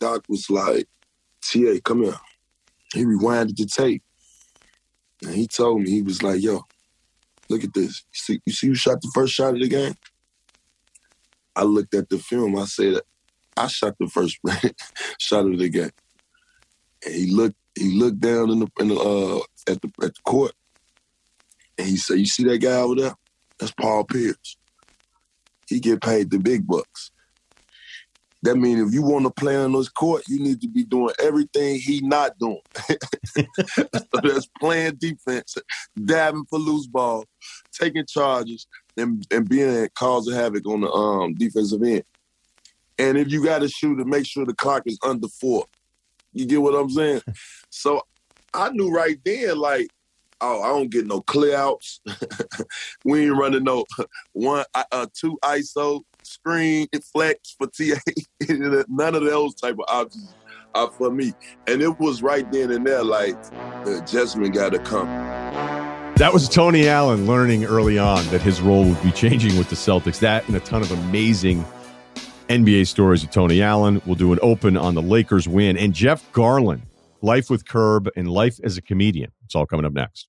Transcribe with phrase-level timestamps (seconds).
[0.00, 0.88] Doc was like,
[1.42, 2.18] "Ta, come here."
[2.94, 4.02] He rewinded the tape,
[5.22, 6.64] and he told me he was like, "Yo,
[7.48, 8.04] look at this.
[8.12, 9.94] You see, you see, you shot the first shot of the game."
[11.54, 12.58] I looked at the film.
[12.58, 13.00] I said,
[13.56, 14.38] "I shot the first
[15.18, 15.90] shot of the game."
[17.04, 17.56] And he looked.
[17.78, 19.38] He looked down in the, in the uh,
[19.70, 20.52] at the at the court,
[21.78, 23.14] and he said, "You see that guy over there?
[23.58, 24.56] That's Paul Pierce.
[25.68, 27.12] He get paid the big bucks.
[28.42, 31.14] That means if you want to play on this court, you need to be doing
[31.22, 32.60] everything he not doing.
[33.36, 33.44] so
[34.22, 35.56] that's playing defense,
[36.02, 37.26] dabbing for loose ball,
[37.78, 38.66] taking charges,
[38.96, 42.04] and, being and being causing havoc on the um, defensive end.
[42.98, 45.66] And if you got to shoot it, make sure the clock is under four.
[46.32, 47.22] You get what I'm saying?
[47.70, 48.02] so
[48.54, 49.88] I knew right then, like,
[50.40, 52.00] oh, I don't get no clear outs.
[53.04, 53.84] we ain't running no
[54.32, 58.00] one, uh, uh two ISO screen flex for TA.
[58.88, 60.34] None of those type of options
[60.74, 61.32] are for me.
[61.66, 63.40] And it was right then and there, like
[63.84, 65.08] the adjustment got to come.
[66.16, 69.76] That was Tony Allen learning early on that his role would be changing with the
[69.76, 70.18] Celtics.
[70.18, 71.64] That and a ton of amazing
[72.48, 74.02] NBA stories of Tony Allen.
[74.04, 76.82] We'll do an open on the Lakers win and Jeff Garlin,
[77.22, 79.32] life with Curb and life as a comedian.
[79.44, 80.28] It's all coming up next.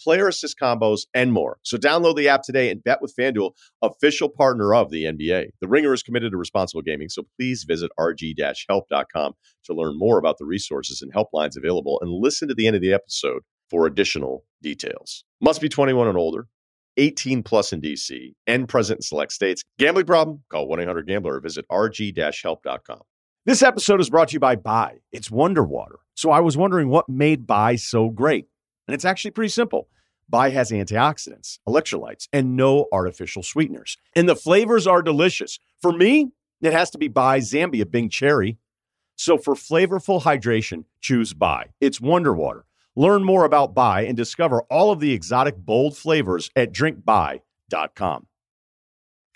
[0.00, 1.58] player assist combos, and more.
[1.62, 5.50] So download the app today and bet with FanDuel, official partner of the NBA.
[5.60, 9.32] The Ringer is committed to responsible gaming, so please visit rg-help.com
[9.64, 12.82] to learn more about the resources and helplines available and listen to the end of
[12.82, 15.24] the episode for additional details.
[15.40, 16.46] Must be 21 and older.
[16.96, 19.62] 18 plus in DC and present in select states.
[19.78, 20.42] Gambling problem?
[20.50, 23.00] Call 1 800 Gambler or visit rg help.com.
[23.46, 24.98] This episode is brought to you by Bai.
[25.12, 26.00] It's Wonder Water.
[26.14, 28.46] So I was wondering what made Bai so great.
[28.86, 29.88] And it's actually pretty simple.
[30.28, 33.96] Bai has antioxidants, electrolytes, and no artificial sweeteners.
[34.14, 35.58] And the flavors are delicious.
[35.80, 38.58] For me, it has to be Bai Zambia Bing Cherry.
[39.16, 41.66] So for flavorful hydration, choose Bai.
[41.80, 42.64] It's Wonder Water.
[42.94, 48.26] Learn more about Bai and discover all of the exotic, bold flavors at drinkbai.com.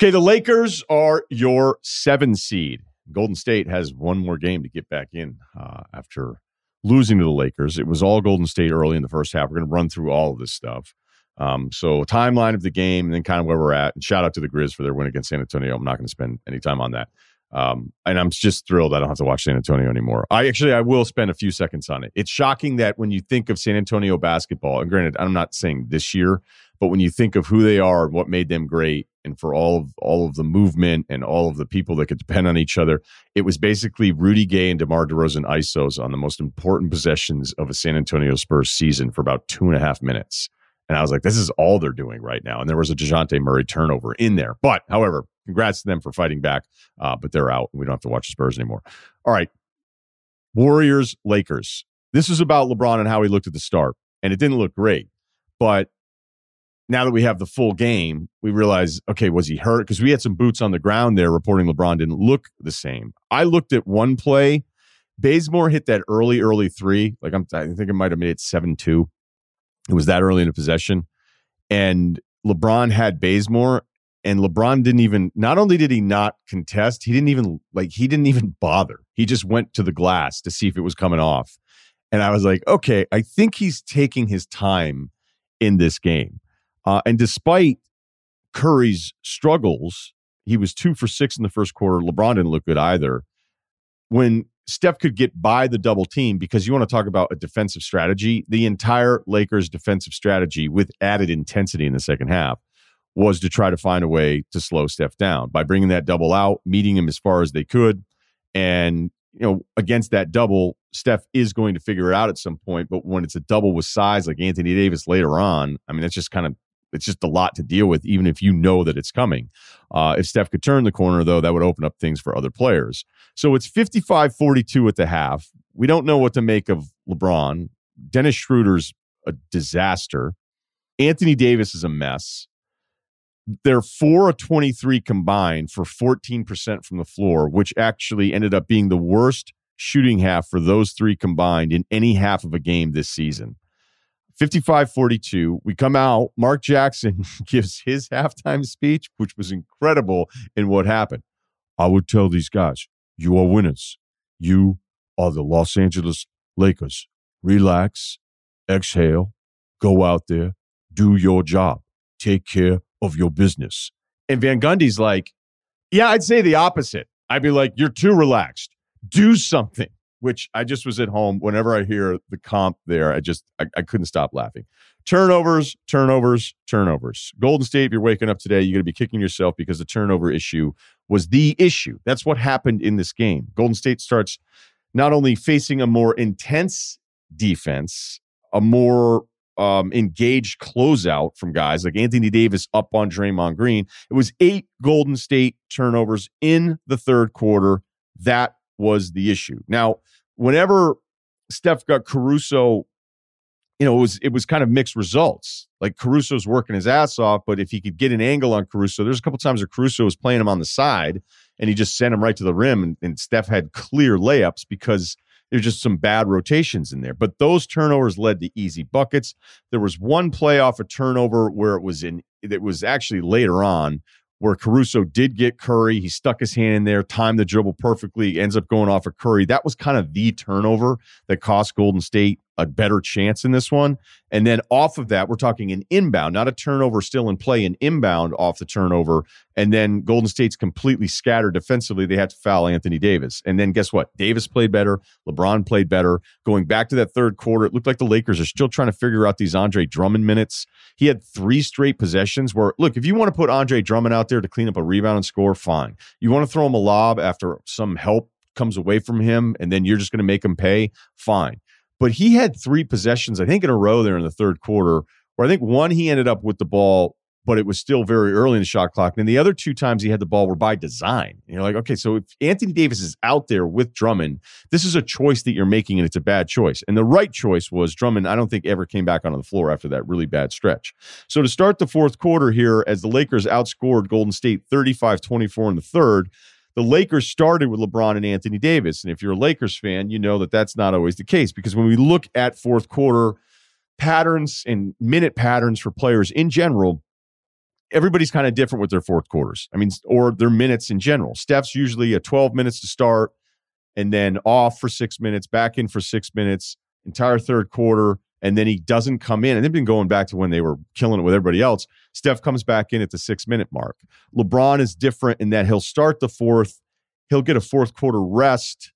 [0.00, 2.82] Okay, the Lakers are your seven seed.
[3.12, 6.40] Golden State has one more game to get back in uh, after
[6.84, 7.78] losing to the Lakers.
[7.78, 9.48] It was all Golden State early in the first half.
[9.48, 10.94] We're going to run through all of this stuff.
[11.38, 13.94] Um, so timeline of the game and then kind of where we're at.
[13.94, 15.76] And shout out to the Grizz for their win against San Antonio.
[15.76, 17.08] I'm not going to spend any time on that.
[17.52, 20.26] Um, and I'm just thrilled I don't have to watch San Antonio anymore.
[20.30, 22.12] I actually I will spend a few seconds on it.
[22.14, 25.86] It's shocking that when you think of San Antonio basketball, and granted, I'm not saying
[25.88, 26.40] this year,
[26.80, 29.54] but when you think of who they are and what made them great, and for
[29.54, 32.56] all of all of the movement and all of the people that could depend on
[32.56, 33.02] each other,
[33.34, 37.70] it was basically Rudy Gay and DeMar DeRozan isos on the most important possessions of
[37.70, 40.48] a San Antonio Spurs season for about two and a half minutes.
[40.88, 42.60] And I was like, this is all they're doing right now.
[42.60, 44.56] And there was a DeJounte Murray turnover in there.
[44.60, 46.64] But however, congrats to them for fighting back.
[47.00, 47.70] Uh, but they're out.
[47.72, 48.82] And we don't have to watch the Spurs anymore.
[49.24, 49.48] All right.
[50.54, 51.84] Warriors, Lakers.
[52.12, 53.96] This is about LeBron and how he looked at the start.
[54.22, 55.08] And it didn't look great.
[55.58, 55.88] But
[56.88, 59.86] now that we have the full game, we realize, okay, was he hurt?
[59.86, 63.14] Because we had some boots on the ground there reporting LeBron didn't look the same.
[63.30, 64.64] I looked at one play.
[65.18, 67.16] Bazemore hit that early, early three.
[67.22, 69.08] Like I'm, I think it might have made it 7 2.
[69.88, 71.06] It was that early in a possession.
[71.70, 73.84] And LeBron had Bazemore,
[74.24, 78.06] and LeBron didn't even, not only did he not contest, he didn't even, like, he
[78.06, 79.00] didn't even bother.
[79.14, 81.58] He just went to the glass to see if it was coming off.
[82.12, 85.10] And I was like, okay, I think he's taking his time
[85.60, 86.40] in this game.
[86.84, 87.78] Uh, and despite
[88.52, 90.12] Curry's struggles,
[90.44, 92.04] he was two for six in the first quarter.
[92.04, 93.24] LeBron didn't look good either.
[94.08, 97.36] When Steph could get by the double team, because you want to talk about a
[97.36, 102.60] defensive strategy, the entire Lakers defensive strategy with added intensity in the second half
[103.14, 106.32] was to try to find a way to slow Steph down by bringing that double
[106.32, 108.04] out, meeting him as far as they could.
[108.54, 112.58] And, you know, against that double, Steph is going to figure it out at some
[112.58, 112.88] point.
[112.88, 116.14] But when it's a double with size like Anthony Davis later on, I mean, that's
[116.14, 116.56] just kind of
[116.92, 119.48] it's just a lot to deal with, even if you know that it's coming.
[119.90, 122.50] Uh, if Steph could turn the corner, though, that would open up things for other
[122.50, 123.04] players.
[123.34, 125.50] So it's 55 42 at the half.
[125.74, 127.70] We don't know what to make of LeBron.
[128.10, 128.92] Dennis Schroeder's
[129.26, 130.34] a disaster.
[130.98, 132.46] Anthony Davis is a mess.
[133.64, 138.88] They're 4 of 23 combined for 14% from the floor, which actually ended up being
[138.88, 143.08] the worst shooting half for those three combined in any half of a game this
[143.08, 143.56] season.
[144.38, 145.60] 55 42.
[145.64, 146.30] We come out.
[146.36, 151.22] Mark Jackson gives his halftime speech, which was incredible in what happened.
[151.78, 152.86] I would tell these guys,
[153.16, 153.98] you are winners.
[154.38, 154.78] You
[155.18, 157.08] are the Los Angeles Lakers.
[157.42, 158.18] Relax,
[158.70, 159.32] exhale,
[159.80, 160.52] go out there,
[160.92, 161.80] do your job,
[162.18, 163.92] take care of your business.
[164.28, 165.32] And Van Gundy's like,
[165.90, 167.08] yeah, I'd say the opposite.
[167.28, 168.74] I'd be like, you're too relaxed.
[169.08, 169.88] Do something
[170.22, 171.40] which I just was at home.
[171.40, 174.64] Whenever I hear the comp there, I just I, I couldn't stop laughing.
[175.04, 177.32] Turnovers, turnovers, turnovers.
[177.40, 179.84] Golden State, if you're waking up today, you're going to be kicking yourself because the
[179.84, 180.72] turnover issue
[181.08, 181.98] was the issue.
[182.04, 183.48] That's what happened in this game.
[183.56, 184.38] Golden State starts
[184.94, 187.00] not only facing a more intense
[187.34, 188.20] defense,
[188.52, 189.24] a more
[189.58, 193.86] um, engaged closeout from guys like Anthony Davis up on Draymond Green.
[194.10, 197.82] It was eight Golden State turnovers in the third quarter.
[198.18, 199.58] That was the issue.
[199.68, 199.96] Now,
[200.36, 200.96] whenever
[201.50, 202.86] Steph got Caruso,
[203.78, 205.68] you know, it was it was kind of mixed results.
[205.80, 209.02] Like Caruso's working his ass off, but if he could get an angle on Caruso,
[209.02, 211.20] there's a couple times where Caruso was playing him on the side
[211.58, 214.66] and he just sent him right to the rim, and, and Steph had clear layups
[214.68, 215.16] because
[215.52, 217.12] there's just some bad rotations in there.
[217.12, 219.34] But those turnovers led to easy buckets.
[219.70, 223.62] There was one play off a turnover where it was in it was actually later
[223.62, 224.00] on
[224.38, 226.00] where Caruso did get Curry.
[226.00, 229.16] He stuck his hand in there, timed the dribble perfectly, ends up going off of
[229.18, 229.44] Curry.
[229.44, 230.96] That was kind of the turnover
[231.28, 233.96] that cost Golden State a better chance in this one.
[234.30, 237.64] And then off of that, we're talking an inbound, not a turnover still in play,
[237.64, 239.24] an inbound off the turnover.
[239.56, 242.06] And then Golden State's completely scattered defensively.
[242.06, 243.42] They had to foul Anthony Davis.
[243.44, 244.14] And then guess what?
[244.16, 245.00] Davis played better.
[245.28, 246.20] LeBron played better.
[246.44, 248.92] Going back to that third quarter, it looked like the Lakers are still trying to
[248.92, 250.66] figure out these Andre Drummond minutes.
[250.96, 254.28] He had three straight possessions where, look, if you want to put Andre Drummond out
[254.28, 255.96] there to clean up a rebound and score, fine.
[256.20, 259.72] You want to throw him a lob after some help comes away from him and
[259.72, 261.60] then you're just going to make him pay, fine.
[262.02, 265.02] But he had three possessions, I think, in a row there in the third quarter,
[265.36, 267.14] where I think one he ended up with the ball,
[267.46, 269.16] but it was still very early in the shot clock.
[269.16, 271.40] And the other two times he had the ball were by design.
[271.46, 274.40] And you're like, okay, so if Anthony Davis is out there with Drummond,
[274.72, 276.82] this is a choice that you're making, and it's a bad choice.
[276.88, 279.70] And the right choice was Drummond, I don't think ever came back onto the floor
[279.70, 280.92] after that really bad stretch.
[281.28, 285.70] So to start the fourth quarter here, as the Lakers outscored Golden State 35 24
[285.70, 286.30] in the third,
[286.74, 289.04] the Lakers started with LeBron and Anthony Davis.
[289.04, 291.76] And if you're a Lakers fan, you know that that's not always the case because
[291.76, 293.34] when we look at fourth quarter
[293.98, 297.02] patterns and minute patterns for players in general,
[297.90, 299.68] everybody's kind of different with their fourth quarters.
[299.74, 301.34] I mean, or their minutes in general.
[301.34, 303.32] Steph's usually a 12 minutes to start
[303.94, 308.58] and then off for six minutes, back in for six minutes, entire third quarter and
[308.58, 309.56] then he doesn't come in.
[309.56, 311.86] And they've been going back to when they were killing it with everybody else.
[312.12, 313.96] Steph comes back in at the six minute mark.
[314.36, 316.80] LeBron is different in that he'll start the fourth,
[317.30, 318.92] he'll get a fourth quarter rest,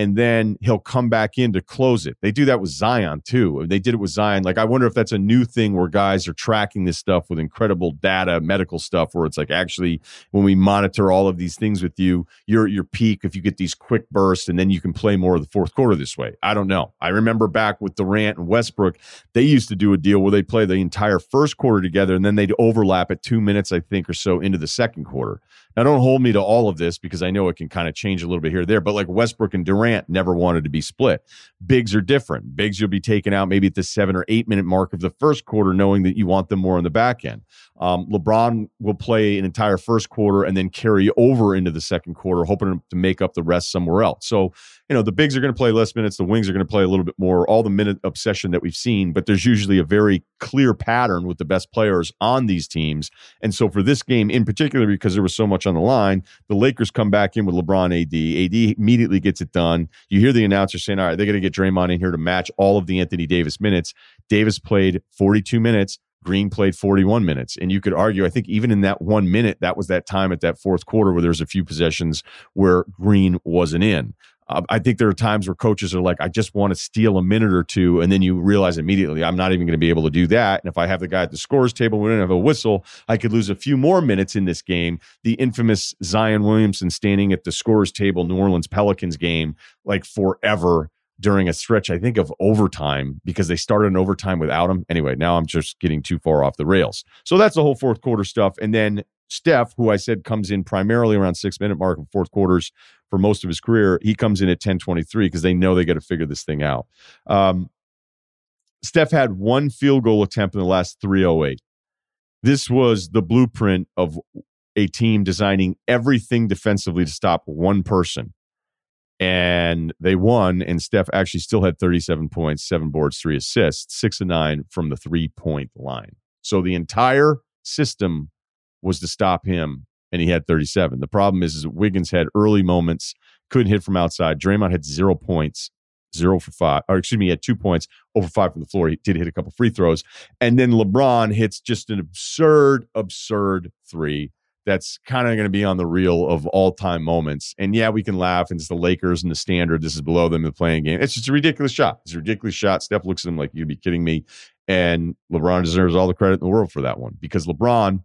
[0.00, 2.16] and then he'll come back in to close it.
[2.22, 3.66] They do that with Zion too.
[3.68, 4.44] They did it with Zion.
[4.44, 7.38] Like I wonder if that's a new thing where guys are tracking this stuff with
[7.38, 10.00] incredible data, medical stuff, where it's like actually
[10.30, 13.42] when we monitor all of these things with you, you're at your peak if you
[13.42, 16.16] get these quick bursts, and then you can play more of the fourth quarter this
[16.16, 16.34] way.
[16.42, 16.94] I don't know.
[17.02, 18.96] I remember back with Durant and Westbrook,
[19.34, 22.24] they used to do a deal where they play the entire first quarter together, and
[22.24, 25.42] then they'd overlap at two minutes, I think, or so into the second quarter.
[25.76, 27.94] Now, don't hold me to all of this because I know it can kind of
[27.94, 30.80] change a little bit here there, but like Westbrook and Durant never wanted to be
[30.80, 31.22] split.
[31.64, 32.56] Bigs are different.
[32.56, 35.10] Bigs you'll be taken out maybe at the seven or eight minute mark of the
[35.10, 37.42] first quarter, knowing that you want them more on the back end.
[37.80, 42.14] Um, LeBron will play an entire first quarter and then carry over into the second
[42.14, 44.26] quarter, hoping to make up the rest somewhere else.
[44.26, 44.52] So,
[44.90, 46.68] you know, the bigs are going to play less minutes, the wings are going to
[46.68, 49.78] play a little bit more, all the minute obsession that we've seen, but there's usually
[49.78, 53.08] a very clear pattern with the best players on these teams.
[53.40, 56.24] And so for this game in particular, because there was so much on the line,
[56.48, 58.12] the Lakers come back in with LeBron AD.
[58.12, 59.88] AD immediately gets it done.
[60.08, 62.18] You hear the announcer saying, all right, they're going to get Draymond in here to
[62.18, 63.94] match all of the Anthony Davis minutes.
[64.28, 66.00] Davis played 42 minutes.
[66.24, 67.56] Green played 41 minutes.
[67.56, 70.32] And you could argue, I think even in that one minute, that was that time
[70.32, 74.14] at that fourth quarter where there's a few possessions where Green wasn't in.
[74.50, 77.16] Uh, I think there are times where coaches are like, I just want to steal
[77.16, 78.00] a minute or two.
[78.00, 80.62] And then you realize immediately, I'm not even going to be able to do that.
[80.62, 82.84] And if I have the guy at the scores table, we don't have a whistle,
[83.08, 84.98] I could lose a few more minutes in this game.
[85.22, 89.54] The infamous Zion Williamson standing at the scores table, New Orleans Pelicans game,
[89.84, 90.90] like forever
[91.20, 94.84] during a stretch, I think, of overtime because they started an overtime without him.
[94.88, 97.04] Anyway, now I'm just getting too far off the rails.
[97.24, 98.54] So that's the whole fourth quarter stuff.
[98.60, 102.30] And then Steph, who I said comes in primarily around six minute mark of fourth
[102.30, 102.72] quarters
[103.08, 105.94] for most of his career, he comes in at 1023 because they know they got
[105.94, 106.86] to figure this thing out.
[107.26, 107.70] Um,
[108.82, 111.60] Steph had one field goal attempt in the last 308.
[112.42, 114.18] This was the blueprint of
[114.74, 118.32] a team designing everything defensively to stop one person
[119.20, 120.62] and they won.
[120.62, 124.88] And Steph actually still had 37 points, seven boards, three assists, six and nine from
[124.88, 126.16] the three point line.
[126.40, 128.30] So the entire system
[128.82, 131.00] was to stop him, and he had 37.
[131.00, 133.14] The problem is, is Wiggins had early moments,
[133.50, 134.40] couldn't hit from outside.
[134.40, 135.70] Draymond had zero points,
[136.14, 138.88] zero for five, or excuse me, he had two points, over five from the floor.
[138.88, 140.04] He did hit a couple free throws.
[140.40, 144.32] And then LeBron hits just an absurd, absurd three
[144.66, 147.54] that's kind of going to be on the reel of all time moments.
[147.58, 148.50] And yeah, we can laugh.
[148.50, 149.82] And it's the Lakers and the standard.
[149.82, 151.00] This is below them in the play-in game.
[151.00, 152.00] It's just a ridiculous shot.
[152.04, 152.82] It's a ridiculous shot.
[152.82, 154.24] Steph looks at him like, you'd be kidding me.
[154.68, 158.02] And LeBron deserves all the credit in the world for that one because LeBron,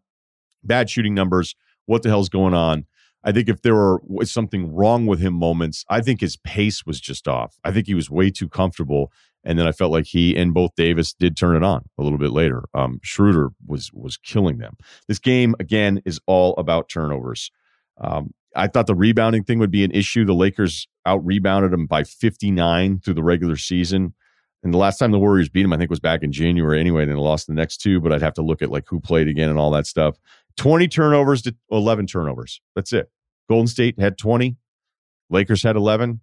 [0.65, 1.55] bad shooting numbers.
[1.85, 2.85] What the hell's going on?
[3.23, 7.01] I think if there were something wrong with him moments, I think his pace was
[7.01, 7.57] just off.
[7.63, 9.11] I think he was way too comfortable.
[9.43, 12.17] And then I felt like he and both Davis did turn it on a little
[12.17, 12.63] bit later.
[12.73, 14.77] Um, Schroeder was was killing them.
[15.07, 17.51] This game again is all about turnovers.
[17.99, 20.25] Um, I thought the rebounding thing would be an issue.
[20.25, 24.13] The Lakers out rebounded them by 59 through the regular season.
[24.63, 27.03] And the last time the Warriors beat them, I think, was back in January anyway.
[27.03, 29.27] And they lost the next two, but I'd have to look at like who played
[29.27, 30.17] again and all that stuff.
[30.57, 32.61] 20 turnovers to 11 turnovers.
[32.75, 33.09] That's it.
[33.49, 34.55] Golden State had 20.
[35.29, 36.21] Lakers had 11.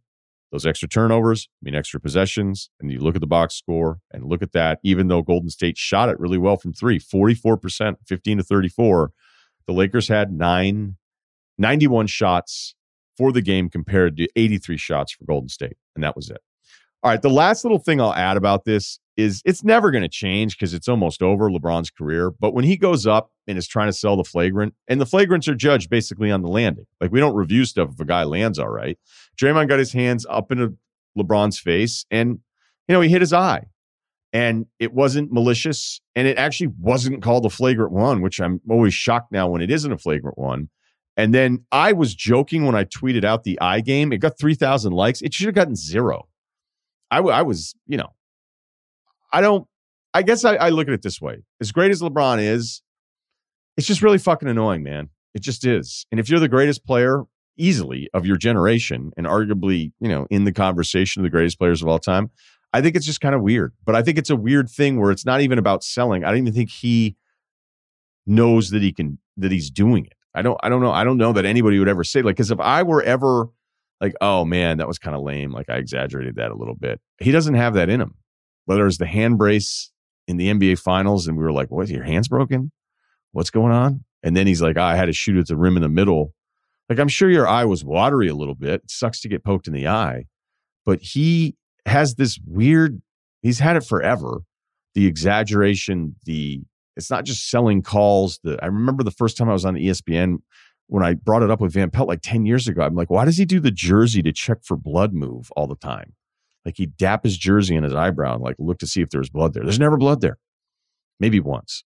[0.50, 2.68] Those extra turnovers mean extra possessions.
[2.80, 5.78] And you look at the box score and look at that, even though Golden State
[5.78, 9.12] shot it really well from three 44%, 15 to 34.
[9.66, 10.96] The Lakers had nine,
[11.56, 12.74] 91 shots
[13.16, 15.76] for the game compared to 83 shots for Golden State.
[15.94, 16.40] And that was it.
[17.02, 17.22] All right.
[17.22, 20.74] The last little thing I'll add about this is it's never going to change because
[20.74, 22.30] it's almost over LeBron's career.
[22.30, 25.48] But when he goes up and is trying to sell the flagrant, and the flagrants
[25.48, 26.86] are judged basically on the landing.
[27.00, 28.98] Like we don't review stuff if a guy lands all right.
[29.40, 30.76] Draymond got his hands up into
[31.18, 32.38] LeBron's face and,
[32.88, 33.66] you know, he hit his eye.
[34.34, 36.00] And it wasn't malicious.
[36.16, 39.70] And it actually wasn't called a flagrant one, which I'm always shocked now when it
[39.70, 40.70] isn't a flagrant one.
[41.18, 44.10] And then I was joking when I tweeted out the eye game.
[44.10, 45.20] It got 3,000 likes.
[45.20, 46.28] It should have gotten zero.
[47.10, 48.14] I, w- I was, you know,
[49.32, 49.66] I don't.
[50.14, 52.82] I guess I, I look at it this way: as great as LeBron is,
[53.76, 55.08] it's just really fucking annoying, man.
[55.34, 56.06] It just is.
[56.10, 57.22] And if you're the greatest player
[57.56, 61.80] easily of your generation, and arguably, you know, in the conversation of the greatest players
[61.82, 62.30] of all time,
[62.72, 63.72] I think it's just kind of weird.
[63.84, 66.24] But I think it's a weird thing where it's not even about selling.
[66.24, 67.16] I don't even think he
[68.26, 70.14] knows that he can that he's doing it.
[70.34, 70.58] I don't.
[70.62, 70.92] I don't know.
[70.92, 73.46] I don't know that anybody would ever say like because if I were ever
[74.00, 75.52] like, oh man, that was kind of lame.
[75.52, 77.00] Like I exaggerated that a little bit.
[77.18, 78.14] He doesn't have that in him
[78.72, 79.90] whether it's the hand brace
[80.26, 82.72] in the NBA finals and we were like, what, your hand's broken?
[83.32, 84.02] What's going on?
[84.22, 86.32] And then he's like, oh, I had to shoot at the rim in the middle.
[86.88, 88.80] Like, I'm sure your eye was watery a little bit.
[88.84, 90.24] It sucks to get poked in the eye.
[90.86, 93.02] But he has this weird,
[93.42, 94.40] he's had it forever.
[94.94, 96.62] The exaggeration, the,
[96.96, 98.40] it's not just selling calls.
[98.42, 100.38] The, I remember the first time I was on ESPN
[100.86, 102.80] when I brought it up with Van Pelt like 10 years ago.
[102.80, 105.76] I'm like, why does he do the jersey to check for blood move all the
[105.76, 106.14] time?
[106.64, 109.30] Like he'd dap his jersey in his eyebrow and like look to see if there's
[109.30, 109.62] blood there.
[109.62, 110.38] There's never blood there.
[111.18, 111.84] Maybe once.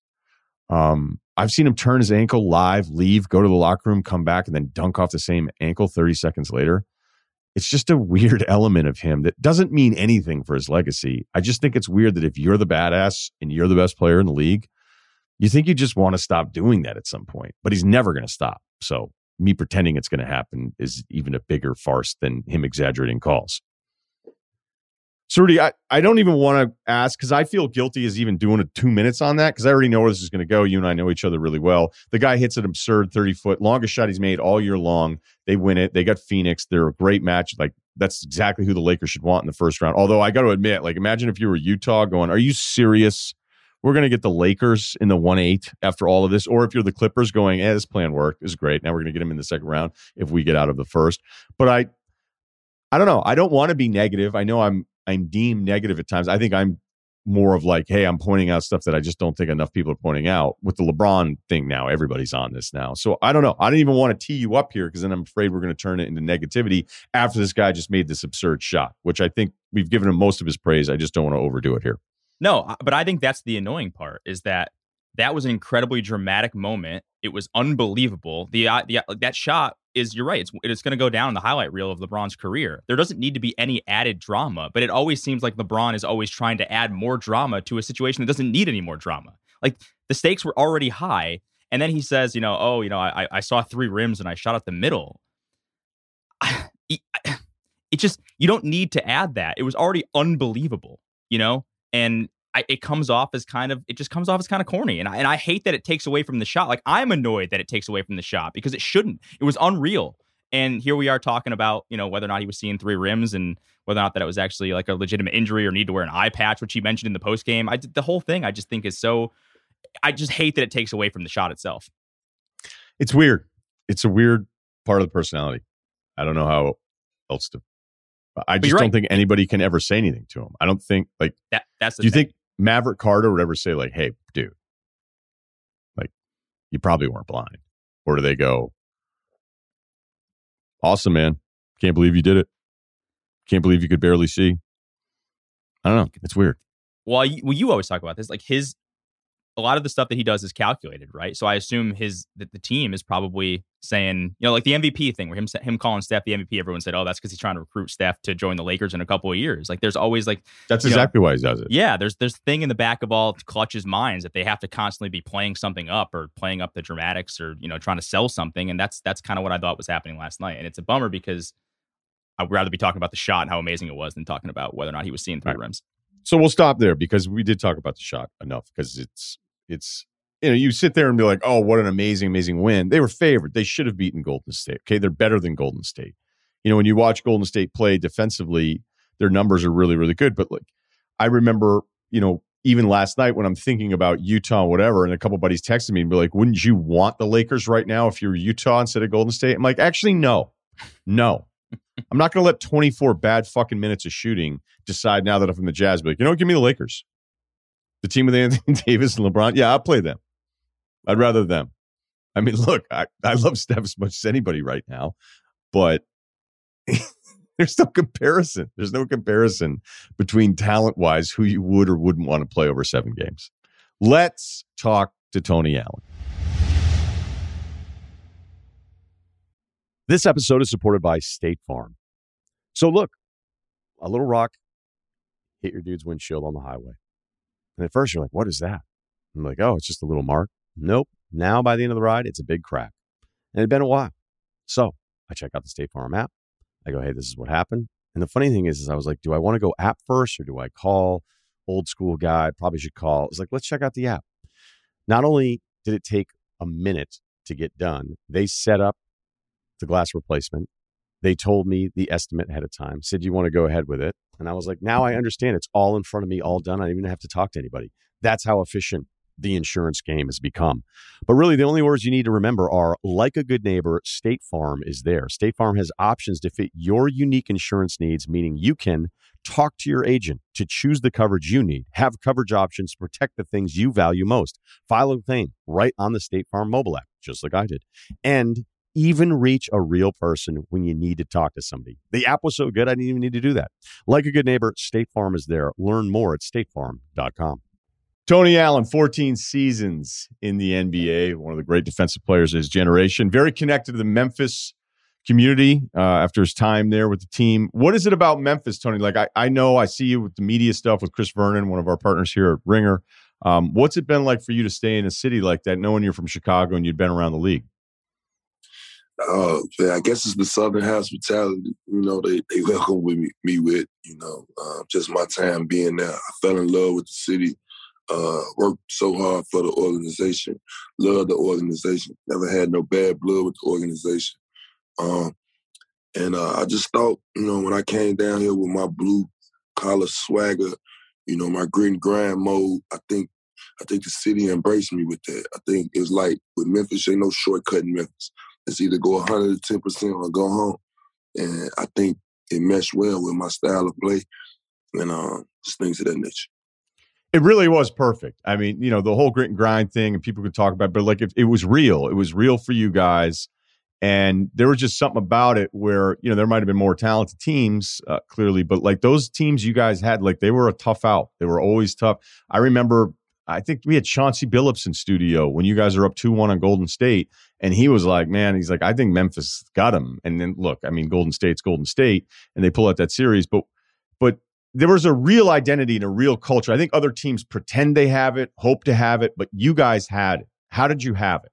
[0.68, 4.24] Um, I've seen him turn his ankle live, leave, go to the locker room, come
[4.24, 6.84] back, and then dunk off the same ankle 30 seconds later.
[7.54, 11.26] It's just a weird element of him that doesn't mean anything for his legacy.
[11.34, 14.20] I just think it's weird that if you're the badass and you're the best player
[14.20, 14.66] in the league,
[15.38, 18.12] you think you just want to stop doing that at some point, but he's never
[18.14, 18.62] going to stop.
[18.80, 23.20] So, me pretending it's going to happen is even a bigger farce than him exaggerating
[23.20, 23.60] calls.
[25.28, 28.36] So, Rudy, I, I don't even want to ask because I feel guilty as even
[28.36, 30.46] doing a two minutes on that because I already know where this is going to
[30.46, 30.62] go.
[30.62, 31.92] You and I know each other really well.
[32.12, 35.18] The guy hits an absurd 30 foot, longest shot he's made all year long.
[35.46, 35.94] They win it.
[35.94, 36.66] They got Phoenix.
[36.66, 37.54] They're a great match.
[37.58, 39.96] Like, that's exactly who the Lakers should want in the first round.
[39.96, 43.34] Although, I got to admit, like, imagine if you were Utah going, Are you serious?
[43.82, 46.46] We're going to get the Lakers in the 1 8 after all of this.
[46.46, 48.42] Or if you're the Clippers going, eh, this plan worked.
[48.42, 48.82] Is great.
[48.82, 50.76] Now we're going to get him in the second round if we get out of
[50.76, 51.20] the first.
[51.58, 51.86] But I,
[52.92, 53.22] I don't know.
[53.24, 54.34] I don't want to be negative.
[54.34, 56.28] I know I'm I'm deemed negative at times.
[56.28, 56.80] I think I'm
[57.26, 59.90] more of like, hey, I'm pointing out stuff that I just don't think enough people
[59.92, 60.56] are pointing out.
[60.62, 62.94] With the LeBron thing now, everybody's on this now.
[62.94, 63.56] So I don't know.
[63.58, 65.74] I don't even want to tee you up here because then I'm afraid we're going
[65.74, 69.28] to turn it into negativity after this guy just made this absurd shot, which I
[69.28, 70.88] think we've given him most of his praise.
[70.88, 71.98] I just don't want to overdo it here.
[72.40, 74.70] No, but I think that's the annoying part is that
[75.16, 77.02] that was an incredibly dramatic moment.
[77.22, 78.48] It was unbelievable.
[78.52, 80.40] The, uh, the that shot is you're right.
[80.40, 82.82] It's it's going to go down in the highlight reel of LeBron's career.
[82.86, 86.04] There doesn't need to be any added drama, but it always seems like LeBron is
[86.04, 89.34] always trying to add more drama to a situation that doesn't need any more drama.
[89.62, 91.40] Like the stakes were already high,
[91.72, 94.28] and then he says, you know, oh, you know, I I saw three rims and
[94.28, 95.20] I shot at the middle.
[97.90, 99.54] It just you don't need to add that.
[99.56, 101.00] It was already unbelievable,
[101.30, 104.48] you know, and I, it comes off as kind of it just comes off as
[104.48, 106.68] kind of corny, and I, and I hate that it takes away from the shot.
[106.68, 109.20] Like I'm annoyed that it takes away from the shot because it shouldn't.
[109.38, 110.16] It was unreal,
[110.52, 112.96] And here we are talking about, you know, whether or not he was seeing three
[112.96, 115.86] rims and whether or not that it was actually like a legitimate injury or need
[115.88, 117.68] to wear an eye patch, which he mentioned in the post game.
[117.68, 119.32] I the whole thing I just think is so.
[120.02, 121.90] I just hate that it takes away from the shot itself.
[122.98, 123.46] It's weird.
[123.88, 124.46] It's a weird
[124.84, 125.62] part of the personality.
[126.16, 126.78] I don't know how
[127.30, 127.60] else to.
[128.46, 130.54] I just don't think anybody can ever say anything to him.
[130.60, 131.64] I don't think like that.
[131.80, 132.26] That's do you thing.
[132.26, 134.52] think Maverick Carter would ever say like, "Hey, dude,
[135.96, 136.10] like
[136.70, 137.58] you probably weren't blind,"
[138.04, 138.72] or do they go,
[140.82, 141.40] "Awesome, man!
[141.80, 142.48] Can't believe you did it.
[143.48, 144.56] Can't believe you could barely see."
[145.84, 146.10] I don't know.
[146.22, 146.58] It's weird.
[147.04, 148.28] Well, well, you always talk about this.
[148.28, 148.74] Like his
[149.56, 151.36] a lot of the stuff that he does is calculated, right?
[151.36, 155.16] So I assume his that the team is probably saying, you know, like the MVP
[155.16, 156.58] thing, where him him calling Steph the MVP.
[156.58, 159.00] Everyone said, "Oh, that's because he's trying to recruit Steph to join the Lakers in
[159.00, 161.68] a couple of years." Like, there's always like that's exactly know, why he does it.
[161.70, 164.68] Yeah, there's there's thing in the back of all Klutch's minds that they have to
[164.68, 168.02] constantly be playing something up or playing up the dramatics or you know trying to
[168.02, 170.66] sell something, and that's that's kind of what I thought was happening last night, and
[170.66, 171.54] it's a bummer because
[172.38, 174.74] I'd rather be talking about the shot and how amazing it was than talking about
[174.74, 175.58] whether or not he was seeing three right.
[175.58, 175.82] rims.
[176.26, 180.06] So we'll stop there because we did talk about the shot enough because it's it's
[180.42, 182.90] you know, you sit there and be like, oh, what an amazing, amazing win.
[182.90, 183.54] They were favored.
[183.54, 184.80] They should have beaten Golden State.
[184.82, 184.98] Okay.
[184.98, 186.14] They're better than Golden State.
[186.62, 188.82] You know, when you watch Golden State play defensively,
[189.18, 190.34] their numbers are really, really good.
[190.34, 190.62] But like,
[191.18, 191.80] I remember,
[192.10, 195.62] you know, even last night when I'm thinking about Utah, whatever, and a couple buddies
[195.62, 198.80] texted me and be like, wouldn't you want the Lakers right now if you're Utah
[198.80, 199.56] instead of Golden State?
[199.56, 200.52] I'm like, actually, no,
[201.06, 201.46] no.
[202.10, 205.54] I'm not going to let 24 bad fucking minutes of shooting decide now that I'm
[205.54, 207.04] from the Jazz, But like, you know, give me the Lakers.
[208.06, 209.56] The team with Anthony Davis and LeBron.
[209.56, 210.18] Yeah, I'll play them.
[211.08, 211.72] I'd rather them.
[212.36, 215.16] I mean, look, I, I love Steph as much as anybody right now,
[215.72, 216.04] but
[217.58, 218.70] there's no comparison.
[218.76, 219.82] There's no comparison
[220.16, 223.50] between talent wise who you would or wouldn't want to play over seven games.
[224.00, 226.02] Let's talk to Tony Allen.
[230.06, 231.96] This episode is supported by State Farm.
[232.72, 233.10] So, look,
[234.00, 234.52] a little rock
[235.60, 236.92] hit your dude's windshield on the highway.
[237.76, 238.80] And at first, you're like, what is that?
[239.36, 240.50] I'm like, oh, it's just a little mark.
[240.76, 241.08] Nope.
[241.32, 242.92] Now by the end of the ride, it's a big crack.
[243.52, 244.10] And it had been a while.
[244.66, 244.92] So
[245.30, 246.30] I check out the State Farm app.
[246.86, 247.88] I go, hey, this is what happened.
[248.14, 249.98] And the funny thing is, is I was like, do I want to go app
[250.06, 251.22] first or do I call
[251.68, 252.50] old school guy?
[252.56, 253.26] Probably should call.
[253.26, 254.24] It's like, let's check out the app.
[255.06, 256.28] Not only did it take
[256.60, 258.96] a minute to get done, they set up
[259.80, 260.68] the glass replacement.
[261.22, 264.00] They told me the estimate ahead of time, said, you want to go ahead with
[264.00, 264.14] it?
[264.38, 265.18] And I was like, now I mm-hmm.
[265.18, 265.56] understand.
[265.56, 266.80] It's all in front of me, all done.
[266.80, 267.90] I don't even have to talk to anybody.
[268.22, 269.06] That's how efficient
[269.38, 270.82] the insurance game has become.
[271.26, 274.42] But really, the only words you need to remember are like a good neighbor, State
[274.42, 275.28] Farm is there.
[275.28, 279.08] State Farm has options to fit your unique insurance needs, meaning you can
[279.44, 283.36] talk to your agent to choose the coverage you need, have coverage options to protect
[283.36, 287.06] the things you value most, file a claim right on the State Farm mobile app,
[287.22, 287.82] just like I did,
[288.24, 288.64] and
[288.96, 291.98] even reach a real person when you need to talk to somebody.
[292.10, 293.70] The app was so good, I didn't even need to do that.
[294.06, 295.70] Like a good neighbor, State Farm is there.
[295.78, 297.60] Learn more at statefarm.com.
[298.26, 302.68] Tony Allen, 14 seasons in the NBA, one of the great defensive players of his
[302.68, 304.74] generation, very connected to the Memphis
[305.26, 307.68] community uh, after his time there with the team.
[307.72, 308.98] What is it about Memphis, Tony?
[308.98, 311.78] Like, I, I know I see you with the media stuff with Chris Vernon, one
[311.78, 313.02] of our partners here at Ringer.
[313.42, 316.02] Um, what's it been like for you to stay in a city like that, knowing
[316.02, 317.64] you're from Chicago and you'd been around the league?
[319.18, 319.60] Uh,
[319.92, 321.74] I guess it's the Southern hospitality.
[321.86, 323.86] You know, they they welcome with me, me with.
[324.04, 326.12] You know, uh, just my time being there.
[326.12, 327.56] I fell in love with the city
[328.10, 330.60] uh, worked so hard for the organization,
[330.98, 334.36] loved the organization, never had no bad blood with the organization.
[334.98, 335.32] Um,
[336.16, 339.28] and uh, I just thought, you know, when I came down here with my blue
[339.74, 340.70] collar swagger,
[341.26, 343.28] you know, my and grind mode, I think
[343.80, 345.44] I think the city embraced me with that.
[345.54, 348.30] I think it's like with Memphis, ain't no shortcut in Memphis.
[348.66, 350.76] It's either go 110% or go home.
[351.36, 352.18] And I think
[352.50, 354.22] it meshed well with my style of play
[354.94, 356.48] and uh, just things of that nature.
[357.32, 358.40] It really was perfect.
[358.44, 360.86] I mean, you know, the whole grit and grind thing, and people could talk about,
[360.86, 362.06] it, but like, it, it was real.
[362.06, 363.48] It was real for you guys,
[364.00, 366.94] and there was just something about it where you know there might have been more
[366.94, 370.72] talented teams, uh, clearly, but like those teams you guys had, like they were a
[370.72, 371.30] tough out.
[371.40, 372.18] They were always tough.
[372.50, 373.12] I remember.
[373.48, 376.50] I think we had Chauncey Billups in studio when you guys are up 2 1
[376.50, 377.28] on Golden State.
[377.60, 380.18] And he was like, man, he's like, I think Memphis got him.
[380.24, 383.46] And then look, I mean, Golden State's Golden State, and they pull out that series.
[383.46, 383.64] But
[384.20, 384.38] but
[384.74, 386.72] there was a real identity and a real culture.
[386.72, 390.08] I think other teams pretend they have it, hope to have it, but you guys
[390.08, 390.48] had it.
[390.68, 391.52] How did you have it?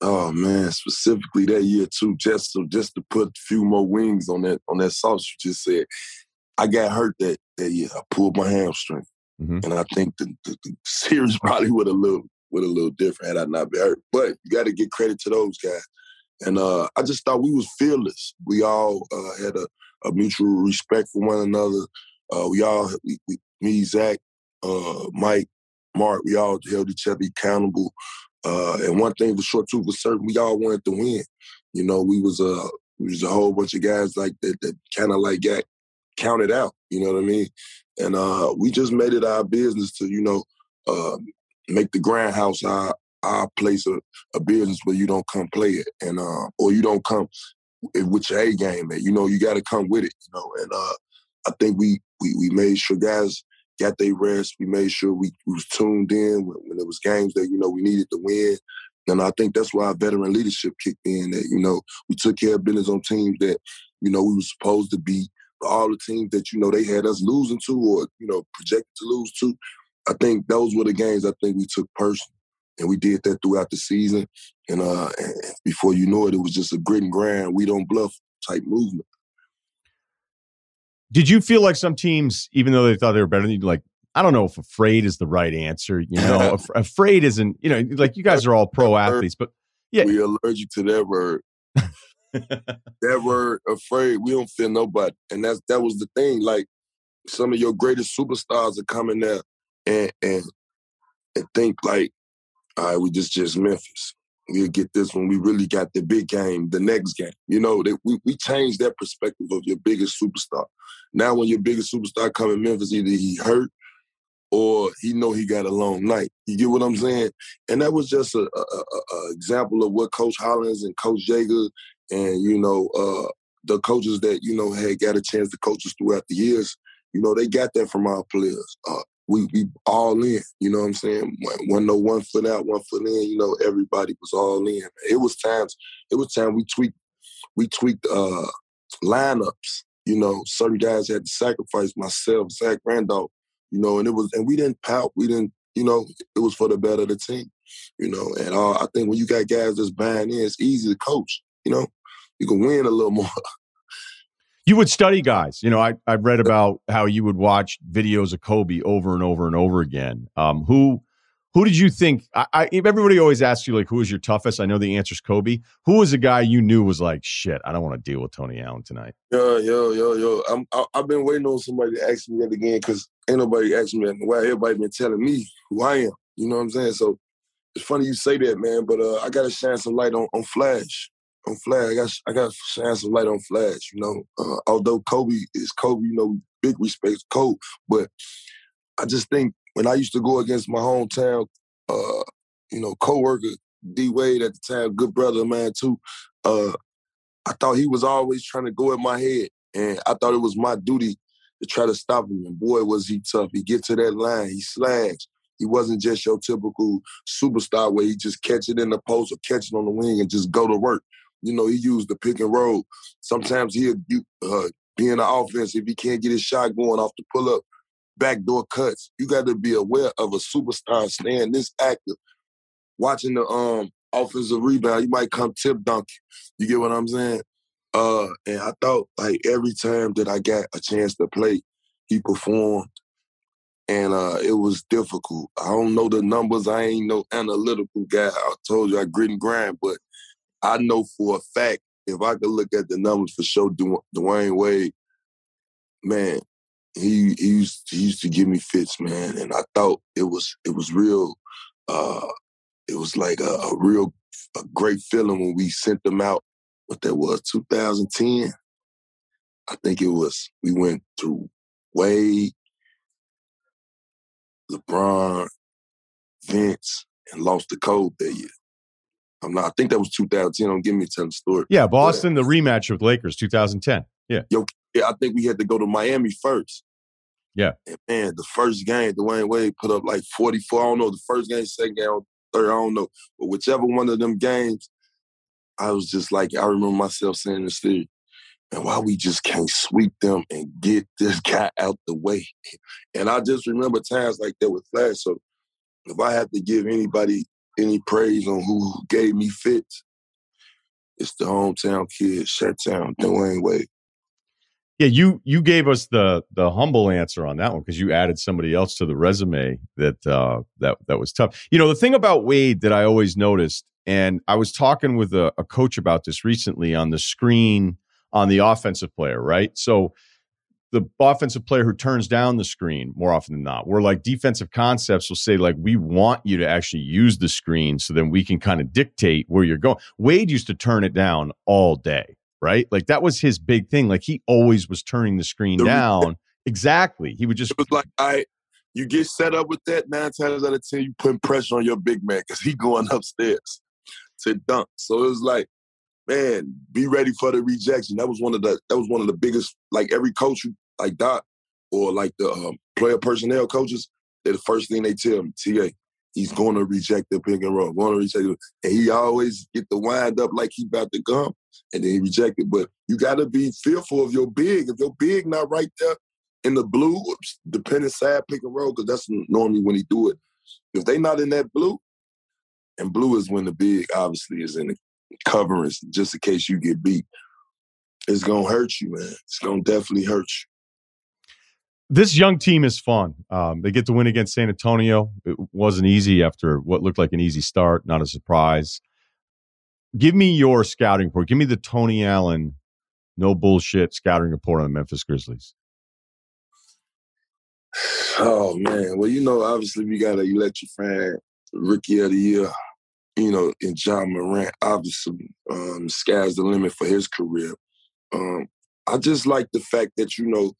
[0.00, 2.16] Oh man, specifically that year too.
[2.16, 5.50] Just to just to put a few more wings on that on that sauce you
[5.50, 5.86] just said.
[6.58, 7.88] I got hurt that that year.
[7.94, 9.04] I pulled my hamstring,
[9.40, 9.60] mm-hmm.
[9.64, 13.36] and I think the, the, the series probably would have little would a little different
[13.36, 14.00] had I not been hurt.
[14.12, 15.82] But you got to give credit to those guys.
[16.40, 18.34] And uh, I just thought we was fearless.
[18.46, 19.66] We all uh, had a,
[20.08, 21.86] a, mutual respect for one another.
[22.32, 24.18] Uh, we all, we, we, me, Zach,
[24.62, 25.48] uh, Mike,
[25.96, 27.92] Mark, we all held each other accountable.
[28.44, 31.22] Uh, and one thing for sure too was certain, we all wanted to win.
[31.72, 34.76] You know, we was a we was a whole bunch of guys like that that
[34.96, 35.64] kind of like got
[36.16, 36.72] counted out.
[36.90, 37.48] You know what I mean?
[37.98, 40.44] And uh, we just made it our business to you know
[40.86, 41.16] uh,
[41.68, 44.00] make the Grindhouse our our place of
[44.34, 47.28] a business where you don't come play it and uh, or you don't come
[47.94, 48.88] with your A game.
[48.88, 49.02] Man.
[49.02, 50.12] You know, you got to come with it.
[50.26, 50.94] You know, and uh,
[51.48, 53.42] I think we we we made sure guys
[53.80, 54.54] got their rest.
[54.60, 57.58] We made sure we, we was tuned in when, when there was games that you
[57.58, 58.56] know we needed to win.
[59.06, 61.30] And I think that's why our veteran leadership kicked in.
[61.32, 63.58] That you know we took care of business on teams that
[64.00, 65.28] you know we were supposed to beat.
[65.62, 68.94] All the teams that you know they had us losing to, or you know projected
[68.98, 69.56] to lose to.
[70.08, 72.32] I think those were the games I think we took personal.
[72.78, 74.26] and we did that throughout the season.
[74.68, 77.66] And, uh, and before you know it, it was just a grit and grind, we
[77.66, 78.14] don't bluff
[78.46, 79.06] type movement.
[81.12, 83.58] Did you feel like some teams, even though they thought they were better than you,
[83.60, 83.82] like
[84.16, 86.00] I don't know if afraid is the right answer.
[86.00, 87.56] You know, af- afraid isn't.
[87.60, 89.50] You know, like you guys are all pro athletes, but
[89.92, 91.42] yeah, we allergic to that word.
[92.32, 94.18] that word, afraid.
[94.18, 96.42] We don't feel nobody, and that's that was the thing.
[96.42, 96.66] Like
[97.28, 99.40] some of your greatest superstars are coming there
[99.86, 100.44] and and
[101.36, 102.12] and think like,
[102.76, 104.14] all right, we just just Memphis
[104.48, 107.32] we'll get this when we really got the big game, the next game.
[107.48, 110.66] You know, that we, we changed that perspective of your biggest superstar.
[111.12, 113.70] Now when your biggest superstar come in Memphis, either he hurt
[114.50, 116.30] or he know he got a long night.
[116.46, 117.30] You get what I'm saying?
[117.68, 118.60] And that was just a, a,
[119.16, 121.70] a, example of what Coach Hollins and Coach Joerger
[122.10, 123.30] and, you know, uh,
[123.64, 126.76] the coaches that, you know, had got a chance to coach us throughout the years,
[127.14, 128.76] you know, they got that from our players.
[128.88, 130.40] Uh, we we all in.
[130.60, 131.36] You know what I'm saying?
[131.68, 133.22] One no one foot out, one foot in.
[133.22, 134.82] You know, everybody was all in.
[135.08, 135.76] It was times.
[136.10, 136.96] It was time we tweaked.
[137.56, 138.46] We tweaked uh,
[139.02, 139.84] lineups.
[140.06, 141.92] You know, certain guys had to sacrifice.
[141.96, 143.30] Myself, Zach Randolph.
[143.70, 145.12] You know, and it was, and we didn't pout.
[145.16, 145.52] We didn't.
[145.74, 146.06] You know,
[146.36, 147.50] it was for the better of the team.
[147.98, 150.92] You know, and uh, I think when you got guys that's buying in, it's easy
[150.92, 151.42] to coach.
[151.64, 151.86] You know,
[152.38, 153.26] you can win a little more.
[154.66, 155.62] You would study guys.
[155.62, 159.22] You know, I I read about how you would watch videos of Kobe over and
[159.22, 160.28] over and over again.
[160.36, 161.02] Um, who
[161.52, 162.24] who did you think?
[162.34, 164.60] I, I everybody always asks you like, who is your toughest?
[164.60, 165.60] I know the answer is Kobe.
[165.84, 168.32] Who was a guy you knew was like, shit, I don't want to deal with
[168.32, 169.14] Tony Allen tonight?
[169.30, 170.42] Yo, yo, yo, yo.
[170.50, 173.74] I'm, I, have been waiting on somebody to ask me that again because ain't nobody
[173.74, 174.16] asked me that.
[174.20, 176.12] Why everybody been telling me who I am?
[176.36, 176.92] You know what I'm saying?
[176.92, 177.18] So
[177.76, 178.84] it's funny you say that, man.
[178.86, 181.10] But uh, I gotta shine some light on on Flash
[181.46, 181.90] on Flash.
[181.90, 183.92] I got I got shine some light on Flash.
[183.92, 188.08] You know, uh, although Kobe is Kobe, you know, big respect to Kobe, but
[188.98, 191.46] I just think when I used to go against my hometown,
[191.88, 192.22] uh,
[192.70, 193.48] you know, coworker
[193.92, 195.98] D Wade at the time, good brother mine too.
[196.44, 196.72] Uh,
[197.46, 200.38] I thought he was always trying to go at my head, and I thought it
[200.38, 201.16] was my duty
[201.62, 202.44] to try to stop him.
[202.46, 203.50] And boy, was he tough.
[203.52, 205.28] He get to that line, he slashed.
[205.58, 209.36] He wasn't just your typical superstar where he just catch it in the post or
[209.46, 211.02] catch it on the wing and just go to work.
[211.44, 212.84] You know, he used the pick and roll.
[213.20, 213.96] Sometimes he'll
[214.42, 217.54] uh, be in the offense if he can't get his shot going off the pull
[217.54, 217.62] up,
[218.16, 219.10] backdoor cuts.
[219.18, 222.16] You got to be aware of a superstar staying this active,
[222.98, 225.04] watching the um offensive rebound.
[225.04, 226.08] You might come tip dunk.
[226.58, 227.42] You get what I'm saying?
[227.92, 231.62] Uh, and I thought like every time that I got a chance to play,
[232.06, 232.88] he performed.
[233.86, 235.50] And uh, it was difficult.
[235.60, 236.66] I don't know the numbers.
[236.66, 238.28] I ain't no analytical guy.
[238.28, 239.98] I told you I grit and grind, but
[240.64, 244.56] I know for a fact if I could look at the numbers for sure, Dwyane
[244.56, 244.92] Wade,
[246.02, 246.40] man,
[246.94, 250.56] he he used he used to give me fits, man, and I thought it was
[250.64, 251.36] it was real.
[251.88, 252.26] Uh,
[252.88, 254.14] it was like a, a real
[254.56, 256.42] a great feeling when we sent them out.
[256.86, 258.52] What that was, 2010.
[259.68, 260.50] I think it was.
[260.62, 261.48] We went through
[261.94, 262.52] Wade,
[264.70, 265.48] LeBron,
[266.44, 268.48] Vince, and lost the code that year.
[269.44, 269.66] I'm not.
[269.66, 270.68] I think that was 2010.
[270.68, 271.64] Don't give me telling the story.
[271.68, 274.04] Yeah, Boston, but, the rematch with Lakers, 2010.
[274.28, 274.42] Yeah.
[274.50, 276.84] Yo, yeah, I think we had to go to Miami first.
[277.54, 277.72] Yeah.
[277.86, 280.80] And man, the first game, Dwyane Wade put up like 44.
[280.80, 281.10] I don't know.
[281.10, 282.20] The first game, second game,
[282.52, 283.08] third, I don't know.
[283.38, 284.88] But whichever one of them games,
[285.78, 288.08] I was just like, I remember myself saying in the city,
[288.72, 292.46] man, why we just can't sweep them and get this guy out the way?
[293.14, 295.16] And I just remember times like that with Flash.
[295.18, 295.38] So
[296.06, 297.44] if I had to give anybody
[297.78, 300.02] any praise on who gave me fits,
[301.18, 302.48] it's the hometown kid,
[302.84, 303.86] Town, Dwyane Wade.
[304.98, 308.38] Yeah, you you gave us the the humble answer on that one because you added
[308.38, 311.66] somebody else to the resume that uh, that that was tough.
[311.72, 315.34] You know, the thing about Wade that I always noticed, and I was talking with
[315.34, 317.96] a, a coach about this recently on the screen
[318.32, 319.70] on the offensive player, right?
[319.76, 320.12] So
[320.94, 323.88] the offensive player who turns down the screen more often than not.
[323.88, 327.98] Where like defensive concepts will say, like, we want you to actually use the screen
[327.98, 329.96] so then we can kind of dictate where you're going.
[330.18, 332.86] Wade used to turn it down all day, right?
[332.92, 334.06] Like that was his big thing.
[334.06, 336.28] Like he always was turning the screen the down.
[336.28, 337.34] Re- exactly.
[337.34, 338.44] He would just it was like, I
[338.94, 341.84] you get set up with that nine times out of ten, you putting pressure on
[341.84, 343.80] your big man because he going upstairs
[344.44, 344.86] to dunk.
[344.94, 345.66] So it was like,
[346.28, 348.16] man, be ready for the rejection.
[348.16, 349.74] That was one of the that was one of the biggest.
[349.90, 351.44] Like every coach who like Doc
[351.90, 354.08] or like the um, player personnel coaches,
[354.44, 355.88] the first thing they tell me, TA,
[356.34, 358.58] he's going to reject the pick and roll, going to reject it.
[358.82, 361.52] And he always get the wind up like he about to gum,
[361.92, 362.68] and then he reject it.
[362.68, 364.88] But you got to be fearful of your big.
[364.88, 366.16] If your big not right there
[366.64, 367.22] in the blue,
[367.68, 370.38] depending side pick and roll, because that's normally when he do it.
[370.92, 371.98] If they not in that blue,
[372.98, 374.96] and blue is when the big obviously is in the
[375.44, 377.26] coverings, just in case you get beat.
[378.28, 379.34] It's gonna hurt you, man.
[379.44, 380.73] It's gonna definitely hurt you
[382.10, 383.34] this young team is fun.
[383.50, 385.32] Um, they get to win against San Antonio.
[385.44, 389.00] It wasn't easy after what looked like an easy start, not a surprise.
[390.16, 391.48] Give me your scouting report.
[391.48, 392.74] Give me the Tony Allen,
[393.36, 395.74] no bullshit scouting report on the Memphis Grizzlies.
[398.38, 401.36] Oh man, well you know obviously we got a electrifying
[401.72, 402.70] rookie of the year,
[403.36, 404.72] you know, in Ja Morant.
[404.82, 407.74] Obviously, um, sky's the limit for his career.
[408.32, 408.68] Um,
[409.06, 410.72] I just like the fact that you know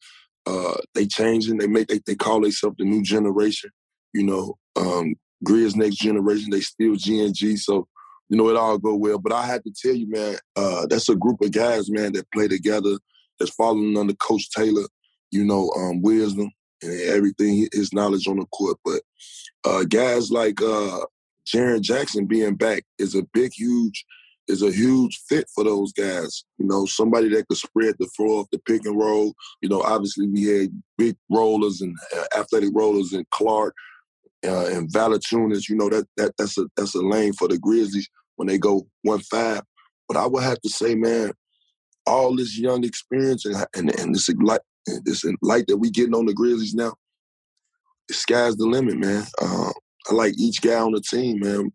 [0.45, 1.57] uh, they changing.
[1.57, 3.71] They make they, they call themselves the new generation.
[4.13, 6.51] You know, um, Grizz next generation.
[6.51, 7.57] They still GNG.
[7.57, 7.87] So
[8.29, 9.19] you know it all go well.
[9.19, 12.31] But I had to tell you, man, uh, that's a group of guys, man, that
[12.31, 12.97] play together.
[13.39, 14.87] That's following under Coach Taylor.
[15.31, 18.77] You know, um, wisdom and everything, his knowledge on the court.
[18.85, 19.01] But
[19.65, 20.99] uh, guys like uh,
[21.45, 24.05] Jaren Jackson being back is a big, huge
[24.47, 26.45] is a huge fit for those guys.
[26.57, 29.33] You know, somebody that could spread the floor off the pick and roll.
[29.61, 33.75] You know, obviously we had big rollers and uh, athletic rollers and Clarke
[34.45, 35.69] uh, and Valanciunas.
[35.69, 38.87] You know that that that's a that's a lane for the Grizzlies when they go
[39.03, 39.61] one five.
[40.07, 41.31] But I would have to say, man,
[42.05, 44.61] all this young experience and and, and this light
[45.03, 46.93] this light that we getting on the Grizzlies now,
[48.07, 49.25] the sky's the limit, man.
[49.41, 49.71] Uh,
[50.09, 51.71] I like each guy on the team, man.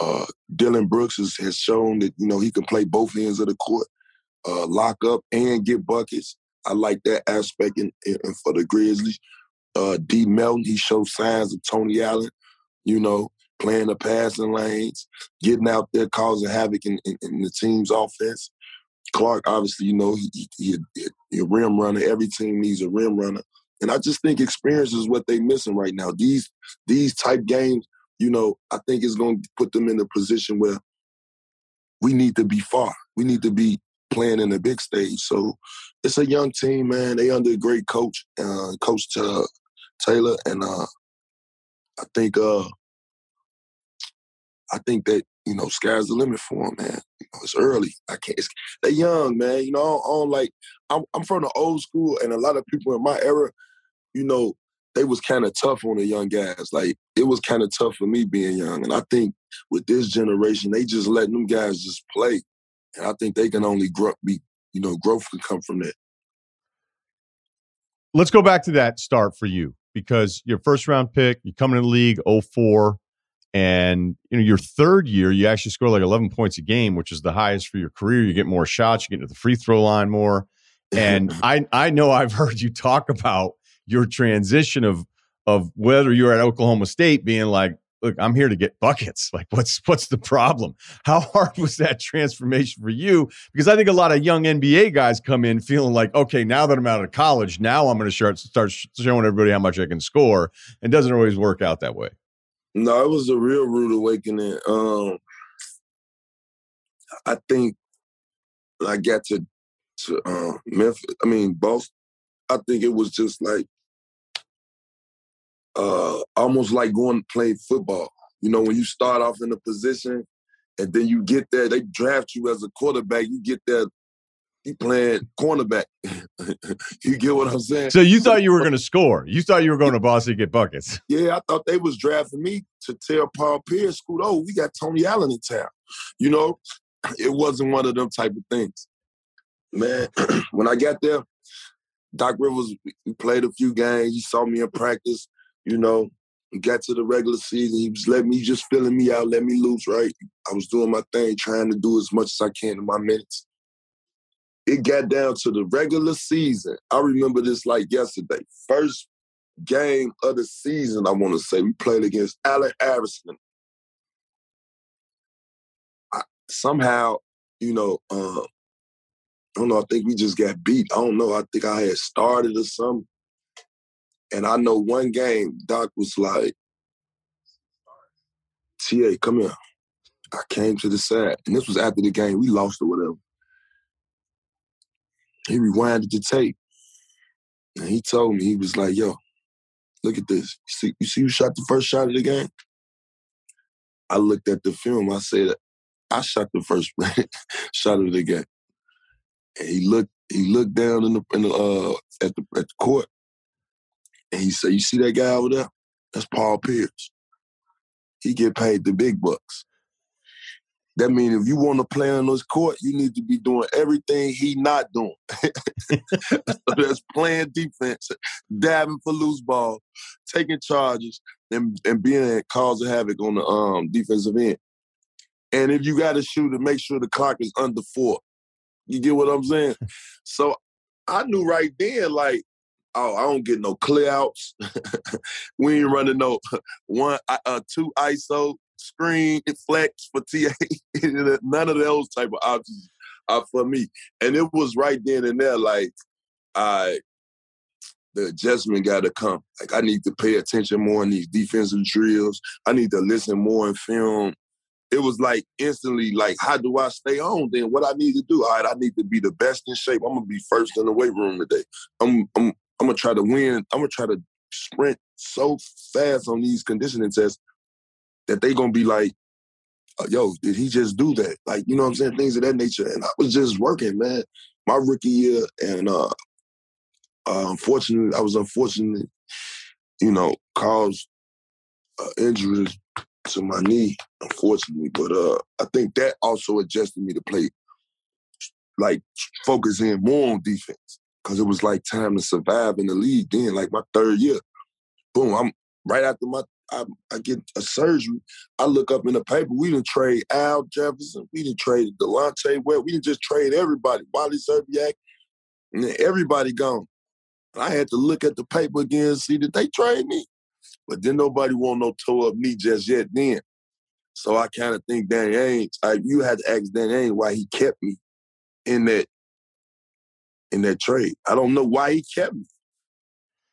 [0.00, 0.24] Uh,
[0.56, 3.54] Dillon Brooks has, has, shown that you know he can play both ends of the
[3.56, 3.86] court,
[4.48, 6.36] uh, lock up and get buckets.
[6.66, 7.92] I like that aspect in,
[8.42, 9.18] for the Grizzlies.
[9.76, 10.26] Uh, D.
[10.26, 12.30] Melton, he shows signs of Tony Allen,
[12.84, 15.06] you know, playing the passing lanes,
[15.42, 18.50] getting out there, causing havoc in, in, in the team's offense.
[19.12, 22.00] Clarke, obviously, you know, he, he, he, he a rim runner.
[22.02, 23.42] Every team needs a rim runner.
[23.80, 26.12] And I just think experience is what they're missing right now.
[26.14, 26.50] These
[26.86, 27.86] these type games
[28.20, 30.78] you know, I think it's going to put them in a position where
[32.02, 32.94] we need to be far.
[33.16, 33.80] We need to be
[34.10, 35.20] playing in the big stage.
[35.20, 35.54] So
[36.04, 37.16] it's a young team, man.
[37.16, 39.08] They under a great coach, uh, Coach
[40.06, 40.86] Taylor, and uh,
[41.98, 42.64] I think uh,
[44.72, 47.00] I think that you know sky's the limit for them, man.
[47.20, 47.94] You know, it's early.
[48.08, 48.38] I can't.
[48.38, 48.48] It's,
[48.82, 49.64] they're young, man.
[49.64, 50.50] You know, don't like.
[50.90, 53.50] I'm, I'm from the old school, and a lot of people in my era,
[54.12, 54.54] you know,
[54.94, 56.68] they was kind of tough on the young guys.
[56.72, 59.34] Like it was kind of tough for me being young, and I think
[59.70, 62.40] with this generation, they just letting them guys just play,
[62.96, 64.12] and I think they can only grow.
[64.24, 64.40] Be
[64.72, 65.94] you know, growth can come from that.
[68.14, 71.74] Let's go back to that start for you because your first round pick, you come
[71.74, 72.96] in the league 04,
[73.52, 77.10] and you know your third year, you actually score like 11 points a game, which
[77.10, 78.22] is the highest for your career.
[78.22, 80.46] You get more shots, you get to the free throw line more.
[80.92, 83.52] And I I know I've heard you talk about
[83.86, 85.04] your transition of
[85.46, 89.30] of whether you're at Oklahoma State being like, look, I'm here to get buckets.
[89.32, 90.74] Like, what's what's the problem?
[91.04, 93.28] How hard was that transformation for you?
[93.52, 96.66] Because I think a lot of young NBA guys come in feeling like, okay, now
[96.66, 99.78] that I'm out of college, now I'm going to start start showing everybody how much
[99.78, 100.50] I can score.
[100.82, 102.10] It doesn't always work out that way.
[102.74, 104.58] No, it was a real rude awakening.
[104.68, 105.18] Um,
[107.26, 107.76] I think
[108.86, 109.44] I got to
[110.06, 111.04] to uh, Memphis.
[111.22, 111.94] I mean, Boston.
[112.50, 113.66] I think it was just like
[115.76, 118.12] uh, almost like going to play football.
[118.40, 120.26] You know, when you start off in a position
[120.78, 123.26] and then you get there, they draft you as a quarterback.
[123.28, 123.86] You get there,
[124.64, 125.84] you playing cornerback.
[127.04, 127.90] you get what I'm saying?
[127.90, 129.24] So you thought you were going to score?
[129.28, 131.00] You thought you were going to Boston get buckets?
[131.08, 134.70] Yeah, I thought they was drafting me to tell Paul Pierce, "Scoot, oh, we got
[134.78, 135.68] Tony Allen in town."
[136.18, 136.58] You know,
[137.18, 138.88] it wasn't one of them type of things.
[139.72, 140.08] Man,
[140.52, 141.22] when I got there,
[142.14, 142.74] Doc Rivers,
[143.18, 144.14] played a few games.
[144.14, 145.28] He saw me in practice,
[145.64, 146.10] you know.
[146.52, 147.78] We got to the regular season.
[147.78, 150.12] He was letting me just filling me out, let me loose, right?
[150.50, 152.98] I was doing my thing, trying to do as much as I can in my
[152.98, 153.46] minutes.
[154.66, 156.76] It got down to the regular season.
[156.90, 158.40] I remember this like yesterday.
[158.68, 159.08] First
[159.64, 161.62] game of the season, I want to say.
[161.62, 163.36] We played against Allen Iverson.
[166.12, 167.18] I, somehow,
[167.60, 168.42] you know, uh,
[169.56, 170.86] I don't know, I think we just got beat.
[170.92, 171.32] I don't know.
[171.32, 173.06] I think I had started or something.
[174.32, 176.54] And I know one game, Doc was like,
[178.80, 179.54] TA, come here.
[180.32, 181.36] I came to the side.
[181.46, 182.38] And this was after the game.
[182.38, 183.14] We lost or whatever.
[185.48, 186.56] He rewinded the tape.
[187.76, 189.16] And he told me, he was like, yo,
[190.04, 190.58] look at this.
[190.66, 192.48] You see, you see who shot the first shot of the game?
[194.08, 195.12] I looked at the film.
[195.12, 195.54] I said,
[196.10, 196.92] I shot the first
[197.72, 198.44] shot of the game.
[199.58, 201.92] And he looked, he looked down in the, in the uh,
[202.24, 203.06] at the at the court,
[204.32, 205.68] and he said, "You see that guy over there?
[206.12, 207.10] That's Paul Pierce.
[208.22, 209.64] He get paid the big bucks.
[210.96, 213.68] That means if you want to play on this court, you need to be doing
[213.72, 215.14] everything he not doing.
[216.76, 218.10] That's playing defense,
[218.58, 219.80] dabbing for loose ball,
[220.26, 224.58] taking charges, and, and being a cause of havoc on the um, defensive end.
[225.52, 228.18] And if you got to shoot it, make sure the clock is under four.
[228.90, 229.76] You get what I'm saying?
[230.24, 230.56] so
[231.06, 232.42] I knew right then, like,
[232.94, 234.54] oh, I don't get no clear outs.
[235.58, 236.40] we ain't running no
[236.86, 240.52] one, uh, two ISO screen flex for TA.
[241.42, 242.90] None of those type of options
[243.28, 243.86] are for me.
[244.20, 245.92] And it was right then and there, like,
[246.56, 246.98] I
[248.14, 249.40] the adjustment got to come.
[249.60, 252.40] Like I need to pay attention more in these defensive drills.
[252.66, 254.34] I need to listen more in film
[254.90, 257.70] it was like instantly like, how do I stay on then?
[257.70, 258.44] What I need to do?
[258.44, 260.02] All right, I need to be the best in shape.
[260.04, 261.62] I'm gonna be first in the weight room today.
[262.00, 263.64] I'm I'm I'm gonna try to win.
[263.72, 264.20] I'm gonna try to
[264.52, 265.58] sprint so
[265.92, 267.38] fast on these conditioning tests
[268.26, 269.12] that they gonna be like,
[270.00, 271.36] uh, yo, did he just do that?
[271.46, 272.16] Like, you know what I'm saying?
[272.16, 272.88] Things of that nature.
[272.88, 274.22] And I was just working, man.
[274.66, 276.10] My rookie year, and uh,
[277.26, 279.08] uh unfortunately, I was unfortunate,
[280.00, 281.06] you know, caused
[282.00, 282.76] uh, injuries
[283.28, 284.90] to my knee, unfortunately.
[284.90, 287.50] But uh, I think that also adjusted me to play,
[288.78, 289.02] like
[289.44, 293.30] focus in more on defense because it was like time to survive in the league.
[293.30, 294.38] Then, like my third year,
[295.14, 295.52] boom, I'm
[295.84, 298.20] right after my I, I, get a surgery.
[298.58, 299.50] I look up in the paper.
[299.52, 301.28] We didn't trade Al Jefferson.
[301.32, 302.84] We didn't trade Delonte West.
[302.84, 304.04] We didn't just trade everybody.
[304.14, 304.92] Wally Szczerbiak,
[305.72, 306.86] and everybody gone.
[307.56, 310.24] I had to look at the paper again and see that they trade me.
[310.90, 313.40] But then nobody want no toe up me just yet then.
[314.12, 317.32] So I kind of think Danny Ainge, I, you had to ask Danny Ainge why
[317.32, 317.96] he kept me
[318.66, 319.06] in that
[320.50, 321.14] in that trade.
[321.28, 322.44] I don't know why he kept me.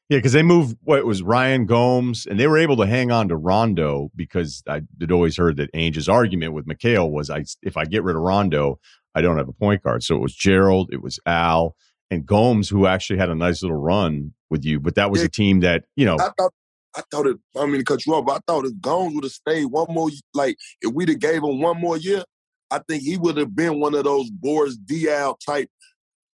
[0.09, 3.27] Yeah, because they moved what was Ryan Gomes, and they were able to hang on
[3.27, 7.77] to Rondo because I had always heard that Ainge's argument with McHale was, I if
[7.77, 8.79] I get rid of Rondo,
[9.13, 10.01] I don't have a point guard.
[10.03, 11.75] So it was Gerald, it was Al,
[12.09, 14.79] and Gomes, who actually had a nice little run with you.
[14.79, 16.15] But that was yeah, a team that you know.
[16.15, 16.53] I thought
[16.97, 17.37] I thought it.
[17.55, 19.85] I mean, to cut you off, but I thought if Gomes would have stayed one
[19.89, 22.23] more, like if we'd have gave him one more year,
[22.71, 25.69] I think he would have been one of those Boris Diaw type.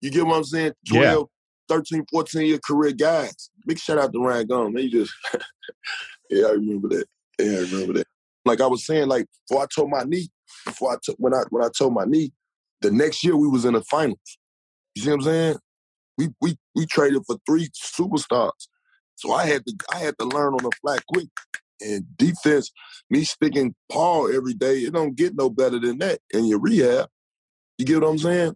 [0.02, 0.74] You get what I'm saying?
[0.90, 1.76] 12, yeah.
[1.76, 3.50] 13, 14 year career guys.
[3.66, 4.82] Big shout out to Ryan Gomes.
[4.82, 5.14] He just,
[6.30, 7.06] yeah, I remember that.
[7.40, 8.08] Yeah, I remember that.
[8.44, 10.28] Like I was saying, like before I told my knee,
[10.66, 12.34] before I took when I when I told my knee,
[12.82, 14.38] the next year we was in the finals.
[14.96, 15.56] You see what I'm saying?
[16.18, 18.68] We we we traded for three superstars.
[19.20, 21.28] So I had to I had to learn on the fly quick.
[21.82, 22.72] And defense,
[23.10, 27.08] me sticking Paul every day, it don't get no better than that in your rehab.
[27.78, 28.56] You get what I'm saying?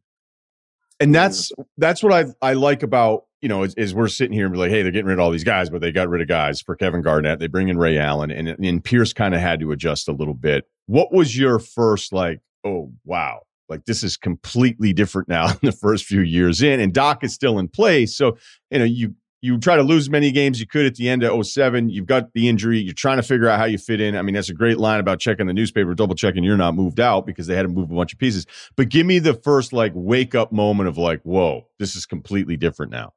[1.00, 4.46] And that's that's what I I like about you know is, is, we're sitting here
[4.46, 6.22] and be like, hey, they're getting rid of all these guys, but they got rid
[6.22, 7.40] of guys for Kevin Garnett.
[7.40, 10.34] They bring in Ray Allen, and and Pierce kind of had to adjust a little
[10.34, 10.66] bit.
[10.88, 12.40] What was your first like?
[12.64, 16.94] Oh wow, like this is completely different now in the first few years in, and
[16.94, 18.16] Doc is still in place.
[18.16, 18.38] So
[18.70, 21.22] you know you you try to lose as many games you could at the end
[21.22, 21.90] of 07.
[21.90, 22.80] You've got the injury.
[22.80, 24.16] You're trying to figure out how you fit in.
[24.16, 27.02] I mean, that's a great line about checking the newspaper, double checking you're not moved
[27.02, 28.46] out because they had to move a bunch of pieces.
[28.78, 32.56] But give me the first like wake up moment of like, whoa, this is completely
[32.56, 33.12] different now.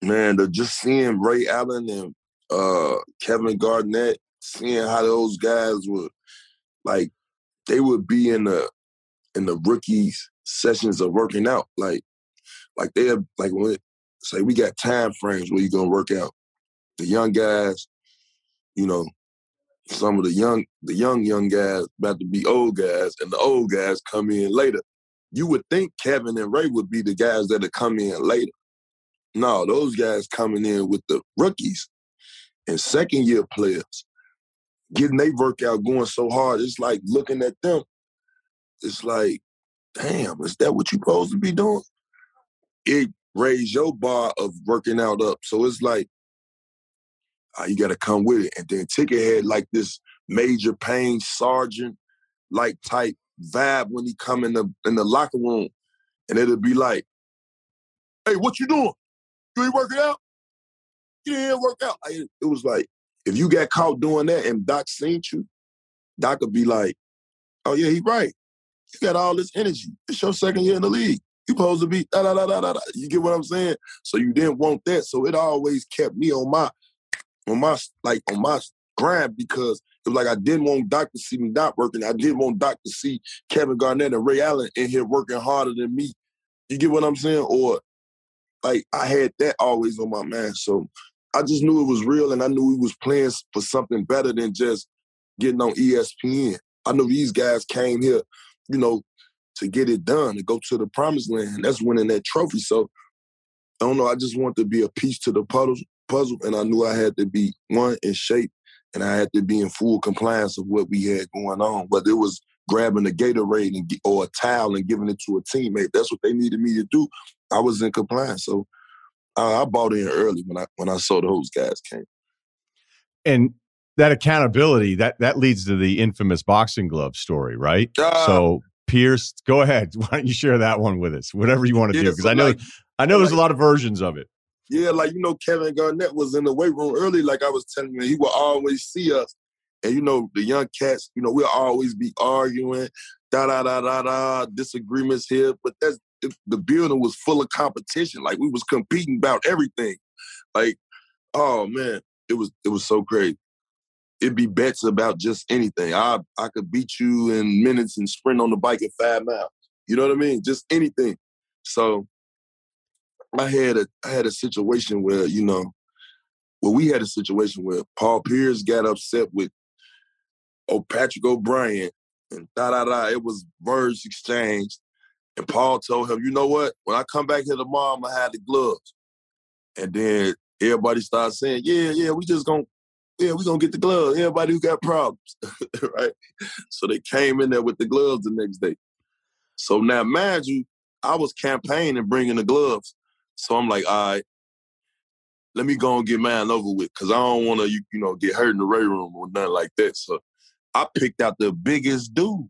[0.00, 2.14] Man, the, just seeing Ray Allen and
[2.50, 6.10] uh, Kevin Garnett, seeing how those guys would
[6.86, 7.10] like,
[7.66, 8.70] they would be in the
[9.34, 12.02] in the rookies sessions of working out, like
[12.78, 13.76] like they have like when
[14.26, 16.32] say we got time frames where you're gonna work out.
[16.98, 17.88] The young guys,
[18.74, 19.06] you know,
[19.88, 23.38] some of the young the young young guys about to be old guys, and the
[23.38, 24.82] old guys come in later.
[25.32, 28.52] You would think Kevin and Ray would be the guys that come in later.
[29.34, 31.88] No, those guys coming in with the rookies
[32.66, 34.06] and second year players,
[34.94, 36.60] getting their workout going so hard.
[36.60, 37.82] It's like looking at them.
[38.82, 39.40] It's like,
[39.94, 41.82] damn, is that what you're supposed to be doing?
[42.84, 45.38] It raised your bar of working out up.
[45.42, 46.08] So it's like,
[47.58, 48.54] uh, you got to come with it.
[48.58, 51.96] And then Ticket had like this major pain sergeant
[52.50, 53.16] like type
[53.52, 55.68] vibe when he come in the in the locker room,
[56.28, 57.04] and it'll be like,
[58.24, 58.92] "Hey, what you doing?
[59.56, 60.18] You ain't working out?
[61.24, 62.86] You didn't work out." I, it was like
[63.24, 65.46] if you got caught doing that and Doc seen you,
[66.18, 66.96] Doc would be like,
[67.64, 68.32] "Oh yeah, he right.
[68.94, 69.88] You got all this energy.
[70.08, 71.20] It's your second year in the league.
[71.48, 72.80] You supposed to be da da da da da.
[72.94, 73.76] You get what I'm saying?
[74.02, 75.04] So you didn't want that.
[75.04, 76.70] So it always kept me on my
[77.48, 78.60] on my like on my
[78.96, 82.04] grind because it was like I didn't want see me not working.
[82.04, 85.94] I didn't want to see Kevin Garnett and Ray Allen in here working harder than
[85.94, 86.12] me.
[86.68, 87.46] You get what I'm saying?
[87.48, 87.80] Or
[88.62, 90.56] like I had that always on my mind.
[90.56, 90.88] So
[91.34, 94.32] I just knew it was real and I knew he was playing for something better
[94.32, 94.88] than just
[95.38, 96.58] getting on ESPN.
[96.86, 98.22] I know these guys came here,
[98.68, 99.02] you know,
[99.56, 101.64] to get it done, to go to the promised land.
[101.64, 102.58] That's winning that trophy.
[102.58, 102.88] So
[103.80, 104.06] I don't know.
[104.06, 105.76] I just want to be a piece to the puzzle,
[106.08, 108.50] puzzle, and I knew I had to be one in shape,
[108.94, 111.86] and I had to be in full compliance of what we had going on.
[111.88, 115.42] Whether it was grabbing a Gatorade and, or a towel and giving it to a
[115.42, 117.06] teammate, that's what they needed me to do.
[117.52, 118.66] I was in compliance, so
[119.36, 122.04] I, I bought in early when I when I saw those guys came.
[123.24, 123.54] And
[123.96, 127.90] that accountability that that leads to the infamous boxing glove story, right?
[127.98, 129.92] Uh, so Pierce, go ahead.
[129.96, 131.34] Why don't you share that one with us?
[131.34, 132.60] Whatever you want to yeah, do, because so I know like,
[132.98, 134.28] I know there's like, a lot of versions of it.
[134.68, 137.22] Yeah, like you know, Kevin Garnett was in the weight room early.
[137.22, 139.34] Like I was telling you, he would always see us,
[139.84, 141.10] and you know, the young cats.
[141.14, 142.88] You know, we'll always be arguing,
[143.30, 145.54] da da da da da, disagreements here.
[145.62, 145.98] But that's
[146.46, 148.22] the building was full of competition.
[148.22, 149.96] Like we was competing about everything.
[150.54, 150.78] Like,
[151.34, 153.38] oh man, it was it was so crazy
[154.20, 155.94] it'd be bets about just anything.
[155.94, 159.50] I I could beat you in minutes and sprint on the bike at five miles.
[159.86, 160.42] You know what I mean?
[160.42, 161.16] Just anything.
[161.64, 162.06] So
[163.38, 165.72] I had a I had a situation where, you know,
[166.62, 169.50] well, we had a situation where Paul Pierce got upset with
[170.68, 171.92] oh Patrick O'Bryant
[172.30, 173.08] and da da da.
[173.08, 174.80] It was words exchanged.
[175.36, 176.72] And Paul told him, you know what?
[176.84, 178.94] When I come back here tomorrow, I'm gonna have the gloves.
[179.78, 182.64] And then everybody started saying, yeah, yeah, we just gonna
[183.18, 184.18] yeah, we're gonna get the gloves.
[184.18, 185.36] Everybody who got problems,
[185.96, 186.12] right?
[186.70, 188.76] So they came in there with the gloves the next day.
[189.56, 190.64] So now, mind you,
[191.02, 192.94] I was campaigning bringing the gloves.
[193.36, 194.24] So I'm like, all right,
[195.54, 198.00] let me go and get mine over with, cause I don't want to, you, you
[198.00, 199.96] know, get hurt in the ray room or nothing like that.
[199.96, 200.18] So
[200.74, 202.48] I picked out the biggest dude.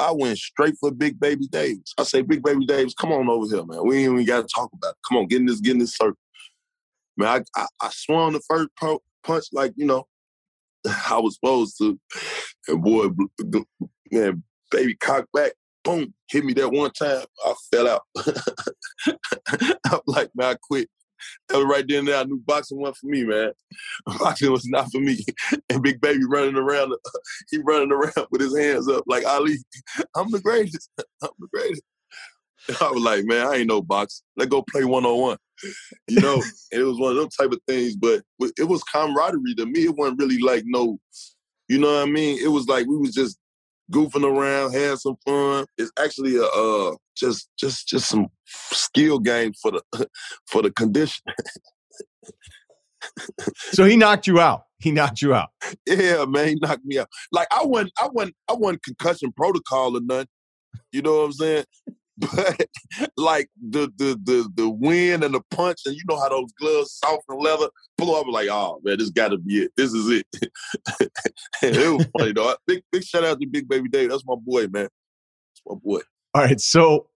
[0.00, 1.94] I went straight for Big Baby Davis.
[1.98, 3.84] I say, Big Baby Davis, come on over here, man.
[3.84, 4.98] We ain't even got to talk about it.
[5.08, 6.18] Come on, get in this, get in this circle.
[7.16, 10.06] Man, I, I, I swung the first pro, punch like you know
[11.10, 11.98] I was supposed to.
[12.68, 13.08] And boy,
[14.10, 15.52] man, baby cock back,
[15.84, 17.24] boom, hit me that one time.
[17.44, 18.02] I fell out.
[19.90, 20.88] I'm like, man, I quit.
[21.48, 22.16] That was right then and there.
[22.16, 23.50] I knew boxing wasn't for me, man.
[24.20, 25.24] Boxing was not for me.
[25.68, 26.94] And Big Baby running around,
[27.50, 29.56] he running around with his hands up like Ali.
[30.16, 30.90] I'm the greatest.
[31.22, 31.82] I'm the greatest.
[32.80, 34.22] I was like, man, I ain't no box.
[34.36, 35.38] Let's go play one on one.
[36.08, 38.22] You know, it was one of those type of things, but
[38.56, 39.84] it was camaraderie to me.
[39.84, 40.98] It wasn't really like no,
[41.68, 42.38] you know what I mean?
[42.42, 43.38] It was like we was just
[43.92, 45.66] goofing around, had some fun.
[45.76, 50.08] It's actually a uh, just just just some skill game for the
[50.46, 51.24] for the condition.
[53.72, 54.62] so he knocked you out.
[54.80, 55.48] He knocked you out.
[55.86, 57.08] Yeah, man, he knocked me out.
[57.32, 60.28] Like I wasn't, I wasn't, I wasn't concussion protocol or nothing.
[60.92, 61.64] You know what I'm saying?
[62.18, 62.66] But
[63.16, 66.92] like the the the the wind and the punch, and you know how those gloves,
[66.92, 69.72] soft and leather, pull up like, oh man, this got to be it.
[69.76, 70.26] This is it.
[71.62, 72.56] it was funny though.
[72.66, 74.10] Big big shout out to Big Baby Dave.
[74.10, 74.88] That's my boy, man.
[74.88, 76.00] That's my boy.
[76.34, 77.08] All right, so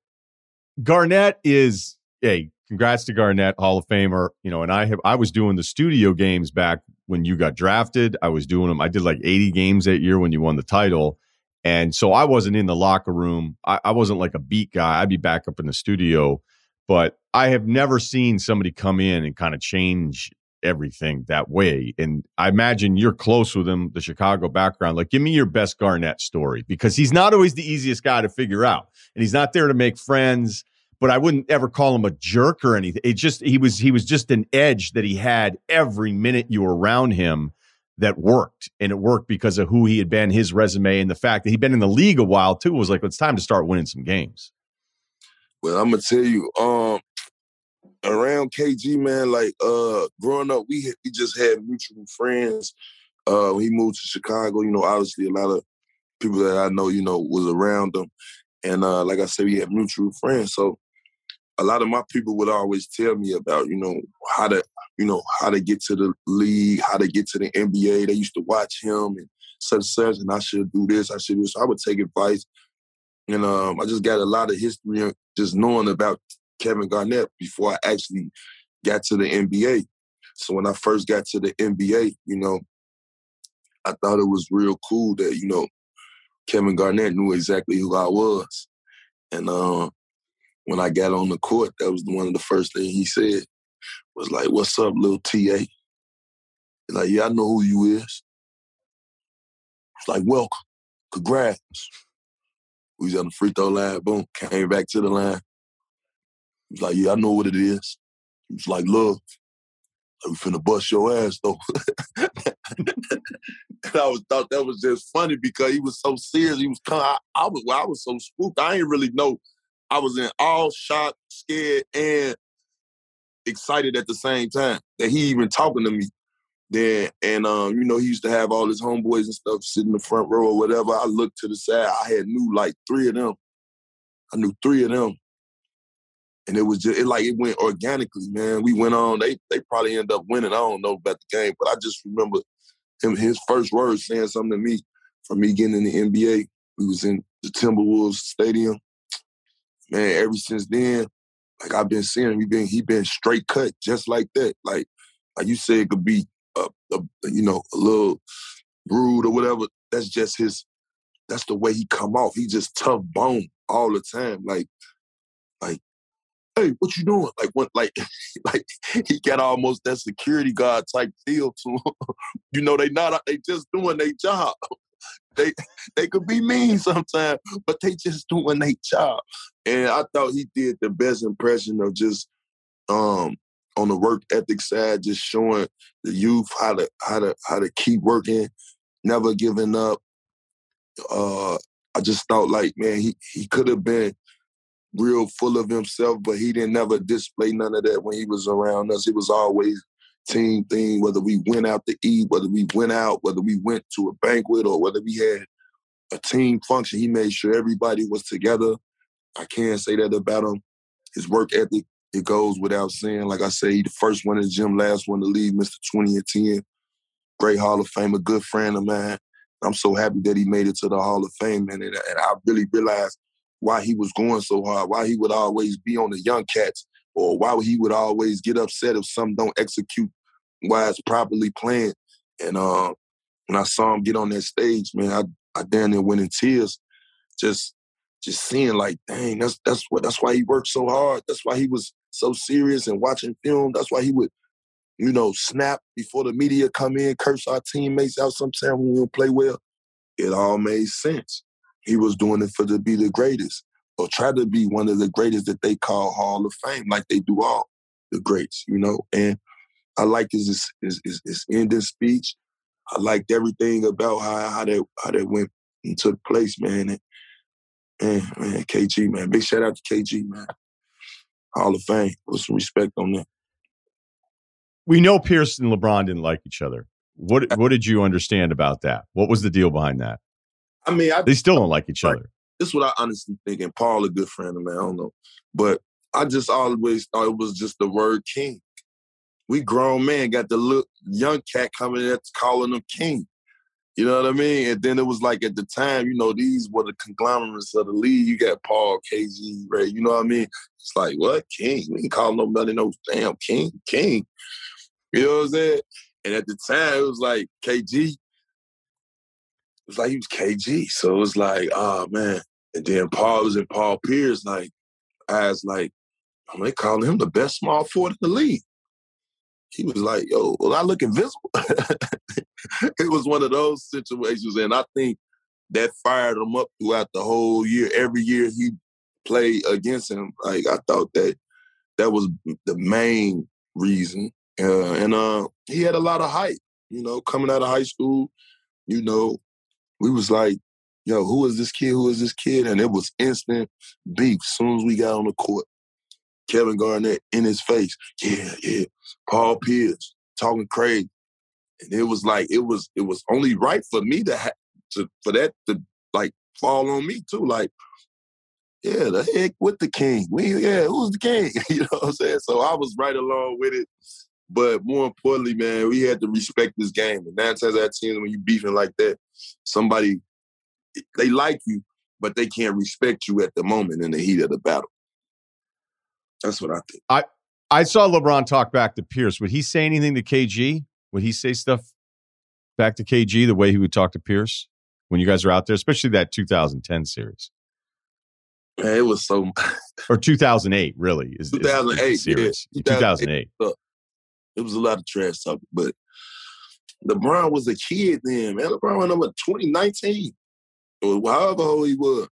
[0.83, 4.31] Garnett is hey, congrats to Garnett, Hall of Famer.
[4.43, 7.55] You know, and I have I was doing the studio games back when you got
[7.57, 8.17] drafted.
[8.23, 8.81] I was doing them.
[8.81, 11.19] I did like 80 games that year when you won the title.
[11.65, 13.57] And so I wasn't in the locker room.
[13.65, 15.01] I, I, wasn't like a beat guy.
[15.01, 16.41] I'd be back up in the studio.
[16.89, 20.31] But I have never seen somebody come in and kind of change
[20.63, 21.95] everything that way.
[21.99, 24.97] And I imagine you're close with him, the Chicago background.
[24.97, 28.29] Like, give me your best Garnett story because he's not always the easiest guy to
[28.29, 28.89] figure out.
[29.15, 30.65] And he's not there to make friends,
[31.01, 33.01] but I wouldn't ever call him a jerk or anything.
[33.05, 36.63] It just he was he was just an edge that he had every minute you
[36.63, 37.53] were around him
[37.99, 38.71] that worked.
[38.81, 41.51] And it worked because of who he had been, his resume, and the fact that
[41.51, 43.87] he'd been in the league a while too was like, it's time to start winning
[43.87, 44.53] some games.
[45.63, 47.01] Well, I'm gonna tell you, um,
[48.05, 52.75] around KG, man, like uh growing up, we we just had mutual friends.
[53.27, 55.65] Uh he moved to Chicago, you know, obviously a lot of
[56.21, 58.11] people that I know, you know, was around him.
[58.65, 60.55] And uh like I said, we had mutual friends.
[60.55, 60.79] So
[61.59, 64.01] a lot of my people would always tell me about, you know,
[64.35, 64.63] how to,
[64.99, 68.07] you know, how to get to the league, how to get to the NBA.
[68.07, 69.29] They used to watch him and
[69.59, 71.53] such such, and I should do this, I should do this.
[71.53, 72.45] So I would take advice.
[73.29, 76.21] And um, I just got a lot of history just knowing about
[76.59, 78.31] Kevin Garnett before I actually
[78.85, 79.87] got to the NBA.
[80.35, 82.61] So when I first got to the NBA, you know,
[83.85, 85.67] I thought it was real cool that, you know,
[86.47, 88.69] Kevin Garnett knew exactly who I was.
[89.31, 89.91] And uh,
[90.65, 93.45] when I got on the court, that was one of the first things he said
[94.15, 95.65] was like, what's up, little TA?
[96.91, 98.23] like, yeah, I know who you is.
[99.99, 100.59] It's like, welcome,
[101.11, 101.61] congrats.
[102.99, 105.41] We was on the free throw line, boom, came back to the line.
[106.69, 107.99] He was like, yeah, I know what it is.
[108.49, 109.19] He was like, love.
[110.29, 111.59] We finna bust your ass though.
[112.17, 112.29] and
[113.95, 116.59] I was thought that was just funny because he was so serious.
[116.59, 118.61] He was kind I, I was I was so spooked.
[118.61, 119.41] I didn't really know.
[119.93, 122.35] I was in all shock, scared, and
[123.45, 126.07] excited at the same time that he even talking to me.
[126.71, 129.89] Then and um, you know, he used to have all his homeboys and stuff sitting
[129.89, 130.93] in the front row or whatever.
[130.93, 131.93] I looked to the side.
[132.03, 133.35] I had knew like three of them.
[134.33, 135.19] I knew three of them.
[136.49, 138.63] And it was just it like it went organically, man.
[138.63, 139.19] We went on.
[139.19, 140.55] They they probably end up winning.
[140.55, 142.39] I don't know about the game, but I just remember
[143.03, 144.79] him his first words saying something to me
[145.25, 146.47] from me getting in the NBA.
[146.79, 148.79] We was in the Timberwolves stadium.
[149.93, 151.07] Man, ever since then,
[151.61, 154.55] like I've been seeing him, he been he been straight cut just like that.
[154.65, 154.87] Like
[155.37, 156.27] like you said, it could be
[156.57, 158.19] a, a, you know a little
[158.89, 159.67] rude or whatever.
[159.91, 160.65] That's just his.
[161.29, 162.35] That's the way he come off.
[162.35, 164.43] He just tough bone all the time.
[164.47, 164.67] Like
[165.61, 165.81] like
[166.57, 167.31] hey, what you doing?
[167.39, 167.93] Like what like
[168.47, 168.65] like
[169.09, 171.93] he got almost that security guard type feel to him.
[172.53, 174.55] you know, they not they just doing their job.
[175.37, 175.53] They
[175.97, 179.21] they could be mean sometimes, but they just doing their job.
[179.65, 182.29] And I thought he did the best impression of just
[182.89, 183.37] um
[183.77, 185.67] on the work ethic side, just showing
[186.05, 188.49] the youth how to how to how to keep working,
[189.05, 190.01] never giving up.
[191.11, 191.57] Uh,
[191.95, 194.15] I just thought like, man, he he could have been
[194.95, 198.47] real full of himself, but he didn't never display none of that when he was
[198.47, 199.05] around us.
[199.05, 199.83] He was always
[200.29, 203.85] team thing, whether we went out to eat, whether we went out, whether we went
[203.97, 205.45] to a banquet or whether we had
[206.13, 206.99] a team function.
[206.99, 208.75] He made sure everybody was together.
[209.37, 210.63] I can't say that about him.
[211.15, 213.27] His work ethic it goes without saying.
[213.27, 215.77] Like I say, he the first one in the gym, last one to leave, Mr.
[215.93, 216.63] 20 and 10.
[217.41, 219.19] Great Hall of Fame, a good friend of mine.
[219.65, 221.83] I'm so happy that he made it to the Hall of Fame, man.
[221.83, 223.19] And, and I really realized
[223.61, 226.87] why he was going so hard, why he would always be on the young cats,
[227.15, 230.11] or why he would always get upset if some don't execute
[230.63, 231.95] why it's properly planned.
[232.43, 232.95] And uh,
[233.47, 236.29] when I saw him get on that stage, man, I, I damn near went in
[236.29, 236.79] tears.
[237.39, 237.75] Just
[238.23, 241.23] just seeing like, dang, that's that's what that's why he worked so hard.
[241.27, 243.73] That's why he was so serious and watching film.
[243.75, 244.31] That's why he would,
[244.99, 248.97] you know, snap before the media come in, curse our teammates out sometimes when we
[248.97, 249.59] don't play well.
[250.19, 251.43] It all made sense.
[251.83, 253.65] He was doing it for to be the greatest
[253.99, 257.05] or try to be one of the greatest that they call Hall of Fame, like
[257.09, 257.69] they do all
[258.11, 259.01] the greats, you know.
[259.13, 259.39] And
[259.99, 262.35] I liked his his his, his ending speech.
[262.91, 265.51] I liked everything about how how that how that went
[265.85, 266.91] and took place, man.
[266.91, 267.01] And,
[268.01, 270.47] man, man, KG, man, big shout out to KG, man.
[271.55, 272.15] Hall of Fame.
[272.29, 273.27] Put some respect on that.
[274.87, 276.87] We know Pierce and LeBron didn't like each other.
[277.17, 279.05] What what did you understand about that?
[279.13, 280.19] What was the deal behind that?
[280.87, 282.31] I mean, I, they still don't like each other.
[282.63, 283.61] This is what I honestly think.
[283.61, 285.13] And Paul, a good friend of mine, I don't know,
[285.53, 285.81] but
[286.15, 288.61] I just always thought it was just the word king.
[289.49, 293.27] We grown men got the look young cat coming at calling him king.
[293.97, 294.69] You know what I mean?
[294.69, 297.87] And then it was like at the time, you know, these were the conglomerates of
[297.87, 298.29] the league.
[298.29, 299.87] You got Paul, KG, Ray.
[299.87, 300.47] You know what I mean?
[300.79, 301.45] It's like, what?
[301.51, 301.85] King?
[301.91, 303.73] We ain't call nobody no damn king.
[303.89, 304.25] King.
[305.13, 305.81] You know what I'm saying?
[306.27, 308.11] And at the time, it was like KG.
[308.11, 308.19] It
[309.89, 310.89] was like he was KG.
[310.89, 312.41] So it was like, oh man.
[312.75, 314.45] And then Paul was in Paul Pierce.
[314.45, 314.71] Like,
[315.29, 315.93] I was like,
[316.53, 318.63] I'm mean, they calling him the best small forward in the league.
[319.71, 321.51] He was like, yo, well, I look invisible.
[321.57, 324.57] it was one of those situations.
[324.57, 325.19] And I think
[325.71, 327.89] that fired him up throughout the whole year.
[327.95, 328.71] Every year he
[329.25, 331.37] played against him, like I thought that
[331.97, 332.29] that was
[332.67, 334.31] the main reason.
[334.61, 336.59] Uh, and uh, he had a lot of hype,
[336.91, 338.31] you know, coming out of high school.
[338.87, 339.39] You know,
[340.01, 340.59] we was like,
[341.05, 341.91] yo, who is this kid?
[341.91, 342.67] Who is this kid?
[342.67, 343.69] And it was instant
[344.13, 345.67] beef as soon as we got on the court.
[346.49, 347.97] Kevin Garnett in his face.
[348.23, 348.85] Yeah, yeah.
[349.31, 351.09] Paul Pierce talking crazy.
[351.81, 354.53] And it was like it was it was only right for me to have
[354.93, 355.81] to for that to
[356.13, 357.47] like fall on me too.
[357.47, 357.71] Like,
[358.83, 360.27] yeah, the heck with the king.
[360.31, 361.51] We yeah, who's the king?
[361.71, 362.41] you know what I'm saying?
[362.41, 363.89] So I was right along with it.
[364.51, 367.25] But more importantly, man, we had to respect this game.
[367.27, 369.19] And nine times out of ten, when you beefing like that,
[369.65, 370.21] somebody
[371.17, 371.83] they like you,
[372.21, 374.91] but they can't respect you at the moment in the heat of the battle.
[376.43, 377.03] That's what I think.
[377.09, 377.25] I
[377.71, 379.41] I saw LeBron talk back to Pierce.
[379.41, 380.85] Would he say anything to KG?
[381.13, 381.93] Would he say stuff
[382.77, 384.69] back to KG the way he would talk to Pierce
[385.09, 387.51] when you guys are out there, especially that 2010 series?
[388.79, 389.53] Man, it was so.
[390.09, 392.69] or 2008, really is 2008 is, series.
[392.73, 393.51] Yeah, 2008.
[393.61, 393.77] 2008.
[394.55, 395.95] It was a lot of trash talk, but
[397.09, 398.67] LeBron was a kid then, man.
[398.67, 400.33] LeBron went number 2019,
[401.03, 402.29] or however old he was.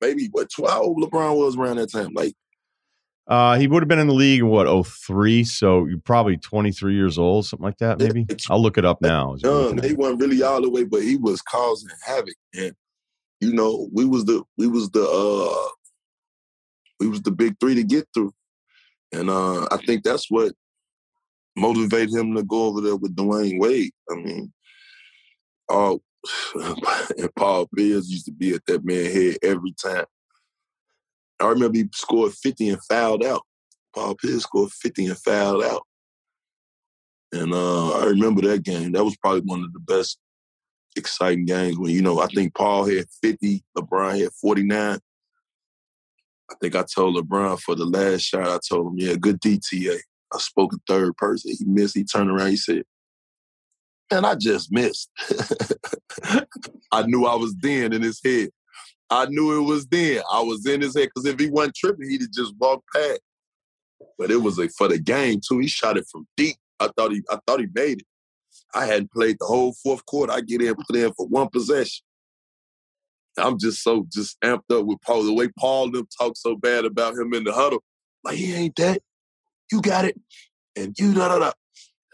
[0.00, 0.50] Maybe what?
[0.58, 2.12] Old LeBron was around that time?
[2.14, 2.34] Like
[3.26, 5.44] uh, he would have been in the league in what, 03?
[5.44, 8.26] So you're probably 23 years old, something like that, maybe?
[8.50, 9.36] I'll look it up now.
[9.36, 12.34] Young, he wasn't really all the way, but he was causing havoc.
[12.54, 12.72] And,
[13.40, 15.68] you know, we was the we was the uh
[17.00, 18.32] we was the big three to get through.
[19.12, 20.52] And uh I think that's what
[21.56, 23.92] motivated him to go over there with Dwyane Wade.
[24.10, 24.52] I mean,
[25.70, 26.00] oh
[26.54, 30.06] and Paul Pierce used to be at that man head every time.
[31.40, 33.42] I remember he scored 50 and fouled out.
[33.94, 35.82] Paul Pierce scored 50 and fouled out.
[37.32, 38.92] And uh, I remember that game.
[38.92, 40.18] That was probably one of the best
[40.96, 44.98] exciting games when, you know, I think Paul had 50, LeBron had 49.
[46.50, 49.98] I think I told LeBron for the last shot, I told him, yeah, good DTA.
[50.32, 51.52] I spoke in third person.
[51.58, 51.96] He missed.
[51.96, 52.50] He turned around.
[52.50, 52.84] He said,
[54.10, 55.10] man, I just missed.
[56.92, 58.50] I knew I was then in his head.
[59.10, 60.22] I knew it was then.
[60.32, 63.20] I was in his head because if he wasn't tripping, he'd have just walked past.
[64.18, 65.58] But it was a, for the game too.
[65.58, 66.56] He shot it from deep.
[66.80, 68.06] I thought he I thought he made it.
[68.74, 70.32] I hadn't played the whole fourth quarter.
[70.32, 72.04] I get in, put in for one possession.
[73.36, 75.24] I'm just so just amped up with Paul.
[75.24, 77.82] The way Paul them talk so bad about him in the huddle,
[78.22, 79.00] like he ain't that.
[79.72, 80.20] You got it,
[80.76, 81.52] and you da da da.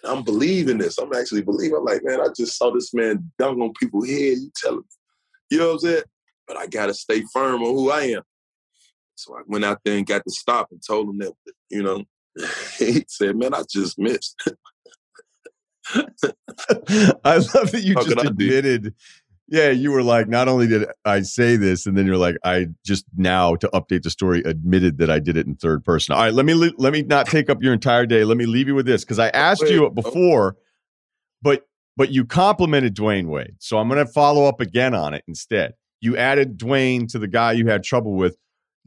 [0.03, 0.99] And I'm believing this.
[0.99, 1.77] I'm actually believing.
[1.77, 4.35] I'm like, man, I just saw this man dunk on people here.
[4.35, 4.85] You tell him,
[5.51, 6.03] you know what I'm saying?
[6.51, 8.23] but I got to stay firm on who I am.
[9.15, 11.33] So I went out there and got to stop and told him that,
[11.71, 12.03] you know,
[12.79, 14.35] he said, man, I just missed.
[15.95, 16.03] I
[17.37, 18.95] love that you How just admitted.
[19.51, 22.69] Yeah, you were like, not only did I say this, and then you're like, I
[22.85, 26.15] just now to update the story admitted that I did it in third person.
[26.15, 28.25] All right, let me let me not take up your entire day.
[28.25, 29.91] Let me leave you with this because I oh, asked Wait, you oh.
[29.91, 30.57] before,
[31.43, 35.25] but but you complimented Dwyane Wade, so I'm going to follow up again on it
[35.27, 38.37] instead you added Dwyane to the guy you had trouble with.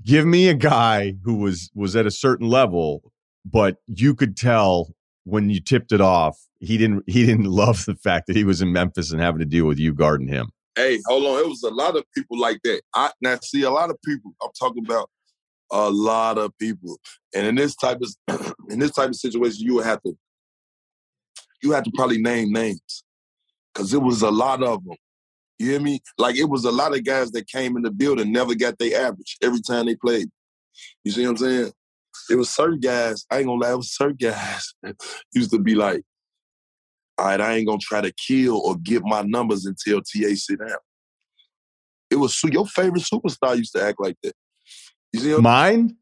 [0.04, 3.12] Give me a guy who was was at a certain level,
[3.46, 4.94] but you could tell
[5.24, 8.62] when you tipped it off, he didn't he didn't love the fact that he was
[8.62, 10.50] in Memphis and having to deal with you guarding him.
[10.76, 11.40] Hey, hold on.
[11.40, 12.82] It was a lot of people like that.
[12.96, 14.32] I now see a lot of people.
[14.42, 15.10] I'm talking about
[15.72, 17.00] a lot of people.
[17.36, 20.18] And in this type of in this type of situation, you would have to
[21.62, 23.04] you have to probably name names.
[23.74, 24.96] Cause it was a lot of them
[25.60, 26.02] you hear me?
[26.18, 29.06] Like it was a lot of guys that came in the building, never got their
[29.06, 30.28] average every time they played.
[31.04, 31.72] You see what I'm saying?
[32.30, 34.74] It was certain guys, I ain't gonna lie, it was certain guys
[35.34, 36.04] used to be like,
[37.18, 40.60] all right, I ain't gonna try to kill or get my numbers until TA sit
[40.60, 40.78] down.
[42.10, 44.34] It was your favorite superstar used to act like that.
[45.12, 45.98] You see Mine?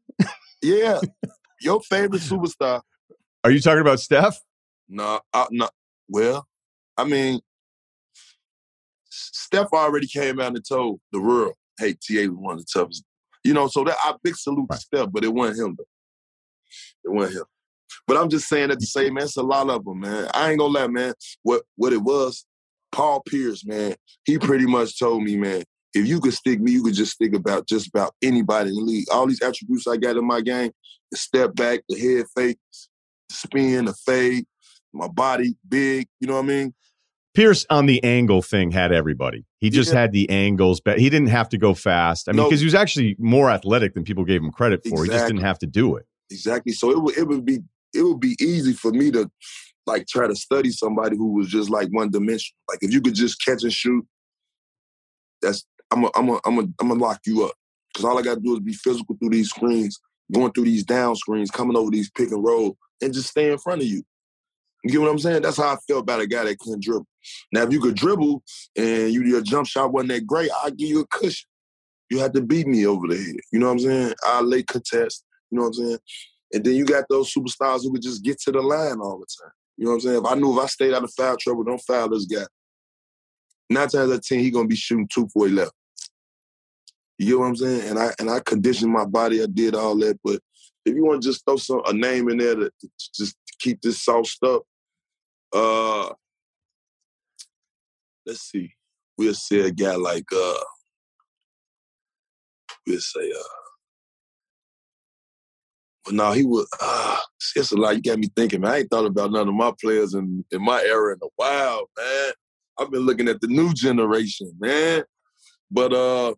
[0.62, 1.00] Yeah.
[1.60, 2.82] your favorite superstar.
[3.44, 4.38] Are you talking about Steph?
[4.88, 5.68] No, nah, no.
[6.08, 6.46] Well,
[6.96, 7.40] I mean,
[9.08, 13.04] Steph already came out and told the world, hey, TA was one of the toughest.
[13.44, 14.78] You know, so that I big salute right.
[14.78, 15.84] to Steph, but it wasn't him though.
[17.04, 17.44] It wasn't him.
[18.06, 20.28] But I'm just saying that the same man, it's a lot of them, man.
[20.34, 21.14] I ain't gonna lie, man.
[21.42, 22.44] What what it was,
[22.90, 23.94] Paul Pierce, man,
[24.24, 25.62] he pretty much told me, man,
[25.94, 28.82] if you could stick me, you could just stick about just about anybody in the
[28.82, 29.06] league.
[29.12, 30.72] All these attributes I got in my game,
[31.10, 32.58] the step back, the head fake,
[33.28, 34.44] the spin, the fade,
[34.92, 36.74] my body big, you know what I mean?
[37.34, 39.46] Pierce on the angle thing had everybody.
[39.58, 40.00] He just yeah.
[40.00, 42.28] had the angles, but he didn't have to go fast.
[42.28, 42.62] I mean, because no.
[42.62, 45.04] he was actually more athletic than people gave him credit for.
[45.04, 45.06] Exactly.
[45.06, 46.04] He just didn't have to do it.
[46.32, 46.72] Exactly.
[46.72, 47.60] So it would it would be
[47.94, 49.30] it would be easy for me to
[49.86, 52.56] like try to study somebody who was just like one dimensional.
[52.68, 54.06] Like if you could just catch and shoot,
[55.40, 57.52] that's I'm a, I'm a, I'm a, I'm gonna lock you up.
[57.94, 60.00] Cause all I gotta do is be physical through these screens,
[60.32, 63.58] going through these down screens, coming over these pick and roll, and just stay in
[63.58, 64.02] front of you.
[64.84, 65.42] You get what I'm saying?
[65.42, 67.06] That's how I feel about a guy that couldn't dribble.
[67.52, 68.42] Now, if you could dribble
[68.76, 71.48] and you, your jump shot wasn't that great, I'll give you a cushion.
[72.10, 73.36] You had to beat me over the head.
[73.52, 74.14] You know what I'm saying?
[74.24, 75.24] I lay contest.
[75.52, 75.98] You know what I'm saying?
[76.54, 79.26] And then you got those superstars who could just get to the line all the
[79.40, 79.52] time.
[79.76, 80.18] You know what I'm saying?
[80.24, 82.44] If I knew if I stayed out of foul trouble, don't foul this guy.
[83.68, 85.72] Nine times out of ten, he gonna be shooting two for left.
[87.18, 87.88] You know what I'm saying?
[87.90, 89.42] And I and I conditioned my body.
[89.42, 90.18] I did all that.
[90.24, 90.40] But
[90.86, 93.80] if you want to just throw some a name in there to, to just keep
[93.82, 94.62] this sauced up,
[95.52, 96.12] uh,
[98.26, 98.72] let's see.
[99.18, 100.64] We'll say a guy like uh,
[102.86, 103.61] we'll say uh.
[106.04, 106.66] But no, he was.
[106.80, 107.18] Uh,
[107.54, 107.94] it's a lot.
[107.94, 108.72] You got me thinking, man.
[108.72, 111.88] I ain't thought about none of my players in, in my era in a while,
[111.96, 112.32] man.
[112.78, 115.04] I've been looking at the new generation, man.
[115.70, 116.34] But uh,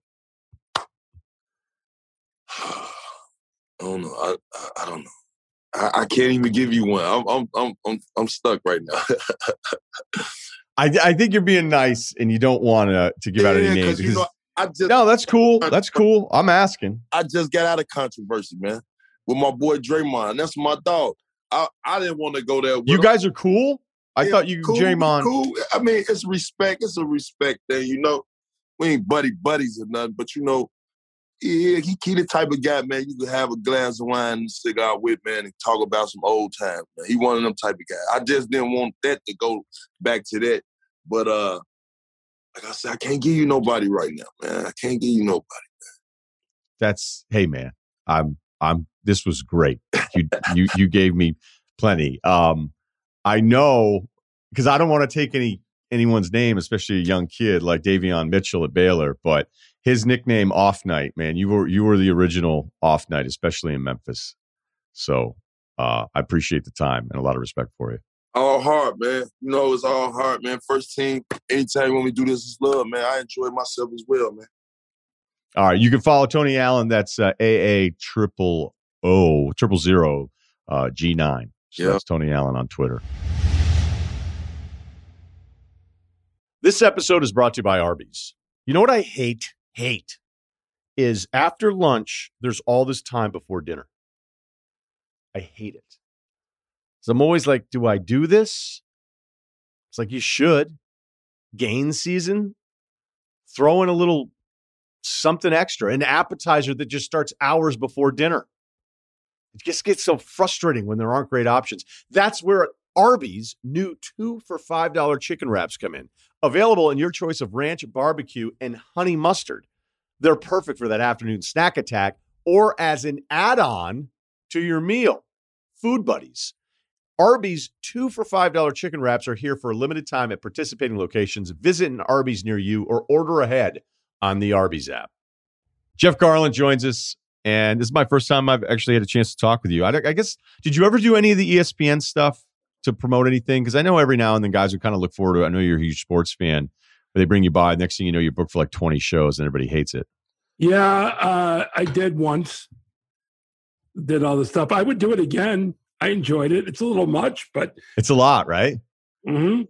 [2.58, 2.88] I
[3.80, 4.14] don't know.
[4.14, 5.10] I I, I don't know.
[5.74, 7.04] I, I, can't even give you one.
[7.04, 9.02] I'm I'm I'm I'm, I'm stuck right now.
[10.76, 13.56] I I think you're being nice and you don't want to to give yeah, out
[13.56, 14.00] any names.
[14.00, 15.58] You know, I just, no, that's cool.
[15.58, 16.28] That's cool.
[16.30, 17.00] I'm asking.
[17.12, 18.80] I just got out of controversy, man,
[19.26, 20.38] with my boy Draymond.
[20.38, 21.14] That's my dog.
[21.50, 22.78] I, I didn't want to go there.
[22.84, 23.80] you guys are cool.
[24.16, 25.22] I yeah, thought you, cool, Draymond.
[25.22, 25.52] Cool.
[25.72, 26.82] I mean, it's respect.
[26.82, 27.86] It's a respect thing.
[27.86, 28.24] You know,
[28.78, 30.70] we ain't buddy buddies or nothing, but you know,
[31.42, 34.38] yeah, he, he the type of guy, man, you could have a glass of wine
[34.38, 37.06] and cigar with, man, and talk about some old times, man.
[37.06, 38.16] He one of them type of guy.
[38.16, 39.64] I just didn't want that to go
[40.00, 40.62] back to that.
[41.06, 41.60] But uh
[42.54, 44.66] like I said, I can't give you nobody right now, man.
[44.66, 45.90] I can't give you nobody, man.
[46.80, 47.72] That's hey man.
[48.06, 49.80] I'm I'm this was great.
[50.14, 51.36] You you you gave me
[51.78, 52.20] plenty.
[52.24, 52.72] Um
[53.24, 54.08] I know
[54.50, 58.28] because I don't want to take any anyone's name, especially a young kid like Davion
[58.28, 59.48] Mitchell at Baylor, but
[59.82, 63.82] his nickname Off Night, man, you were you were the original Off Night, especially in
[63.82, 64.34] Memphis.
[64.92, 65.36] So
[65.78, 67.98] uh, I appreciate the time and a lot of respect for you.
[68.34, 69.24] All hard, man.
[69.40, 70.58] You know, it's all hard, man.
[70.66, 73.04] First team, anytime when we do this is love, man.
[73.04, 74.46] I enjoy myself as well, man.
[75.56, 76.88] All right, you can follow Tony Allen.
[76.88, 78.74] That's uh, AA triple
[79.04, 80.30] O triple zero
[80.68, 81.52] uh, G nine.
[81.70, 81.92] So yep.
[81.92, 83.02] that's Tony Allen on Twitter.
[86.62, 88.34] This episode is brought to you by Arby's.
[88.64, 89.52] You know what I hate?
[89.74, 90.18] Hate
[90.96, 93.86] is after lunch, there's all this time before dinner.
[95.34, 95.98] I hate it.
[97.00, 98.82] So I'm always like, do I do this?
[99.90, 100.78] It's like you should.
[101.56, 102.54] Gain season,
[103.54, 104.30] throw in a little
[105.02, 108.46] something extra, an appetizer that just starts hours before dinner.
[109.54, 111.84] It just gets so frustrating when there aren't great options.
[112.10, 116.08] That's where Arby's new two for $5 chicken wraps come in.
[116.42, 119.66] Available in your choice of ranch, barbecue, and honey mustard.
[120.20, 124.08] They're perfect for that afternoon snack attack or as an add on
[124.50, 125.24] to your meal.
[125.74, 126.54] Food Buddies.
[127.18, 131.50] Arby's two for $5 chicken wraps are here for a limited time at participating locations.
[131.50, 133.82] Visit an Arby's near you or order ahead
[134.20, 135.10] on the Arby's app.
[135.96, 139.34] Jeff Garlin joins us, and this is my first time I've actually had a chance
[139.34, 139.84] to talk with you.
[139.84, 142.42] I, I guess, did you ever do any of the ESPN stuff
[142.84, 143.62] to promote anything?
[143.62, 145.46] Because I know every now and then guys would kind of look forward to it.
[145.46, 146.70] I know you're a huge sports fan,
[147.12, 147.74] but they bring you by.
[147.74, 150.06] Next thing you know, you're booked for like 20 shows and everybody hates it.
[150.58, 152.68] Yeah, uh, I did once.
[154.02, 154.72] Did all the stuff.
[154.72, 155.74] I would do it again.
[156.00, 156.66] I enjoyed it.
[156.66, 158.78] It's a little much, but it's a lot, right?
[159.26, 159.62] Mm-hmm.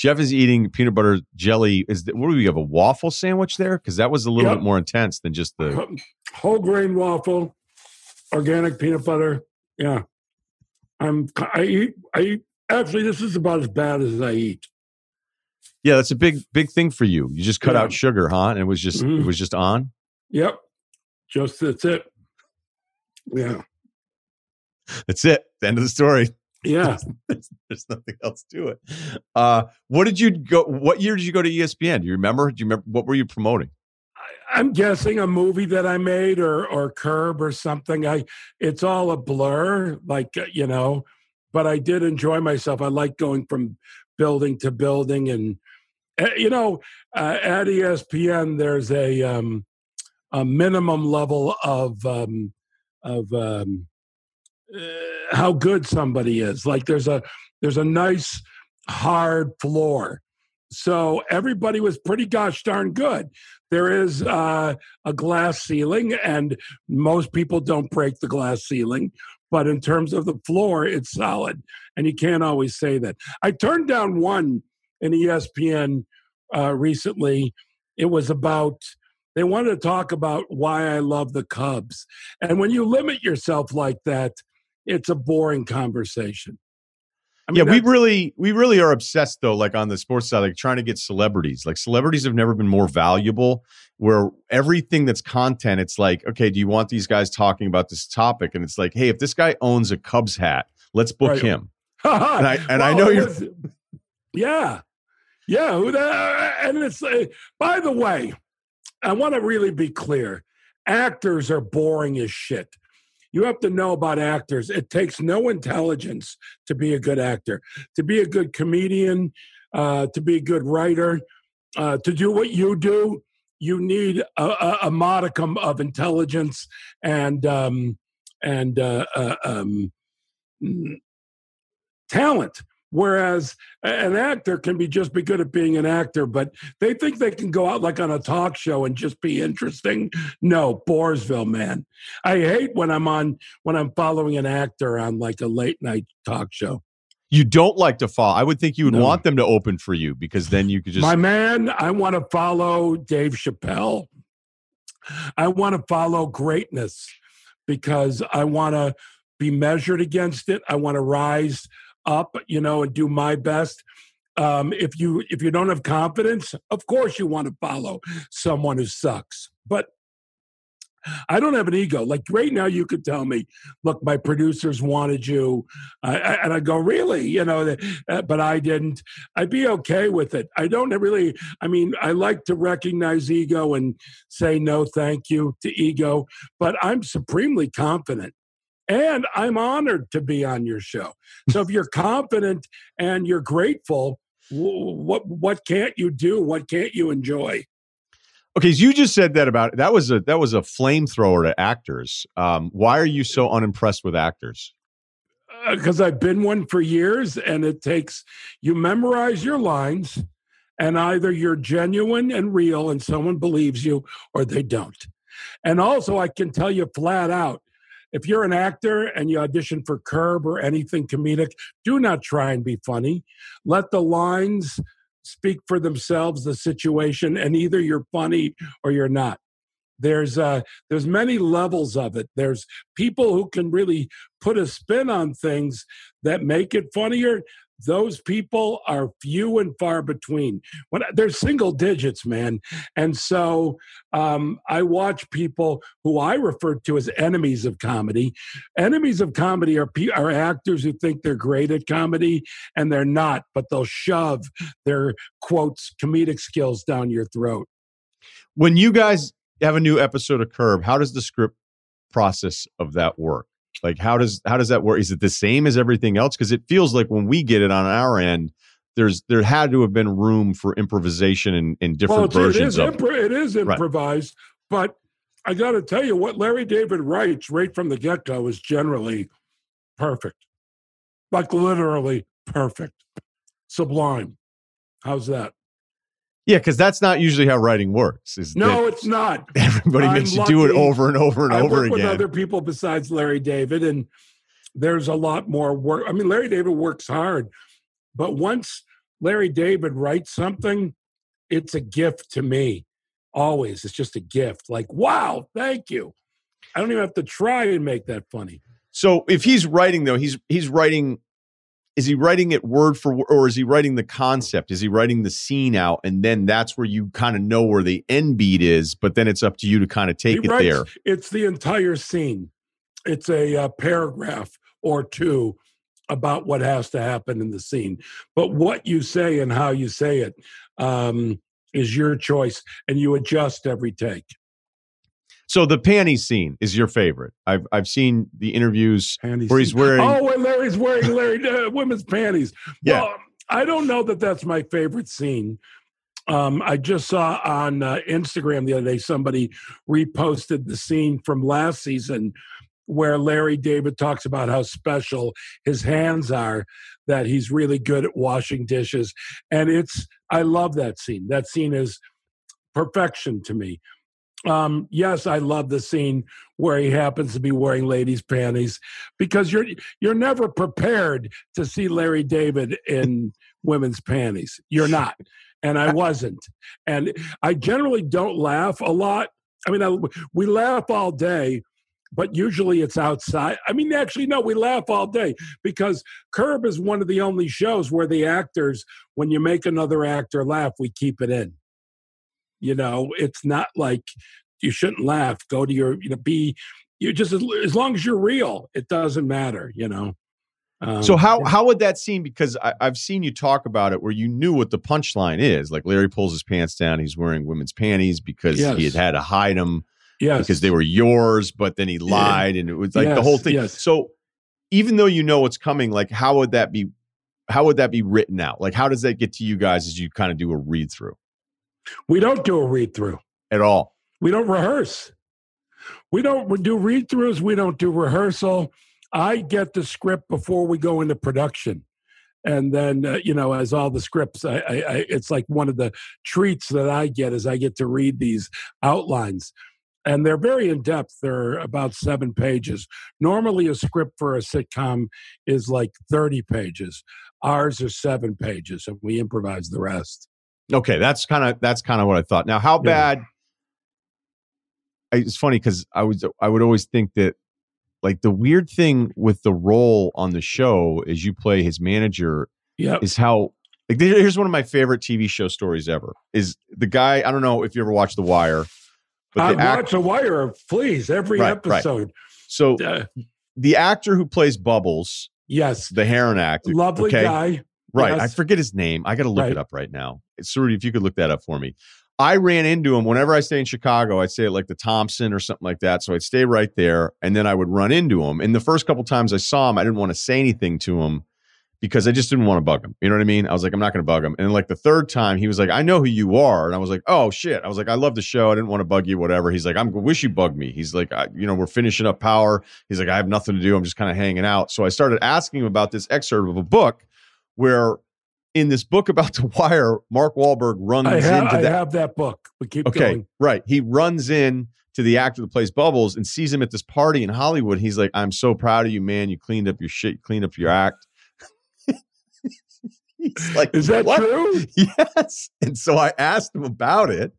[0.00, 1.84] Jeff is eating peanut butter jelly.
[1.86, 3.76] Is that, what do we have a waffle sandwich there?
[3.76, 4.60] Because that was a little yep.
[4.60, 6.00] bit more intense than just the
[6.32, 7.54] whole grain waffle,
[8.32, 9.42] organic peanut butter.
[9.76, 10.04] Yeah,
[10.98, 11.28] I'm.
[11.36, 11.94] I eat.
[12.14, 12.42] I eat.
[12.70, 14.66] Actually, this is about as bad as I eat.
[15.82, 17.28] Yeah, that's a big, big thing for you.
[17.32, 17.82] You just cut yeah.
[17.82, 18.48] out sugar, huh?
[18.48, 19.20] And it was just, mm-hmm.
[19.20, 19.92] it was just on.
[20.30, 20.58] Yep,
[21.28, 22.04] just that's it.
[23.34, 23.62] Yeah,
[25.06, 25.44] that's it.
[25.60, 26.30] The end of the story.
[26.62, 26.98] Yeah,
[27.28, 28.80] there's, there's, nothing else to it.
[29.34, 30.64] Uh, what did you go?
[30.64, 32.00] What year did you go to ESPN?
[32.00, 32.50] Do you remember?
[32.50, 33.70] Do you remember what were you promoting?
[34.52, 38.06] I'm guessing a movie that I made or or Curb or something.
[38.06, 38.24] I
[38.58, 41.04] it's all a blur, like uh, you know,
[41.52, 42.82] but I did enjoy myself.
[42.82, 43.76] I like going from
[44.18, 45.56] building to building, and
[46.20, 46.80] uh, you know,
[47.16, 49.64] uh, at ESPN there's a um,
[50.32, 52.52] a minimum level of um,
[53.02, 53.86] of um,
[54.76, 56.66] uh, how good somebody is.
[56.66, 57.22] Like there's a
[57.60, 58.40] there's a nice
[58.88, 60.20] hard floor
[60.72, 63.30] so everybody was pretty gosh darn good.
[63.70, 66.56] There is uh, a glass ceiling, and
[66.88, 69.12] most people don't break the glass ceiling.
[69.50, 71.62] But in terms of the floor, it's solid,
[71.96, 73.16] and you can't always say that.
[73.42, 74.62] I turned down one
[75.00, 76.04] in ESPN
[76.54, 77.52] uh, recently.
[77.96, 78.80] It was about
[79.34, 82.06] they wanted to talk about why I love the Cubs,
[82.40, 84.34] and when you limit yourself like that,
[84.90, 86.58] it's a boring conversation.
[87.48, 90.38] I mean, yeah, we really we really are obsessed though, like on the sports side,
[90.40, 91.66] like trying to get celebrities.
[91.66, 93.64] Like celebrities have never been more valuable.
[93.96, 98.06] Where everything that's content, it's like, okay, do you want these guys talking about this
[98.06, 98.54] topic?
[98.54, 101.42] And it's like, hey, if this guy owns a Cubs hat, let's book Right.
[101.42, 101.70] him.
[102.04, 103.44] And I- and I know you're- was-
[104.32, 104.80] yeah,
[105.48, 105.76] yeah.
[106.62, 107.24] And it's uh,
[107.58, 108.32] by the way,
[109.02, 110.44] I want to really be clear.
[110.86, 112.68] Actors are boring as shit.
[113.32, 114.70] You have to know about actors.
[114.70, 117.62] It takes no intelligence to be a good actor,
[117.96, 119.32] to be a good comedian,
[119.72, 121.20] uh, to be a good writer,
[121.76, 123.22] uh, to do what you do.
[123.60, 126.66] You need a, a, a modicum of intelligence
[127.02, 127.98] and um,
[128.42, 129.92] and uh, uh, um,
[130.62, 130.96] mm,
[132.08, 132.62] talent.
[132.90, 137.18] Whereas an actor can be just be good at being an actor, but they think
[137.18, 140.10] they can go out like on a talk show and just be interesting.
[140.42, 141.86] No, Boresville, man.
[142.24, 146.06] I hate when I'm on when I'm following an actor on like a late night
[146.24, 146.82] talk show.
[147.30, 148.34] You don't like to follow.
[148.34, 149.04] I would think you would No.
[149.04, 152.14] want them to open for you because then you could just My man, I want
[152.16, 154.06] to follow Dave Chappelle.
[155.36, 157.08] I want to follow greatness
[157.68, 158.94] because I want to
[159.38, 160.60] be measured against it.
[160.68, 161.68] I want to rise
[162.06, 163.82] up, you know, and do my best.
[164.36, 168.78] Um, if you if you don't have confidence, of course you want to follow someone
[168.78, 169.50] who sucks.
[169.66, 169.86] But
[171.28, 172.04] I don't have an ego.
[172.04, 173.46] Like right now, you could tell me,
[173.84, 175.66] "Look, my producers wanted you,"
[176.02, 177.76] I, and I go, "Really?" You know,
[178.08, 179.02] uh, but I didn't.
[179.36, 180.48] I'd be okay with it.
[180.56, 181.34] I don't really.
[181.60, 183.98] I mean, I like to recognize ego and
[184.28, 186.26] say no, thank you to ego,
[186.58, 188.34] but I'm supremely confident.
[188.90, 191.12] And I'm honored to be on your show.
[191.48, 192.66] So if you're confident
[192.98, 194.18] and you're grateful,
[194.50, 196.42] what what can't you do?
[196.42, 197.66] What can't you enjoy?
[198.58, 201.58] Okay, so you just said that about that was a that was a flamethrower to
[201.58, 202.26] actors.
[202.36, 204.74] Um, why are you so unimpressed with actors?
[205.70, 208.24] because Uh, I've been one for years, and it takes
[208.60, 210.24] you memorize your lines,
[210.80, 215.06] and either you're genuine and real, and someone believes you, or they don't.
[215.62, 217.62] And also, I can tell you flat out.
[218.12, 221.52] If you're an actor and you audition for Curb or anything comedic,
[221.84, 223.24] do not try and be funny.
[223.64, 224.80] Let the lines
[225.22, 229.38] speak for themselves, the situation, and either you're funny or you're not.
[229.98, 232.30] There's uh, there's many levels of it.
[232.34, 234.08] There's people who can really
[234.40, 235.84] put a spin on things
[236.22, 237.42] that make it funnier.
[237.86, 240.60] Those people are few and far between.
[240.90, 242.60] When they're single digits, man,
[242.96, 243.78] and so
[244.12, 248.32] um, I watch people who I refer to as enemies of comedy.
[248.78, 252.42] Enemies of comedy are are actors who think they're great at comedy
[252.76, 254.44] and they're not, but they'll shove
[254.84, 257.68] their quotes comedic skills down your throat.
[258.54, 261.56] When you guys have a new episode of Curb, how does the script
[262.10, 263.46] process of that work?
[263.82, 265.00] Like how does how does that work?
[265.00, 266.36] Is it the same as everything else?
[266.36, 268.52] Because it feels like when we get it on our end,
[268.96, 272.82] there's there had to have been room for improvisation and, and different well, versions it
[272.82, 272.98] is it.
[272.98, 273.68] impro- it is Right.
[273.70, 274.36] improvised,
[274.68, 274.96] but
[275.46, 278.60] I got to tell you what Larry David writes right from the get go is
[278.60, 279.28] generally
[279.96, 280.44] perfect,
[281.32, 282.92] like literally perfect,
[283.68, 284.36] sublime.
[285.02, 285.54] How's that?
[286.50, 288.36] Yeah, because that's not usually how writing works.
[288.36, 289.48] Is No, it's not.
[289.56, 292.12] everybody I'm makes you do it over and over and I over work with again.
[292.12, 294.06] other people besides Larry David, and
[294.74, 296.06] there's a lot more work.
[296.08, 297.50] I mean, Larry David works hard,
[298.16, 298.82] but once
[299.20, 300.94] Larry David writes something,
[301.50, 302.84] it's a gift to me.
[303.32, 304.68] Always, it's just a gift.
[304.68, 306.14] Like, wow, thank you.
[306.74, 308.60] I don't even have to try and make that funny.
[308.90, 311.18] So if he's writing though, he's he's writing.
[312.00, 314.70] Is he writing it word for word, or is he writing the concept?
[314.70, 317.82] Is he writing the scene out, and then that's where you kind of know where
[317.82, 318.94] the end beat is?
[318.94, 320.84] But then it's up to you to kind of take He it writes- there.
[321.04, 322.52] It's the entire scene.
[323.04, 325.58] It's a uh, paragraph or two
[326.08, 327.98] about what has to happen in the scene.
[328.34, 330.36] But what you say and how you say it
[330.78, 331.38] um,
[331.74, 334.24] is your choice, and you adjust every take.
[335.50, 337.32] So the panties scene is your favorite.
[337.44, 339.50] I've I've seen the interviews Panties.
[339.50, 340.00] where he's wearing.
[340.00, 342.52] Oh, when Larry's wearing Larry uh, women's panties.
[342.84, 343.00] Yeah.
[343.00, 343.14] Well,
[343.48, 345.58] I don't know that that's my favorite scene.
[346.28, 349.50] Um, I just saw on uh, Instagram the other day somebody
[349.88, 352.32] reposted the scene from last season
[352.86, 355.34] where Larry David talks about how special
[355.64, 356.64] his hands are,
[357.08, 359.12] that he's really good at washing dishes.
[359.50, 361.26] And it's, I love that scene.
[361.26, 361.98] That scene is
[362.72, 363.80] perfection to me.
[364.46, 366.24] Um, yes, I love the scene
[366.56, 368.80] where he happens to be wearing ladies' panties
[369.18, 369.66] because you're
[370.00, 373.32] you're never prepared to see Larry David in
[373.62, 374.58] women's panties.
[374.70, 375.16] You're not,
[375.62, 376.42] and I wasn't.
[376.86, 377.12] And
[377.42, 379.28] I generally don't laugh a lot.
[379.66, 379.94] I mean, I,
[380.32, 381.62] we laugh all day,
[382.10, 383.58] but usually it's outside.
[383.68, 387.46] I mean, actually, no, we laugh all day because Curb is one of the only
[387.46, 388.84] shows where the actors,
[389.16, 391.54] when you make another actor laugh, we keep it in.
[392.60, 394.04] You know, it's not like
[394.60, 395.38] you shouldn't laugh.
[395.48, 396.54] Go to your, you know, be,
[396.98, 400.14] you just, as long as you're real, it doesn't matter, you know.
[400.82, 402.22] Um, so how how would that seem?
[402.22, 405.70] Because I, have seen you talk about it, where you knew what the punchline is.
[405.70, 408.78] Like Larry pulls his pants down, he's wearing women's panties because yes.
[408.78, 409.84] he had had to hide them
[410.20, 410.40] yes.
[410.40, 412.60] because they were yours, but then he lied, yeah.
[412.60, 413.54] and it was like yes, the whole thing.
[413.54, 413.78] Yes.
[413.80, 414.10] So
[414.70, 416.86] even though you know what's coming, like how would that be?
[417.50, 418.60] How would that be written out?
[418.60, 420.90] Like how does that get to you guys as you kind of do a read
[420.90, 421.16] through?
[422.08, 423.18] We don't do a read through
[423.50, 423.94] at all.
[424.20, 425.12] We don't rehearse.
[426.12, 427.40] We don't do read throughs.
[427.40, 428.72] We don't do rehearsal
[429.12, 431.84] I get the script before we go into production.
[432.44, 435.68] And then, uh, you know, as all the scripts, I, I, I, it's like one
[435.68, 435.92] of the
[436.24, 438.48] treats that I get is I get to read these
[438.82, 439.52] outlines.
[440.06, 441.16] And they're very in depth.
[441.20, 442.86] They're about seven pages.
[443.20, 445.08] Normally, a script for a sitcom
[445.46, 447.04] is like 30 pages.
[447.42, 450.29] Ours are seven pages, and we improvise the rest.
[450.72, 452.46] Okay, that's kind of that's kind of what I thought.
[452.46, 453.18] Now, how bad?
[453.18, 453.24] Yeah.
[455.12, 457.34] It's funny because I was I would always think that
[458.02, 462.48] like the weird thing with the role on the show is you play his manager
[462.78, 463.52] Yeah, is how
[463.88, 467.42] like here's one of my favorite TV show stories ever is the guy I don't
[467.42, 468.64] know if you ever watched The Wire
[469.34, 472.14] but I act- watch The Wire please every right, episode right.
[472.46, 473.04] so uh,
[473.56, 477.24] the actor who plays Bubbles yes the Heroin actor lovely okay?
[477.24, 478.20] guy right yes.
[478.20, 479.52] I forget his name I got to look right.
[479.52, 480.20] it up right now
[480.56, 481.74] Rudy, if you could look that up for me
[482.20, 484.20] I ran into him whenever I stay in Chicago.
[484.20, 486.02] I'd stay at like the Thompson or something like that.
[486.02, 488.42] So I'd stay right there, and then I would run into him.
[488.42, 491.00] And the first couple times I saw him, I didn't want to say anything to
[491.00, 491.24] him
[491.80, 492.94] because I just didn't want to bug him.
[493.00, 493.46] You know what I mean?
[493.46, 494.36] I was like, I'm not going to bug him.
[494.38, 496.78] And like the third time, he was like, I know who you are, and I
[496.78, 497.64] was like, Oh shit!
[497.64, 498.50] I was like, I love the show.
[498.50, 499.50] I didn't want to bug you, whatever.
[499.50, 500.72] He's like, I'm wish you bugged me.
[500.72, 502.62] He's like, you know, we're finishing up Power.
[502.90, 503.74] He's like, I have nothing to do.
[503.74, 504.70] I'm just kind of hanging out.
[504.70, 507.06] So I started asking him about this excerpt of a book
[507.56, 507.96] where
[508.54, 511.72] in this book about the wire, Mark Wahlberg runs I have, into I that.
[511.72, 512.48] have that book.
[512.60, 513.26] We keep okay, going.
[513.38, 513.62] right.
[513.66, 517.22] He runs in to the actor that plays Bubbles and sees him at this party
[517.22, 517.78] in Hollywood.
[517.78, 519.28] He's like, "I'm so proud of you, man.
[519.28, 520.12] You cleaned up your shit.
[520.12, 521.06] You cleaned up your act."
[523.18, 524.18] He's like, "Is that what?
[524.18, 525.50] true?" Yes.
[525.62, 527.32] And so I asked him about it.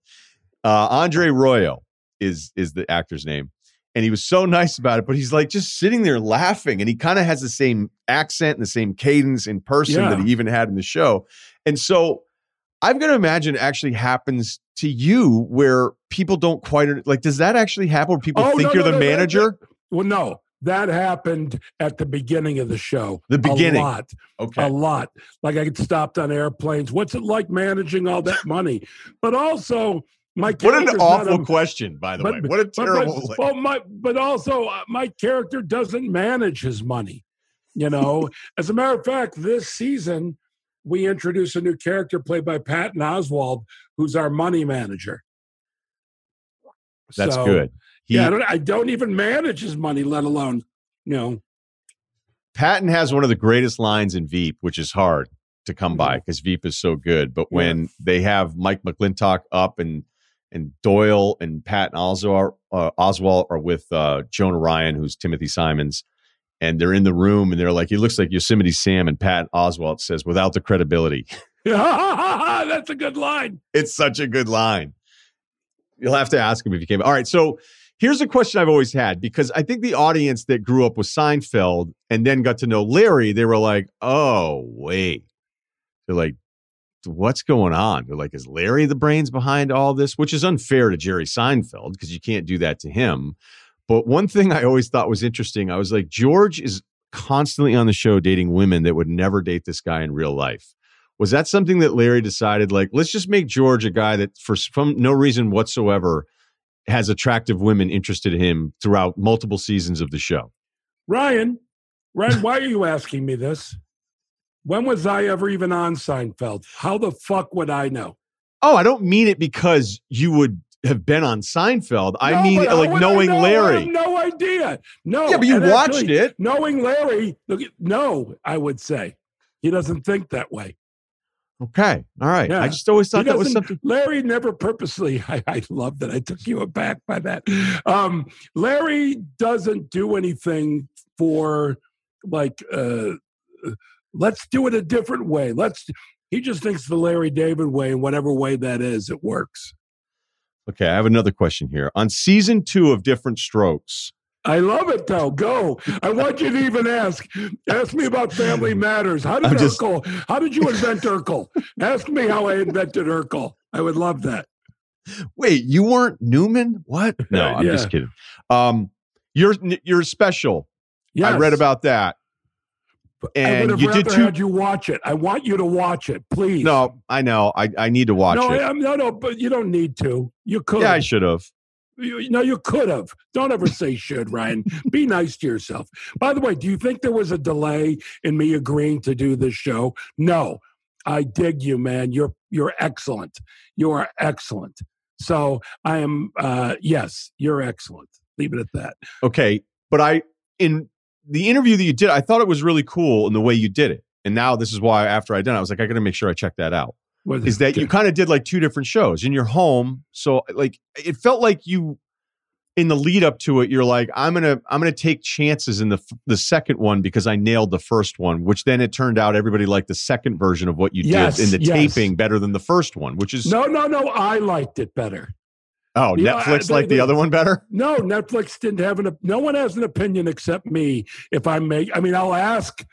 [0.63, 1.79] Uh, Andre Royo
[2.19, 3.51] is is the actor's name
[3.95, 6.89] and he was so nice about it but he's like just sitting there laughing and
[6.89, 10.09] he kind of has the same accent and the same cadence in person yeah.
[10.09, 11.25] that he even had in the show
[11.65, 12.23] and so
[12.81, 17.37] i'm going to imagine it actually happens to you where people don't quite like does
[17.37, 19.57] that actually happen where people oh, think no, you're no, the no, manager
[19.89, 23.21] well no that happened at the beginning of the show.
[23.29, 23.81] The beginning.
[23.81, 24.11] A lot.
[24.39, 24.63] Okay.
[24.63, 25.09] A lot.
[25.41, 26.91] Like I get stopped on airplanes.
[26.91, 28.83] What's it like managing all that money?
[29.21, 30.05] But also,
[30.35, 32.41] my what an awful a, question, by the but, way.
[32.41, 33.21] What a terrible.
[33.27, 37.25] But, but, well, my but also uh, my character doesn't manage his money.
[37.73, 40.37] You know, as a matter of fact, this season
[40.83, 43.65] we introduce a new character played by Patton Oswalt,
[43.97, 45.23] who's our money manager.
[47.15, 47.71] That's so, good.
[48.05, 50.63] He, yeah, I don't, I don't even manage his money, let alone
[51.05, 51.41] you know.
[52.53, 55.29] Patton has one of the greatest lines in Veep, which is hard
[55.65, 56.51] to come by because mm-hmm.
[56.51, 57.33] Veep is so good.
[57.33, 57.87] But when yeah.
[57.99, 60.03] they have Mike McLintock up and
[60.51, 65.47] and Doyle and Pat and Oswalt, uh, Oswalt are with uh, Jonah Ryan, who's Timothy
[65.47, 66.03] Simons,
[66.59, 69.47] and they're in the room and they're like, he looks like Yosemite Sam, and Pat
[69.53, 71.25] Oswalt says, without the credibility.
[71.65, 73.61] That's a good line.
[73.73, 74.93] It's such a good line.
[75.97, 77.01] You'll have to ask him if you came.
[77.01, 77.59] All right, so
[77.99, 81.07] here's a question I've always had because I think the audience that grew up with
[81.07, 85.25] Seinfeld and then got to know Larry, they were like, oh wait,
[86.07, 86.35] they're like,
[87.05, 88.05] what's going on?
[88.05, 90.17] They're like, is Larry the brains behind all this?
[90.17, 93.35] Which is unfair to Jerry Seinfeld because you can't do that to him.
[93.87, 96.81] But one thing I always thought was interesting, I was like, George is
[97.11, 100.73] constantly on the show dating women that would never date this guy in real life.
[101.19, 104.55] Was that something that Larry decided, like, let's just make George a guy that, for
[104.55, 106.25] from no reason whatsoever,
[106.87, 110.51] has attractive women interested in him throughout multiple seasons of the show?
[111.07, 111.59] Ryen,
[112.13, 113.75] Ryen, why are you asking me this?
[114.63, 116.65] When was I ever even on Seinfeld?
[116.77, 118.17] How the fuck would I know?
[118.61, 122.15] Oh, I don't mean it because you would have been on Seinfeld.
[122.19, 123.41] I no, mean like knowing know?
[123.41, 123.85] Larry.
[123.85, 124.79] no idea.
[125.03, 125.29] No.
[125.29, 126.35] Yeah, but you watched actually, it.
[126.37, 127.37] Knowing Larry,
[127.79, 129.15] no, I would say.
[129.61, 130.75] He doesn't think that way.
[131.61, 132.03] Okay.
[132.19, 132.49] All right.
[132.49, 132.63] Yeah.
[132.63, 133.79] I just always thought that was something.
[133.83, 137.43] Larry never purposely, I, I love that I took you aback by that.
[137.85, 140.87] Um, Larry doesn't do anything
[141.17, 141.77] for
[142.23, 143.13] like uh,
[144.13, 145.53] Let's do it a different way.
[145.53, 145.85] Let's.
[146.29, 149.73] He just thinks the Larry David way, in whatever way that is, it works.
[150.69, 151.91] Okay, I have another question here.
[151.95, 154.13] On season two of Diff'rent Strokes,
[154.45, 155.29] I love it though.
[155.29, 155.79] Go.
[156.01, 157.27] I want you to even ask.
[157.69, 159.23] Ask me about Family Matters.
[159.23, 159.51] How did.
[159.51, 160.05] Urkel?
[160.27, 161.47] How did you invent Urkel?
[161.79, 163.53] Ask me how I invented Urkel.
[163.73, 164.47] I would love that.
[165.35, 166.83] Wait, you weren't Newman?
[166.85, 167.15] What?
[167.29, 167.71] No, I'm yeah.
[167.73, 168.11] just kidding.
[168.49, 168.89] Um,
[169.33, 170.67] you're you're special.
[171.13, 171.33] Yes.
[171.33, 172.15] I read about that.
[173.35, 174.23] And you did two.
[174.23, 174.99] Had you watch it?
[175.05, 176.63] I want you to watch it, please.
[176.63, 177.51] No, I know.
[177.55, 178.61] I, I need to watch no, it.
[178.61, 180.31] I, no, no, but you don't need to.
[180.45, 180.81] You could.
[180.81, 181.43] Yeah, I should have.
[181.97, 183.13] You, no, you could have.
[183.33, 184.63] Don't ever say should, Ryen.
[184.89, 185.87] Be nice to yourself.
[186.17, 189.35] By the way, do you think there was a delay in me agreeing to do
[189.35, 189.93] this show?
[190.17, 190.59] No.
[191.05, 192.11] I dig you, man.
[192.11, 193.39] You're you're excellent.
[193.75, 194.79] You are excellent.
[195.19, 196.31] So I am.
[196.37, 198.09] Uh, yes, you're excellent.
[198.37, 198.97] Leave it at that.
[199.23, 200.21] Okay, but I
[200.59, 200.90] in
[201.27, 203.69] the interview that you did, I thought it was really cool in the way you
[203.69, 204.03] did it.
[204.23, 206.01] And now this is why after I done, it, I was like, I got to
[206.01, 206.95] make sure I check that out.
[207.25, 210.03] Is that you kind of did like two different shows in your home?
[210.11, 211.99] So like it felt like you
[212.77, 215.89] in the lead up to it, you're like, I'm gonna I'm gonna take chances in
[215.89, 219.35] the the second one because I nailed the first one, which then it turned out
[219.35, 221.93] everybody liked the second version of what you yes, did in the yes.
[221.93, 224.07] taping better than the first one, which is no, no, no.
[224.07, 225.35] I liked it better.
[225.95, 227.65] Oh, you Netflix know, liked the other one better?
[227.71, 229.17] No, Netflix didn't have an.
[229.21, 231.05] No one has an opinion except me.
[231.31, 232.85] If I make, I mean, I'll ask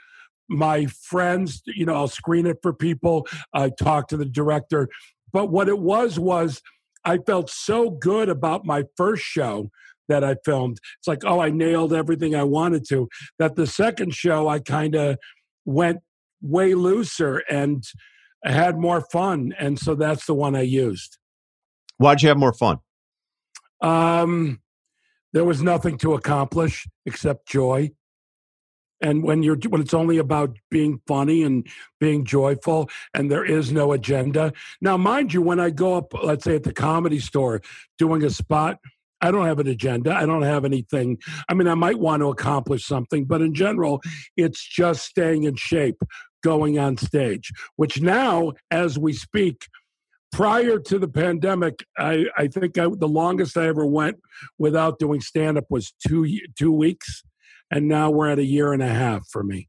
[0.48, 1.62] my friends.
[1.66, 3.26] You know, I'll screen it for people.
[3.52, 4.88] I talk to the director.
[5.32, 6.62] But what it was was
[7.04, 9.70] I felt so good about my first show
[10.08, 10.78] that I filmed.
[10.98, 13.08] It's like, oh, I nailed everything I wanted to.
[13.38, 15.18] That the second show, I kind of
[15.64, 16.00] went
[16.40, 17.84] way looser and
[18.44, 19.54] had more fun.
[19.58, 21.18] And so that's the one I used.
[21.98, 22.78] Why'd you have more fun?
[23.80, 24.60] Um,
[25.32, 27.90] there was nothing to accomplish except joy.
[29.00, 31.66] And when you're when it's only about being funny and
[32.00, 34.52] being joyful, and there is no agenda.
[34.80, 37.60] Now, mind you, when I go up, let's say at the comedy store
[37.96, 38.78] doing a spot,
[39.20, 40.14] I don't have an agenda.
[40.14, 41.18] I don't have anything.
[41.48, 44.00] I mean, I might want to accomplish something, but in general,
[44.36, 46.02] it's just staying in shape,
[46.42, 49.66] going on stage, which now, as we speak,
[50.32, 54.18] prior to the pandemic, I, I think I, the longest I ever went
[54.58, 56.26] without doing stand up was two
[56.56, 57.22] two weeks,
[57.70, 59.68] and now we're at a year and a half for me.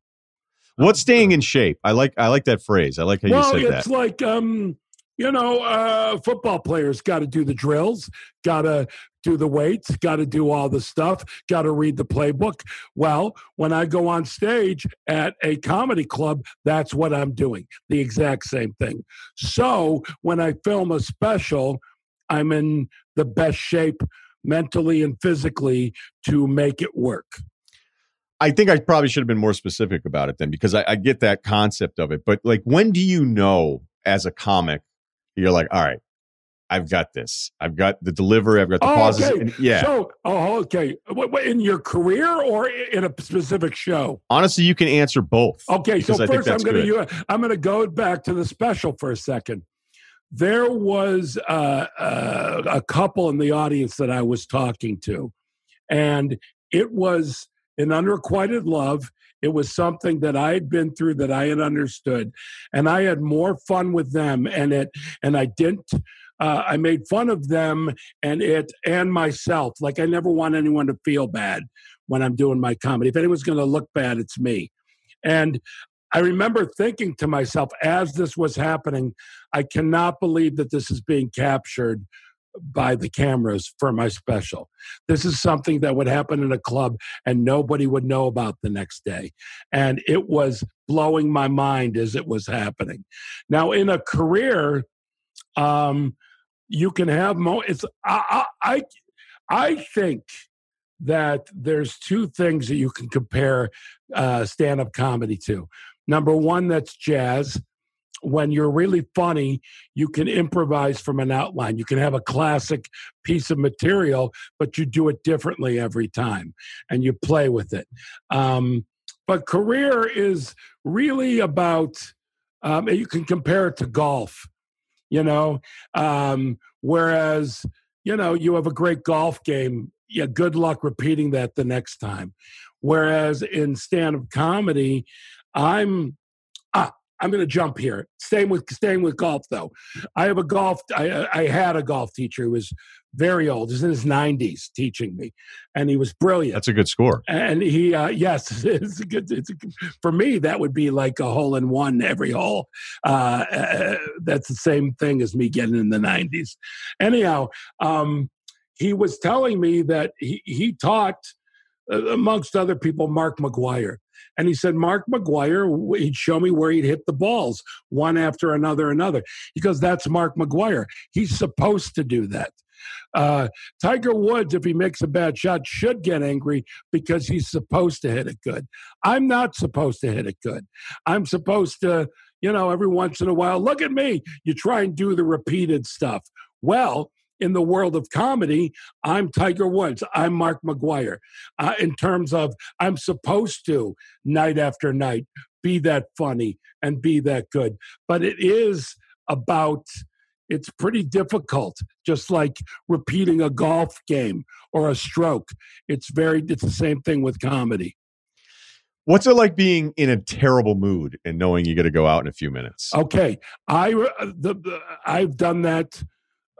[0.75, 1.77] What's staying in shape?
[1.83, 2.99] I like I like that phrase.
[2.99, 3.87] I like how well, you said that.
[3.87, 4.77] Well, it's like um,
[5.19, 8.09] you know, uh, football players got to do the drills,
[8.45, 8.87] got to
[9.23, 12.61] do the weights, got to do all the stuff, got to read the playbook.
[12.95, 17.99] Well, when I go on stage at a comedy club, that's what I'm doing, the
[17.99, 19.03] exact same thing.
[19.35, 21.79] So when I film a special,
[22.29, 24.01] I'm in the best shape
[24.43, 25.93] mentally and physically
[26.27, 27.41] to make it work.
[28.41, 30.95] I think I probably should have been more specific about it then because I, I
[30.95, 32.23] get that concept of it.
[32.25, 34.81] But like, when do you know as a comic
[35.39, 35.99] you're like, all right,
[36.69, 37.51] I've got this.
[37.59, 38.61] I've got the delivery.
[38.61, 39.29] I've got the oh, pauses.
[39.29, 39.41] Okay.
[39.41, 39.81] And, yeah.
[39.81, 40.95] So, oh, okay.
[41.07, 44.21] What, what, in your career or in a specific show?
[44.29, 45.63] Honestly, you can answer both.
[45.69, 45.99] Okay.
[45.99, 49.17] So first, I'm going to I'm going to go back to the special for a
[49.17, 49.63] second.
[50.31, 55.31] There was uh, uh, a couple in the audience that I was talking to,
[55.89, 56.37] and
[56.71, 57.47] it was
[57.79, 59.11] an unrequited love.
[59.41, 62.31] It was something that I had been through that I had understood,
[62.71, 64.45] and I had more fun with them.
[64.45, 64.91] And it,
[65.23, 65.89] and I didn't.
[66.39, 67.91] Uh, I made fun of them
[68.23, 69.73] and it and myself.
[69.81, 71.63] Like I never want anyone to feel bad
[72.07, 73.09] when I'm doing my comedy.
[73.09, 74.71] If anyone's going to look bad, it's me.
[75.23, 75.59] And
[76.13, 79.13] I remember thinking to myself as this was happening,
[79.53, 82.05] I cannot believe that this is being captured
[82.59, 84.69] by the cameras for my special.
[85.07, 88.69] This is something that would happen in a club and nobody would know about the
[88.69, 89.31] next day.
[89.71, 93.05] And it was blowing my mind as it was happening.
[93.49, 94.85] Now, in a career,
[95.55, 96.15] um,
[96.69, 97.61] you can have mo.
[97.61, 98.83] It's I, I
[99.49, 100.23] I think
[101.01, 103.69] that there's two things that you can compare
[104.13, 105.67] uh, stand-up comedy to.
[106.07, 107.61] Number one, that's jazz,
[108.21, 109.61] when you're really funny,
[109.95, 111.77] you can improvise from an outline.
[111.77, 112.85] You can have a classic
[113.23, 116.53] piece of material, but you do it differently every time
[116.89, 117.87] and you play with it.
[118.29, 118.85] Um,
[119.27, 121.95] but career is really about,
[122.61, 124.47] um, you can compare it to golf,
[125.09, 125.61] you know,
[125.93, 127.65] um, whereas,
[128.03, 129.91] you know, you have a great golf game.
[130.09, 132.33] Yeah, good luck repeating that the next time.
[132.81, 135.05] Whereas in stand up comedy,
[135.53, 136.17] I'm
[136.73, 138.07] ah, I'm going to jump here.
[138.19, 139.71] Staying with staying with golf though,
[140.15, 140.81] I have a golf.
[140.95, 142.71] I, I had a golf teacher who was
[143.15, 143.69] very old.
[143.69, 145.33] He's in his 90s teaching me,
[145.75, 146.53] and he was brilliant.
[146.53, 147.23] That's a good score.
[147.27, 149.31] And he, uh, yes, it's a good.
[149.31, 149.55] It's a,
[150.01, 152.69] for me that would be like a hole in one every hole.
[153.05, 156.55] Uh, uh, that's the same thing as me getting in the 90s.
[156.99, 157.49] Anyhow,
[157.79, 158.29] um,
[158.75, 161.17] he was telling me that he he taught
[161.91, 163.97] uh, amongst other people, Mark McGwire.
[164.37, 168.53] And he said, Mark McGwire, he'd show me where he'd hit the balls one after
[168.53, 169.23] another, another.
[169.53, 170.85] Because that's Mark McGwire.
[171.11, 172.51] He's supposed to do that.
[173.13, 173.47] Uh,
[173.81, 178.11] Tiger Woods, if he makes a bad shot, should get angry because he's supposed to
[178.11, 178.67] hit it good.
[179.03, 180.65] I'm not supposed to hit it good.
[181.05, 182.09] I'm supposed to,
[182.41, 184.23] you know, every once in a while, look at me.
[184.43, 186.23] You try and do the repeated stuff.
[186.61, 188.73] Well, in the world of comedy,
[189.03, 190.03] I'm Tiger Woods.
[190.13, 191.17] I'm Mark McGwire.
[191.57, 193.95] Uh, in terms of, I'm supposed to
[194.25, 195.25] night after night
[195.63, 197.77] be that funny and be that good.
[198.07, 198.95] But it is
[199.29, 199.85] about,
[200.49, 202.57] it's pretty difficult, just like
[202.87, 205.49] repeating a golf game or a stroke.
[205.87, 207.95] It's very, it's the same thing with comedy.
[209.05, 212.21] What's it like being in a terrible mood and knowing you got to go out
[212.23, 212.93] in a few minutes?
[212.93, 216.03] Okay, I uh, the, the I've done that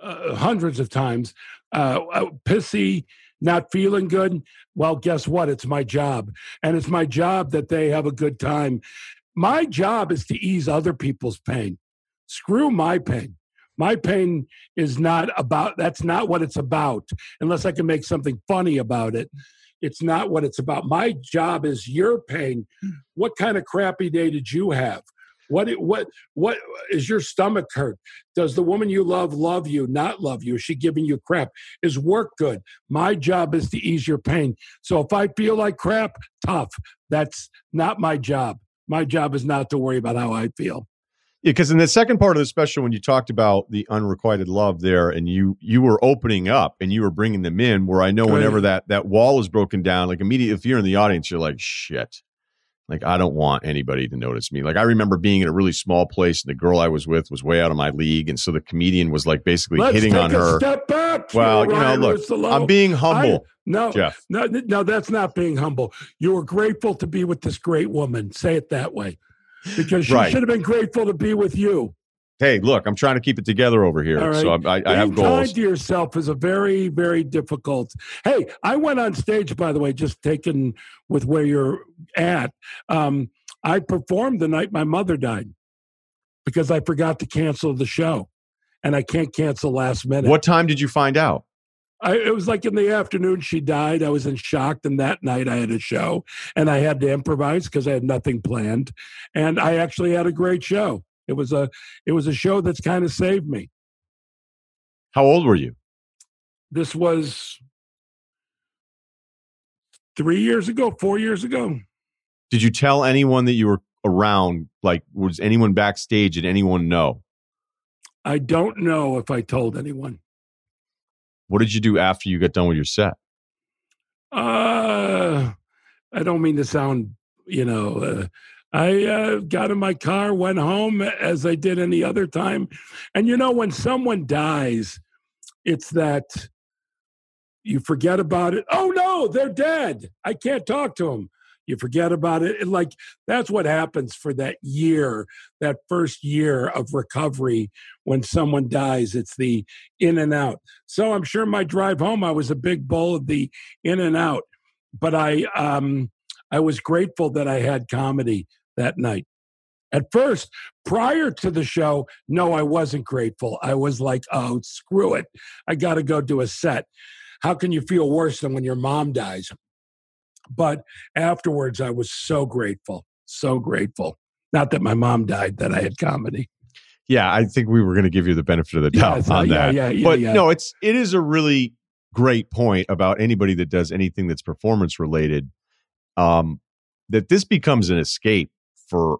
[0.01, 1.33] uh, hundreds of times.
[1.71, 3.05] Uh, uh, pissy,
[3.41, 4.41] not feeling good.
[4.73, 5.49] Well, guess what?
[5.49, 6.31] It's my job.
[6.63, 8.81] And it's my job that they have a good time.
[9.35, 11.77] My job is to ease other people's pain.
[12.25, 13.35] Screw my pain.
[13.79, 14.45] My pain
[14.75, 19.15] is not about, that's not what it's about, unless I can make something funny about
[19.15, 19.31] it.
[19.81, 20.85] It's not what it's about.
[20.85, 22.67] My job is your pain.
[23.15, 25.01] What kind of crappy day did you have?
[25.47, 26.57] What what what
[26.91, 27.97] is your stomach hurt?
[28.35, 29.87] Does the woman you love love you?
[29.87, 30.55] Not love you?
[30.55, 31.49] Is she giving you crap?
[31.81, 32.61] Is work good?
[32.87, 34.55] My job is to ease your pain.
[34.83, 36.69] So if I feel like crap, tough.
[37.09, 38.59] That's not my job.
[38.87, 40.87] My job is not to worry about how I feel.
[41.41, 44.49] Yeah, because in the second part of the special, when you talked about the unrequited
[44.49, 48.01] love there, and you you were opening up and you were bringing them in, where
[48.01, 50.97] I know whenever that that wall is broken down, like immediately if you're in the
[50.97, 52.21] audience, you're like, shit,
[52.89, 54.63] like I don't want anybody to notice me.
[54.63, 57.31] Like I remember being in a really small place and the girl I was with
[57.31, 60.17] was way out of my league, and so the comedian was like basically Let's hitting
[60.17, 60.59] on her.
[60.59, 61.33] Step back.
[61.33, 62.21] Well, you know, look,
[62.51, 63.45] I'm being humble.
[63.45, 64.25] I, no, Jeff.
[64.29, 65.93] No, no, that's not being humble.
[66.17, 68.31] You were grateful to be with this great woman.
[68.31, 69.19] Say it that way,
[69.75, 70.31] because she right.
[70.31, 71.93] should have been grateful to be with you
[72.39, 74.31] hey, look, I'm trying to keep it together over here.
[74.31, 74.41] Right.
[74.41, 75.27] So I, I, I have goals.
[75.27, 77.93] kind to yourself is a very, very difficult.
[78.23, 80.73] Hey, I went on stage, by the way, just taken
[81.09, 81.79] with where you're
[82.15, 82.51] at.
[82.87, 83.29] Um,
[83.63, 85.49] I performed the night my mother died
[86.45, 88.29] because I forgot to cancel the show,
[88.83, 90.29] and I can't cancel last minute.
[90.29, 91.43] What time did you find out?
[92.01, 94.03] I, it was like in the afternoon she died.
[94.03, 94.79] I was in shock.
[94.83, 96.23] And that night I had a show
[96.55, 98.91] and I had to improvise because I had nothing planned.
[99.35, 101.03] And I actually had a great show.
[101.27, 101.69] It was a
[102.05, 103.69] it was a show that's kind of saved me.
[105.11, 105.75] How old were you?
[106.71, 107.59] This was
[110.15, 111.79] three years ago, four years ago.
[112.51, 114.69] Did you tell anyone that you were around?
[114.81, 116.35] Like, was anyone backstage?
[116.35, 117.21] Did anyone know?
[118.25, 120.19] I don't know if I told anyone.
[121.49, 123.15] What did you do after you got done with your set?
[124.31, 125.51] Uh,
[126.13, 127.15] I don't mean to sound,
[127.45, 128.27] you know, uh,
[128.71, 132.69] I uh, got in my car, went home as I did any other time.
[133.15, 134.99] And you know, when someone dies,
[135.65, 136.49] it's that
[137.63, 138.65] you forget about it.
[138.71, 140.11] Oh no, they're dead.
[140.23, 141.29] I can't talk to them.
[141.69, 142.59] You forget about it.
[142.59, 142.93] And like
[143.27, 145.27] that's what happens for that year,
[145.61, 147.69] that first year of recovery
[148.03, 149.13] when someone dies.
[149.13, 149.65] It's the
[149.99, 150.59] in and out.
[150.87, 153.51] So I'm sure my drive home, I was a big bowl of the
[153.83, 154.43] in and out.
[154.99, 156.09] But I um
[156.51, 159.27] I was grateful that I had comedy that night.
[159.91, 160.49] At first,
[160.85, 163.59] prior to the show, no, I wasn't grateful.
[163.61, 165.27] I was like, oh, screw it.
[165.67, 166.85] I got to go do a set.
[167.41, 169.49] How can you feel worse than when your mom dies?
[170.53, 170.83] But
[171.15, 174.17] afterwards, I was so grateful, so grateful.
[174.51, 176.49] Not that my mom died, that I had comedy.
[177.07, 179.47] Yeah, I think we were going to give you the benefit of the doubt on
[179.47, 179.73] yeah, that.
[179.73, 180.33] Yeah, yeah, but yeah.
[180.33, 181.73] no, it's it is a really
[182.13, 185.49] great point about anybody that does anything that's performance related.
[186.17, 186.59] Um,
[187.09, 188.51] that this becomes an escape
[188.87, 189.19] for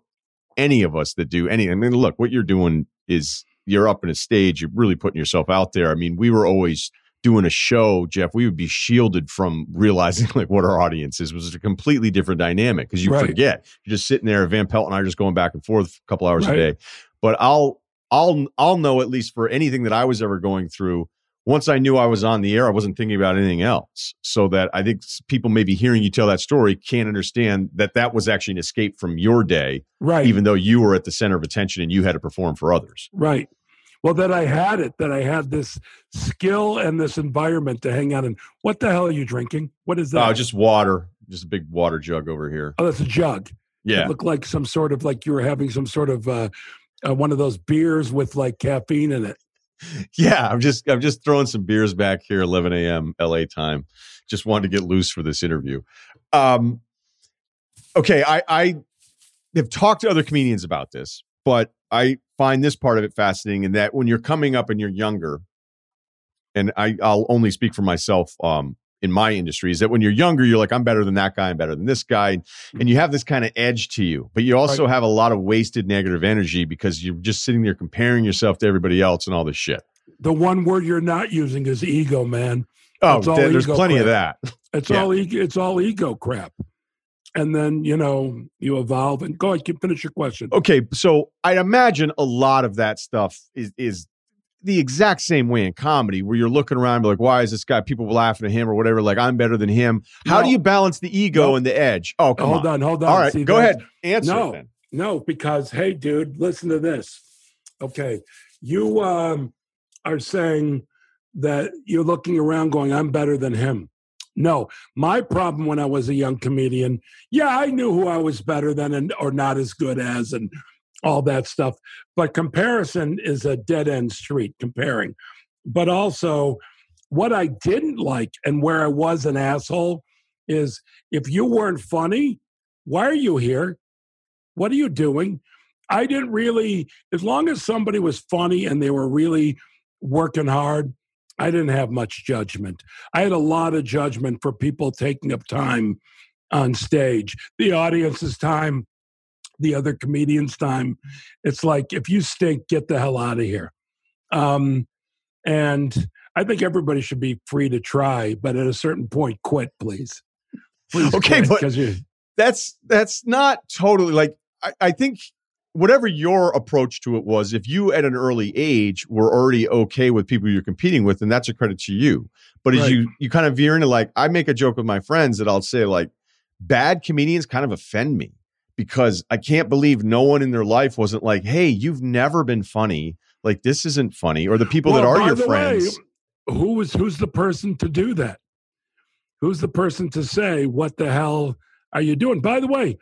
[0.57, 1.71] any of us that do any.
[1.71, 5.17] I mean, look, what you're doing is you're up in a stage, you're really putting
[5.17, 5.89] yourself out there.
[5.89, 10.27] I mean, we were always doing a show, Jeff, we would be shielded from realizing
[10.35, 11.31] like what our audience is.
[11.31, 13.25] It was a completely different dynamic because you right.
[13.25, 13.65] forget.
[13.85, 16.07] You're just sitting there, Van Pelt and I are just going back and forth a
[16.07, 16.57] couple hours right.
[16.57, 16.79] a day.
[17.21, 17.81] But I'll
[18.11, 21.09] I'll I'll know at least for anything that I was ever going through
[21.49, 24.13] once I knew I was on the air, I wasn't thinking about anything else.
[24.21, 28.13] So that I think people maybe hearing you tell that story can't understand that that
[28.13, 30.27] was actually an escape from your day, right?
[30.27, 32.71] Even though you were at the center of attention and you had to perform for
[32.71, 33.49] others, right?
[34.01, 35.77] Well, that I had it, that I had this
[36.13, 38.37] skill and this environment to hang out in.
[38.61, 39.71] What the hell are you drinking?
[39.85, 40.27] What is that?
[40.27, 41.09] Oh, just water.
[41.29, 42.75] Just a big water jug over here.
[42.77, 43.49] Oh, that's a jug.
[43.83, 46.49] Yeah, it looked like some sort of like you were having some sort of uh,
[47.07, 49.37] uh, one of those beers with like caffeine in it
[50.17, 53.13] yeah, I'm just I'm just throwing some beers back here, 11 a.m.
[53.19, 53.85] LA time.
[54.29, 55.81] just wanted to get loose for this interview.
[56.33, 56.81] Um,
[57.95, 58.75] okay, I, I
[59.55, 63.63] have talked to other comedians about this, but I find this part of it fascinating
[63.63, 65.41] in that when you're coming up and you're younger,
[66.55, 70.11] and I, I'll only speak for myself um, in my industry, is that when you're
[70.11, 72.39] younger, you're like, I'm better than that guy, I'm better than this guy.
[72.79, 74.93] And you have this kind of edge to you, but you also Right.
[74.93, 78.67] have a lot of wasted negative energy because you're just sitting there comparing yourself to
[78.67, 79.81] everybody else and all this shit.
[80.19, 82.65] The one word you're not using is ego, man.
[83.01, 84.37] Oh, It's there's plenty of that.
[84.73, 85.03] It's Yeah.
[85.03, 86.51] all ego, it's all ego crap.
[87.35, 90.49] And then you know you evolve and go ahead, keep finish your question.
[90.51, 94.07] Okay, so I imagine a lot of that stuff is is
[94.63, 97.81] the exact same way in comedy, where you're looking around, like, "Why is this guy?"
[97.81, 99.01] People laughing at him or whatever.
[99.01, 100.01] Like, I'm better than him.
[100.25, 101.55] How do you balance the ego No.
[101.55, 102.15] and the edge?
[102.19, 102.73] Oh, come hold on.
[102.73, 102.81] on.
[102.81, 103.09] hold on.
[103.09, 103.77] All right, See, go ahead.
[104.03, 104.53] Answer No.
[104.53, 104.67] it.
[104.91, 107.21] No, because hey, dude, listen to this.
[107.81, 108.21] Okay,
[108.59, 109.53] you um,
[110.03, 110.81] are saying
[111.35, 113.89] that you're looking around, going, "I'm better than him."
[114.39, 118.41] No, my problem when I was a young comedian, yeah, I knew who I was
[118.41, 120.49] better than and or not as good as, and
[121.03, 121.75] all that stuff.
[122.15, 124.55] But comparison is a dead end street.
[124.57, 125.15] Comparing,
[125.65, 126.57] but also
[127.09, 130.03] what I didn't like and where I was an asshole
[130.47, 132.39] is if you weren't funny,
[132.85, 133.77] why are you here?
[134.55, 135.41] What are you doing?
[135.89, 139.57] I didn't really, as long as somebody was funny and they were really
[140.01, 140.93] working hard,
[141.39, 142.83] I didn't have much judgment.
[143.13, 145.99] I had a lot of judgment for people taking up time
[146.51, 148.85] on stage, the audience's time,
[149.59, 150.97] the other comedians' time.
[151.43, 153.71] It's like, if you stink, get the hell out of here.
[154.31, 154.87] Um,
[155.45, 159.71] and I think everybody should be free to try, but at a certain point, quit,
[159.79, 160.21] please.
[160.91, 161.61] Please Okay, quit, but-
[162.37, 164.33] That's that's not totally like
[164.63, 165.19] I, I think
[165.73, 170.11] whatever your approach to it was, if you at an early age were already okay
[170.11, 172.29] with people you're competing with, then that's a credit to you.
[172.63, 174.99] But as you you kind of veer into like, I make a joke with my
[174.99, 176.09] friends that I'll say like,
[176.59, 178.33] bad comedians kind of offend me
[178.75, 182.63] because I can't believe no one in their life wasn't like, hey, you've never been
[182.63, 183.17] funny.
[183.43, 185.99] Like this isn't funny, or the people that are your the way, friends.
[186.47, 188.39] who is who's the person to do that?
[189.39, 191.55] Who's the person to say what the hell
[191.93, 192.41] are you doing?
[192.41, 192.97] By the way,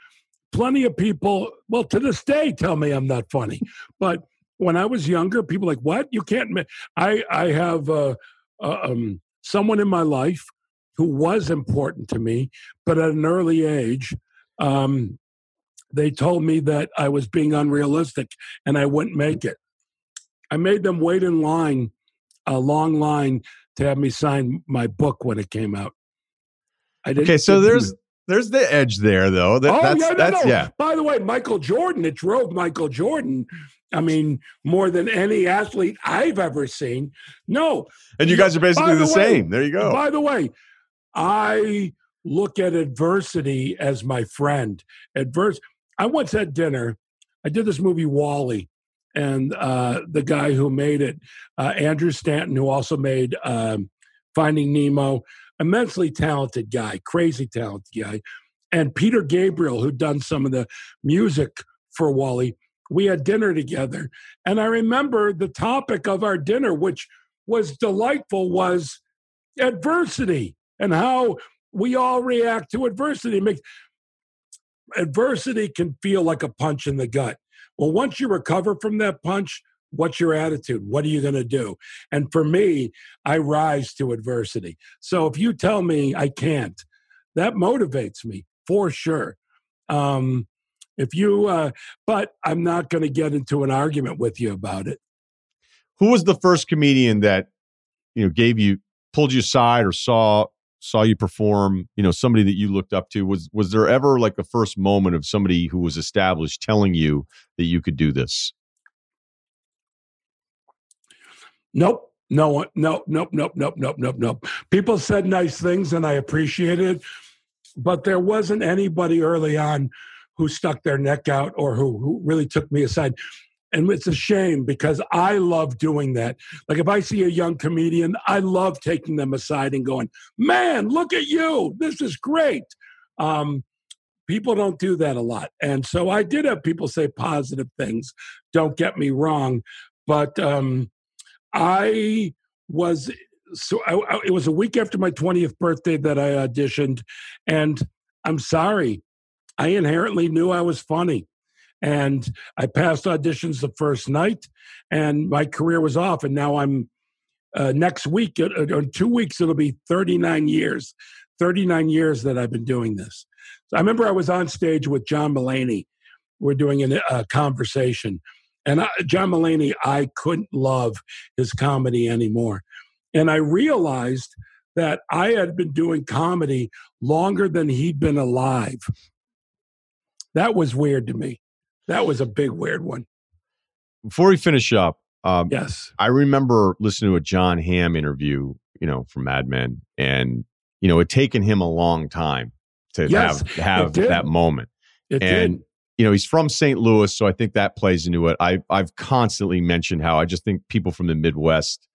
[0.57, 3.61] plenty of people, well, to this day, tell me I'm not funny.
[3.99, 4.23] But
[4.57, 6.07] when I was younger, people like, "What?
[6.11, 6.63] You can't." Ma-.
[6.95, 8.15] I I have uh,
[8.61, 10.43] uh, um, someone in my life
[10.97, 12.49] who was important to me,
[12.85, 14.15] but at an early age,
[14.59, 15.19] um,
[15.93, 18.31] they told me that I was being unrealistic
[18.65, 19.57] and I wouldn't make it.
[20.49, 21.91] I made them wait in line,
[22.47, 23.43] a long line,
[23.75, 25.93] to have me sign my book when it came out.
[27.05, 27.29] I didn't.
[27.29, 27.93] Okay, so there's
[28.27, 29.59] there's the edge there though.
[29.59, 30.49] That, oh that's yeah, no, that's no.
[30.51, 30.69] yeah.
[30.77, 33.45] By the way, Michael Jordan, it drove Michael Jordan.
[33.93, 37.13] I mean, more than any athlete I've ever seen.
[37.47, 37.87] No,
[38.19, 39.49] And you guys are basically the, the way- same.
[39.49, 39.91] There you go.
[39.93, 40.51] By the way,
[41.15, 41.93] I
[42.25, 44.83] look at adversity as my friend.
[45.15, 45.59] Adverse.
[45.97, 46.97] I once had dinner.
[47.45, 48.67] I did this movie WALL-E,
[49.15, 51.17] and uh, the guy who made it,
[51.57, 53.89] uh, Andrew Stanton, who also made um,
[54.35, 55.23] Finding Nemo,
[55.59, 58.21] immensely talented guy, crazy talented guy,
[58.71, 60.67] and Peter Gabriel, who'd done some of the
[61.03, 62.55] music for WALL-E.
[62.89, 64.09] We had dinner together,
[64.45, 67.07] and I remember the topic of our dinner, which
[67.45, 69.01] was delightful, was
[69.59, 71.37] adversity and how
[71.71, 73.41] we all react to adversity.
[74.95, 77.37] Adversity can feel like a punch in the gut.
[77.77, 80.87] Well, once you recover from that punch, what's your attitude?
[80.87, 81.77] What are you going to do?
[82.11, 82.91] And for me,
[83.25, 84.77] I rise to adversity.
[84.99, 86.81] So if you tell me I can't,
[87.35, 89.37] that motivates me for sure.
[89.89, 90.47] Um,
[90.97, 91.71] if you, uh,
[92.05, 94.99] but I'm not going to get into an argument with you about it.
[95.99, 97.47] Who was the first comedian that
[98.15, 98.79] you know gave you
[99.13, 100.45] pulled you aside or saw
[100.79, 101.87] saw you perform?
[101.95, 103.25] You know, somebody that you looked up to.
[103.25, 107.25] Was was there ever like a first moment of somebody who was established telling you
[107.57, 108.53] that you could do this?
[111.73, 112.11] Nope.
[112.29, 112.67] No one.
[112.75, 113.03] No.
[113.07, 113.29] Nope.
[113.31, 113.53] Nope.
[113.55, 113.75] Nope.
[113.77, 113.95] Nope.
[113.97, 114.15] Nope.
[114.17, 114.47] Nope.
[114.69, 117.01] People said nice things, and I appreciate it,
[117.75, 119.89] but there wasn't anybody early on
[120.37, 123.13] who stuck their neck out or who who really took me aside.
[123.73, 126.37] And it's a shame because I love doing that.
[126.69, 130.89] Like if I see a young comedian, I love taking them aside and going, "Man,
[130.89, 131.75] look at you!
[131.77, 132.63] This is great."
[133.19, 133.63] Um,
[134.27, 138.13] people don't do that a lot, and so I did have people say positive things.
[138.53, 139.63] Don't get me wrong,
[140.05, 140.89] but um,
[141.53, 142.33] I
[142.69, 143.11] was
[143.53, 147.01] so I, I- it was a week after my 20th birthday that I auditioned,
[147.45, 147.81] and
[148.25, 149.01] I'm sorry,
[149.57, 151.27] I inherently knew I was funny,
[151.81, 154.47] and I passed auditions the first night,
[154.91, 156.89] and my career was off, and now I'm
[157.55, 160.93] uh, next week uh, or two weeks it'll be 39 years
[161.39, 163.25] 39 years that i've been doing this.
[163.67, 165.85] So i remember i was on stage with john mulaney.
[166.39, 168.21] We're doing a uh, conversation
[168.67, 170.97] and I, john mulaney i couldn't love
[171.35, 172.61] his comedy anymore
[173.13, 174.35] and i realized
[174.75, 176.69] that i had been doing comedy
[177.01, 178.79] longer than he'd been alive
[180.35, 181.41] that was weird to me
[181.87, 183.07] that was a big weird one
[184.03, 185.91] before we finish up um, yes.
[185.99, 190.45] I remember listening to a Jon Hamm interview, you know, from Mad Men, and
[190.79, 192.53] you know, it taken him a long time
[192.93, 194.69] to Yes, have have that moment.
[195.09, 195.66] It And did.
[195.97, 196.77] You know, he's from St.
[196.79, 198.37] Louis, so I think that plays into it.
[198.39, 201.87] I I've constantly mentioned how I just think people from the Midwest.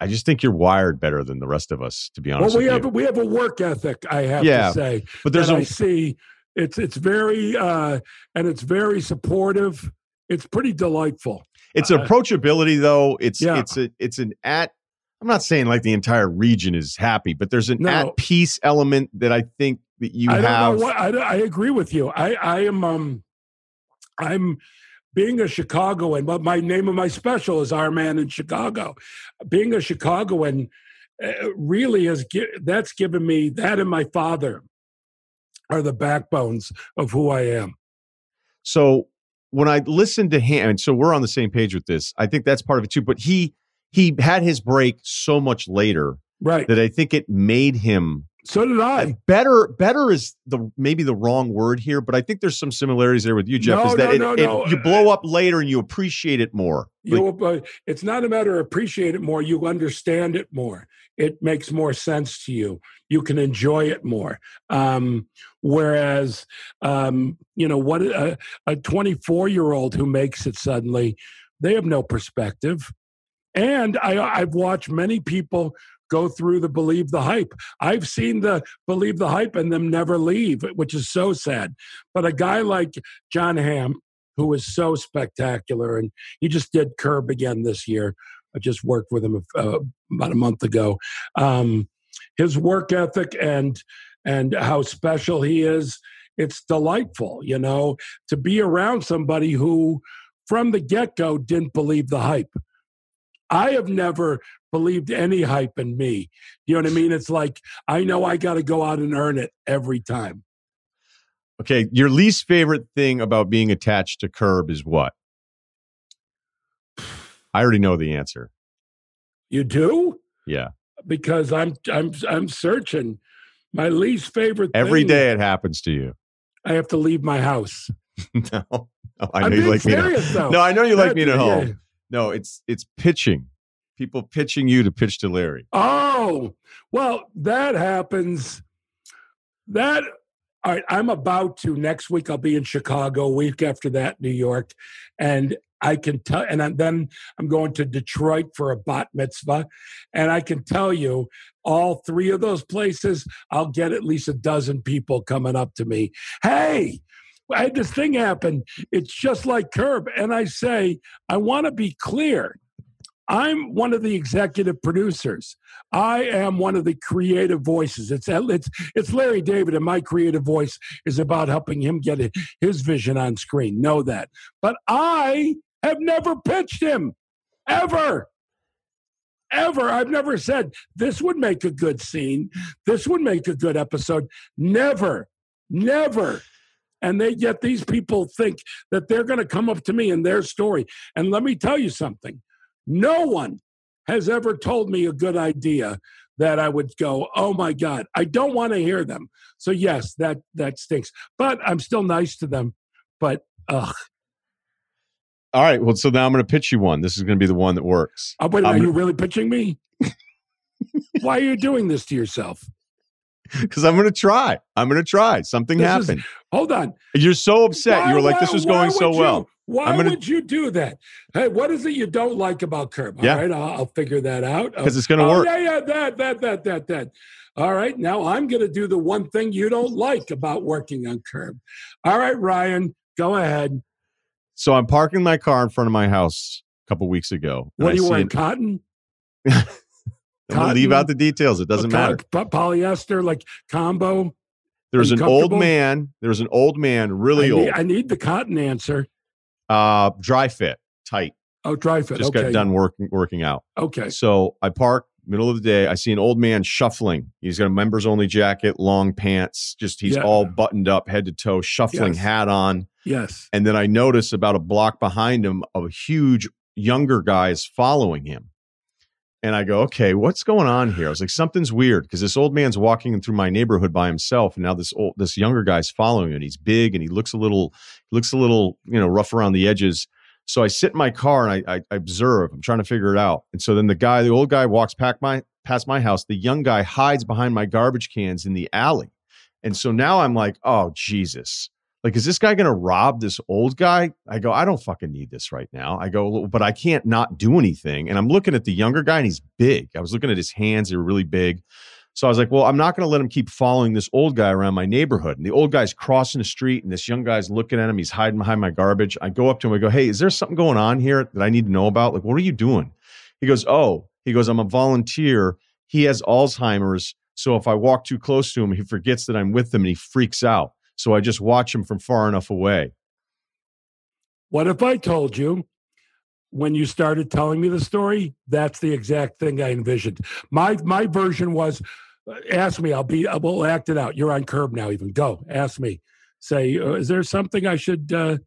[0.00, 2.54] I just think you're wired better than the rest of us, to be honest.
[2.56, 2.88] Well, we with have you.
[2.90, 4.04] we have a work ethic.
[4.10, 6.16] I have Yeah, to say But there's a I see.
[6.56, 8.00] It's it's very uh,
[8.34, 9.90] and it's very supportive.
[10.28, 11.44] It's pretty delightful.
[11.74, 13.16] It's Uh, approachability though.
[13.20, 13.58] It's yeah.
[13.60, 14.72] it's a it's an at.
[15.20, 17.90] I'm not saying like the entire region is happy, but there's an No.
[17.90, 20.74] at peace element that I think that you I don't have.
[20.78, 22.08] know what I, I agree with you.
[22.10, 23.22] I I am um
[24.18, 24.58] I'm
[25.14, 28.94] being a Chicagoan, but my name of my special is Our Man in Chicago.
[29.48, 30.68] Being a Chicagoan
[31.22, 32.24] uh, really has
[32.62, 34.62] that's given me that and my father
[35.70, 37.74] are the backbones of who I am.
[38.62, 39.08] So
[39.50, 42.12] when I listened to him, and so we're on the same page with this.
[42.18, 43.02] I think that's part of it too.
[43.02, 43.54] But he
[43.92, 46.66] he had his break so much later Right.
[46.66, 49.16] that I think it made him So did I.
[49.26, 49.68] better.
[49.78, 53.36] Better is the maybe the wrong word here, but I think there's some similarities there
[53.36, 53.78] with you, Jeff.
[53.78, 56.52] No, is that no, it, no, it- you blow up later and you appreciate it
[56.52, 56.88] more.
[57.04, 59.42] Like, You, uh, it's not a matter of appreciate it more.
[59.42, 60.88] You understand it more.
[61.16, 62.80] It makes more sense to you.
[63.08, 64.40] You can enjoy it more.
[64.70, 65.28] Um,
[65.60, 66.46] whereas,
[66.80, 71.16] um, you know, what a, a 24 year old who makes it suddenly,
[71.60, 72.90] they have no perspective.
[73.54, 75.76] And I, I've watched many people
[76.12, 77.54] go through the believe the hype.
[77.80, 81.74] I've seen the believe the hype and them never leave, which is so sad.
[82.14, 82.92] But a guy like
[83.32, 83.94] Jon Hamm,
[84.36, 88.14] who is so spectacular, and he just did Curb again this year.
[88.54, 89.78] I just worked with him uh,
[90.14, 90.98] about a month ago.
[91.36, 91.88] Um,
[92.36, 93.74] his work ethic and
[94.24, 95.98] and how special he is,
[96.38, 97.96] it's delightful, you know,
[98.28, 100.00] to be around somebody who,
[100.46, 102.52] from the get go, didn't believe the hype.
[103.52, 104.40] I have never
[104.72, 106.30] believed any hype in me.
[106.66, 107.12] You know what I mean?
[107.12, 110.42] It's like I know I got to go out and earn it every time.
[111.60, 115.12] okay, your least favorite thing about being attached to Curb is what?
[117.54, 118.50] I already know the answer.
[119.50, 120.18] You do?
[120.46, 120.68] Yeah,
[121.06, 123.18] Because I'm I'm I'm searching.
[123.74, 126.14] My least favorite every day it happens to you.
[126.64, 127.90] I have to leave my house.
[128.34, 128.88] no, no,
[129.34, 129.94] I know I'm you like me.
[129.94, 130.50] At, serious though.
[130.50, 131.78] no, I know you like me at home.
[132.12, 133.46] No, it's it's pitching.
[133.96, 135.66] People pitching you to pitch to Larry.
[135.72, 136.54] Oh,
[136.92, 138.62] well, that happens.
[139.68, 140.04] That
[140.64, 140.84] all right.
[140.88, 142.28] I'm about to next week.
[142.30, 143.28] I'll be in Chicago.
[143.28, 144.72] Week after that, New York,
[145.18, 146.44] and I can tell.
[146.48, 147.08] And I'm- then
[147.38, 149.66] I'm going to Detroit for a bat mitzvah,
[150.12, 151.28] and I can tell you,
[151.64, 155.84] all three of those places, I'll get at least a dozen people coming up to
[155.84, 156.12] me.
[156.42, 157.00] Hey.
[157.50, 158.64] I had this thing happen.
[158.90, 160.08] It's just like Curb.
[160.16, 162.58] And I say, I want to be clear.
[163.28, 165.56] I'm one of the executive producers.
[165.92, 168.10] I am one of the creative voices.
[168.10, 172.34] It's uh, it's it's Larry David, and my creative voice is about helping him get
[172.60, 173.80] his vision on screen.
[173.80, 174.28] Know that.
[174.60, 177.14] But I have never pitched him
[177.68, 178.28] ever.
[179.52, 179.90] Ever.
[179.90, 182.50] I've never said this would make a good scene.
[182.86, 184.26] This would make a good episode.
[184.56, 185.28] Never.
[185.70, 186.42] Never.
[187.02, 188.58] And they yet these people think
[188.90, 190.86] that they're going to come up to me in their story.
[191.16, 192.40] And let me tell you something.
[192.86, 193.60] No one
[194.08, 195.98] has ever told me a good idea
[196.38, 200.14] that I would go, "Oh my god, I don't want to hear them." So yes,
[200.14, 201.10] that that stinks.
[201.38, 202.74] But I'm still nice to them.
[203.20, 203.94] But ugh,
[205.54, 205.82] All right.
[205.82, 207.02] Well, so now I'm going to pitch you one.
[207.02, 208.34] This is going to be the one that works.
[208.40, 209.78] oh, wait, I'm- are you really pitching me?
[211.20, 212.64] Why are you doing this to yourself?
[213.60, 214.58] Because I'm going to try.
[214.76, 215.42] I'm going to try.
[215.42, 216.24] Something This is- happened.
[216.52, 216.94] Hold on.
[217.14, 218.04] You're so upset.
[218.04, 219.48] Why- you were like, why- this was going so you- well.
[219.66, 220.98] Why gonna- would you do that?
[221.34, 223.18] Hey, what is it you don't like about Curb?
[223.18, 223.36] All Yeah.
[223.36, 224.72] right, I'll, I'll figure that out.
[224.74, 225.46] Because it's going to oh, work.
[225.46, 227.10] Yeah, yeah, that, that, that, that, that.
[227.56, 231.06] All right, now I'm going to do the one thing you don't like about working
[231.06, 231.58] on Curb.
[232.04, 233.82] All right, Ryen, go ahead.
[234.54, 237.70] So I'm parking my car in front of my house a couple weeks ago.
[237.76, 238.80] What are you see wearing?
[240.52, 240.60] Cotton?
[240.62, 241.60] I'm going to leave out the details.
[241.60, 242.16] It doesn't matter.
[242.30, 244.34] po- polyester, like combo.
[244.92, 246.12] There's an old man.
[246.20, 249.06] There's an old man, really I old, need, I need the cotton answer.
[249.68, 251.32] uh, dry fit, tight.
[251.64, 252.18] Oh, dry fit.
[252.18, 252.42] Just okay.
[252.42, 253.62] got done working working out.
[253.78, 254.10] Okay.
[254.10, 255.86] So I park middle of the day.
[255.86, 257.32] I see an old man shuffling.
[257.40, 259.74] He's got a members only jacket, long pants.
[259.78, 260.24] Just he's Yeah.
[260.24, 262.22] all buttoned up, head to toe, shuffling, Yes.
[262.22, 262.88] hat on.
[263.06, 263.48] Yes.
[263.52, 268.26] And then I notice about a block behind him, a huge younger guy is following
[268.26, 268.50] him.
[269.44, 271.08] And I go, okay, what's going on here?
[271.08, 274.56] I was like, something's weird because this old man's walking through my neighborhood by himself,
[274.56, 276.34] and now this old this younger guy's following him.
[276.34, 277.74] And he's big and he looks a little
[278.12, 280.06] looks a little you know rough around the edges.
[280.46, 282.50] So I sit in my car and I, I, I observe.
[282.52, 283.44] I'm trying to figure it out.
[283.52, 286.24] And so then the guy, the old guy, walks past my past my house.
[286.24, 289.10] The young guy hides behind my garbage cans in the alley.
[289.64, 291.68] And so now I'm like, oh Jesus.
[292.04, 294.10] Like, is this guy going to rob this old guy?
[294.28, 295.98] I go, I don't fucking need this right now.
[296.00, 298.08] I go, but I can't not do anything.
[298.08, 299.90] And I'm looking at the younger guy and he's big.
[299.96, 301.62] I was looking at his hands, they were really big.
[302.14, 304.36] So I was like, well, I'm not going to let him keep following this old
[304.36, 305.38] guy around my neighborhood.
[305.38, 307.96] And the old guy's crossing the street and this young guy's looking at him.
[307.96, 309.16] He's hiding behind my garbage.
[309.22, 309.74] I go up to him.
[309.74, 312.12] I go, hey, is there something going on here that I need to know about?
[312.12, 312.92] Like, what are you doing?
[313.40, 315.56] He goes, oh, he goes, I'm a volunteer.
[315.86, 317.14] He has Alzheimer's.
[317.34, 319.88] So if I walk too close to him, he forgets that I'm with him and
[319.88, 320.72] he freaks out.
[320.96, 322.92] So I just watch him from far enough away.
[324.50, 325.64] What if I told you
[326.50, 330.20] when you started telling me the story, that's the exact thing I envisioned.
[330.50, 331.82] My my version was
[332.30, 334.16] uh, ask me, I'll be I will act it out.
[334.16, 335.12] You're on curb now even.
[335.12, 335.44] Go.
[335.48, 336.00] Ask me.
[336.38, 338.38] Say, uh, is there something I should uh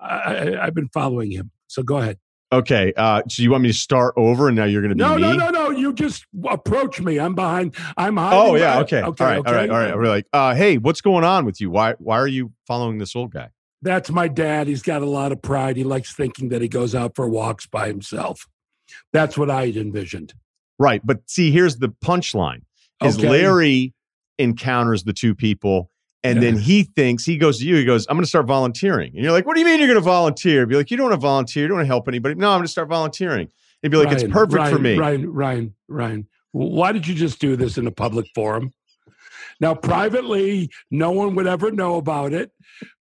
[0.00, 1.52] I I've been following him.
[1.68, 2.18] So go ahead.
[2.52, 2.92] Okay.
[2.96, 5.16] Uh, so you want me to start over and now you're going to be No,
[5.16, 5.22] me?
[5.22, 5.70] no, no, no.
[5.70, 7.18] You just approach me.
[7.18, 7.74] I'm behind.
[7.96, 8.38] I'm hiding.
[8.38, 8.80] Oh yeah.
[8.80, 9.02] Okay.
[9.02, 9.24] Okay.
[9.24, 9.38] all right.
[9.38, 9.50] okay.
[9.50, 9.70] All right.
[9.70, 9.96] All right.
[9.96, 11.70] We're like, uh, hey, what's going on with you?
[11.70, 13.48] Why Why are you following this old guy?
[13.80, 14.68] That's my dad.
[14.68, 15.76] He's got a lot of pride.
[15.76, 18.46] He likes thinking that he goes out for walks by himself.
[19.12, 20.34] That's what I envisioned.
[20.78, 21.00] Right.
[21.04, 22.62] But see, here's the punchline:
[23.02, 23.28] is Okay.
[23.28, 23.94] Larry
[24.38, 25.90] encounters the two people,
[26.24, 27.76] and then he thinks he goes to you.
[27.76, 29.88] He goes, "I'm going to start volunteering," and you're like, "What do you mean you're
[29.88, 31.62] going to volunteer?" Be like, "You don't want to volunteer.
[31.62, 33.48] You don't want to help anybody." No, I'm going to start volunteering.
[33.82, 36.26] He'd be like, Ryen, "It's perfect Ryen, for me." Ryen, Ryen, Ryen.
[36.52, 38.72] Why did you just do this in a public forum?
[39.60, 42.50] Now, privately, no one would ever know about it,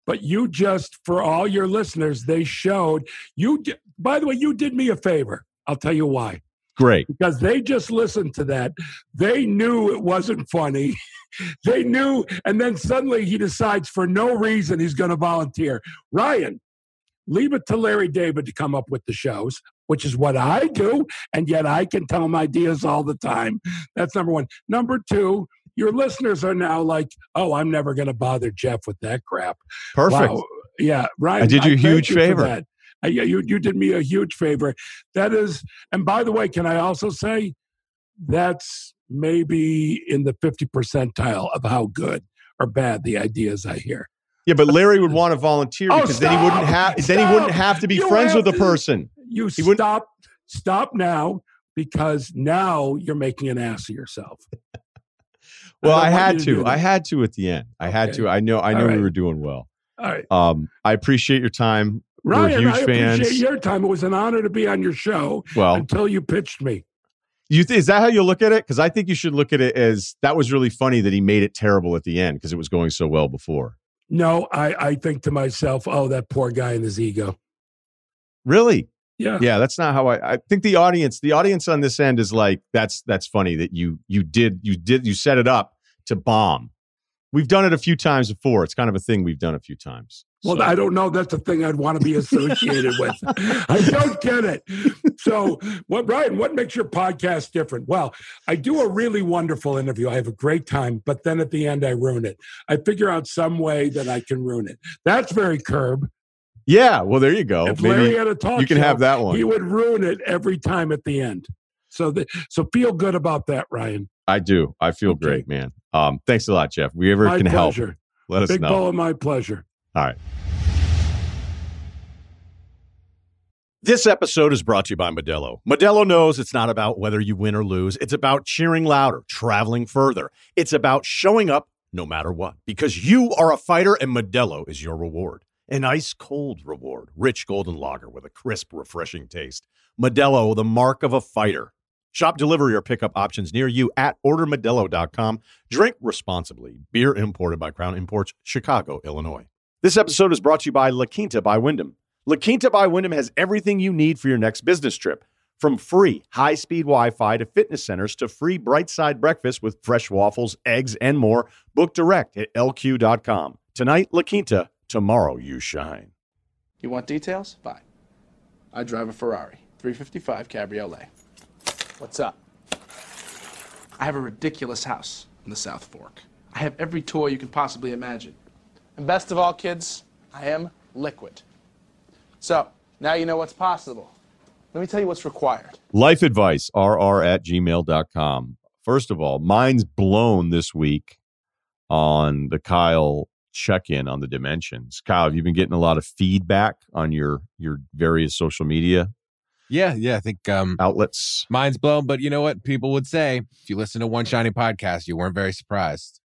[0.05, 3.63] but you just, for all your listeners, they showed you.
[3.97, 5.45] By the way, you did me a favor.
[5.67, 6.41] I'll tell you why.
[6.77, 7.07] Great.
[7.07, 8.71] Because they just listened to that.
[9.13, 10.95] They knew it wasn't funny.
[11.65, 15.81] they knew, and then suddenly he decides for no reason he's going to volunteer.
[16.11, 16.59] Ryen,
[17.27, 20.67] leave it to Larry David to come up with the shows, which is what I
[20.67, 21.05] do.
[21.33, 23.61] And yet I can tell him ideas all the time.
[23.95, 24.47] That's number one.
[24.67, 28.97] Number two, your listeners are now like, oh, I'm never going to bother Jeff with
[29.01, 29.57] that crap.
[29.93, 30.33] Perfect.
[30.33, 30.43] Wow.
[30.79, 31.43] Yeah, Ryen.
[31.43, 32.63] I did you a huge you favor.
[33.03, 34.73] I, yeah, you, you did me a huge favor.
[35.15, 37.53] That is, and by the way, can I also say
[38.27, 42.23] that's maybe in the 50 percentile of how good
[42.59, 44.07] or bad the ideas I hear.
[44.45, 46.97] Yeah, but Larry would want to volunteer Oh, because then he wouldn't stop!
[46.97, 49.09] have then he wouldn't have to be You friends with the to- person.
[49.27, 50.07] You He stop,
[50.47, 51.41] stop now
[51.75, 54.39] because now you're making an ass of yourself.
[55.83, 56.65] Well, don't I, had to to.
[56.65, 57.65] I had to at the end.
[57.79, 58.17] I had Okay.
[58.19, 58.27] to.
[58.29, 58.59] I know.
[58.59, 59.67] I know we were doing well.
[59.97, 60.25] All right.
[60.29, 62.03] Um, I appreciate your time.
[62.23, 63.19] We're Ryen, huge I fans.
[63.21, 63.83] appreciate your time.
[63.83, 66.85] It was an honor to be on your show Well, until you pitched me.
[67.49, 68.63] you th- is that how you look at it?
[68.65, 71.21] Because I think you should look at it as that was really funny that he
[71.21, 73.77] made it terrible at the end because it was going so well before.
[74.09, 77.37] No, I, I think to myself, oh, that poor guy and his ego.
[78.45, 78.89] Really?
[79.17, 79.37] Yeah.
[79.41, 80.33] Yeah, that's not how I.
[80.33, 83.73] I think the audience, the audience on this end is like, that's that's funny that
[83.73, 85.73] you you did you did you set it up
[86.07, 86.71] to bomb.
[87.31, 88.63] We've done it a few times before.
[88.63, 90.25] It's kind of a thing we've done a few times.
[90.43, 91.09] Well, So- I don't know.
[91.09, 93.15] That's the thing I'd want to be associated with.
[93.69, 94.63] I don't get it.
[95.19, 96.37] So, what, Brian?
[96.37, 97.87] What makes your podcast different?
[97.87, 98.13] Well,
[98.47, 100.09] I do a really wonderful interview.
[100.09, 102.37] I have a great time, but then at the end, I ruin it.
[102.67, 104.79] I figure out some way that I can ruin it.
[105.05, 106.07] That's very curb.
[106.65, 107.01] yeah.
[107.01, 107.67] Well, there you go.
[107.67, 109.35] if Larry Maybe had a talk you can show, have that one.
[109.35, 111.45] he would ruin it every time at the end.
[111.89, 114.09] So, the, so feel good about that, Ryen.
[114.27, 114.75] I do.
[114.79, 115.19] I feel Okay.
[115.25, 115.71] great, man.
[115.93, 116.95] Um, thanks a lot, Jeff.
[116.95, 117.97] We ever My can help, pleasure.
[118.29, 118.69] let us Big know.
[118.69, 119.65] ball of my pleasure.
[119.93, 120.15] All right.
[123.83, 125.57] This episode is brought to you by Modelo.
[125.67, 127.97] Modelo knows it's not about whether you win or lose.
[127.97, 130.31] It's about cheering louder, traveling further.
[130.55, 134.83] It's about showing up no matter what because you are a fighter and Modelo is
[134.83, 135.43] your reward.
[135.67, 139.67] An ice cold reward, rich golden lager with a crisp, refreshing taste.
[139.99, 141.73] Modelo, the mark of a fighter.
[142.11, 145.39] Shop delivery or pickup options near you at ordermodelo.com.
[145.69, 146.75] Drink responsibly.
[146.91, 149.47] Beer imported by Crown Imports, Chicago, Illinois.
[149.83, 151.95] This episode is brought to you by La Quinta by Wyndham.
[152.27, 155.25] La Quinta by Wyndham has everything you need for your next business trip.
[155.57, 159.79] From free high speed Wi Fi to fitness centers to free bright side breakfast with
[159.81, 161.49] fresh waffles, eggs, and more.
[161.73, 163.57] Book direct at lq.com.
[163.73, 164.69] Tonight, La Quinta.
[164.87, 166.11] Tomorrow, you shine.
[166.79, 167.57] You want details?
[167.63, 167.81] Fine.
[168.71, 171.07] I drive a Ferrari 355 Cabriolet.
[171.97, 172.37] What's up?
[173.99, 176.21] I have a ridiculous house in the South Fork.
[176.53, 178.35] I have every toy you can possibly imagine.
[178.97, 180.03] And best of all, kids,
[180.33, 181.41] I am liquid.
[182.39, 182.67] So,
[182.99, 184.11] now you know what's possible.
[184.73, 185.79] Let me tell you what's required.
[185.91, 188.57] Life advice, rr at gmail.com.
[188.83, 191.17] First of all, mine's blown this week
[191.89, 195.01] on the Kyle check in on the dimensions.
[195.05, 199.09] Kyle, have you been getting a lot of feedback on your your various social media
[199.69, 200.15] Yeah, yeah.
[200.15, 201.45] I think um, outlets?
[201.49, 202.63] mine's blown, but you know what?
[202.63, 206.20] People would say if you listen to One Shiny podcast, you weren't very surprised.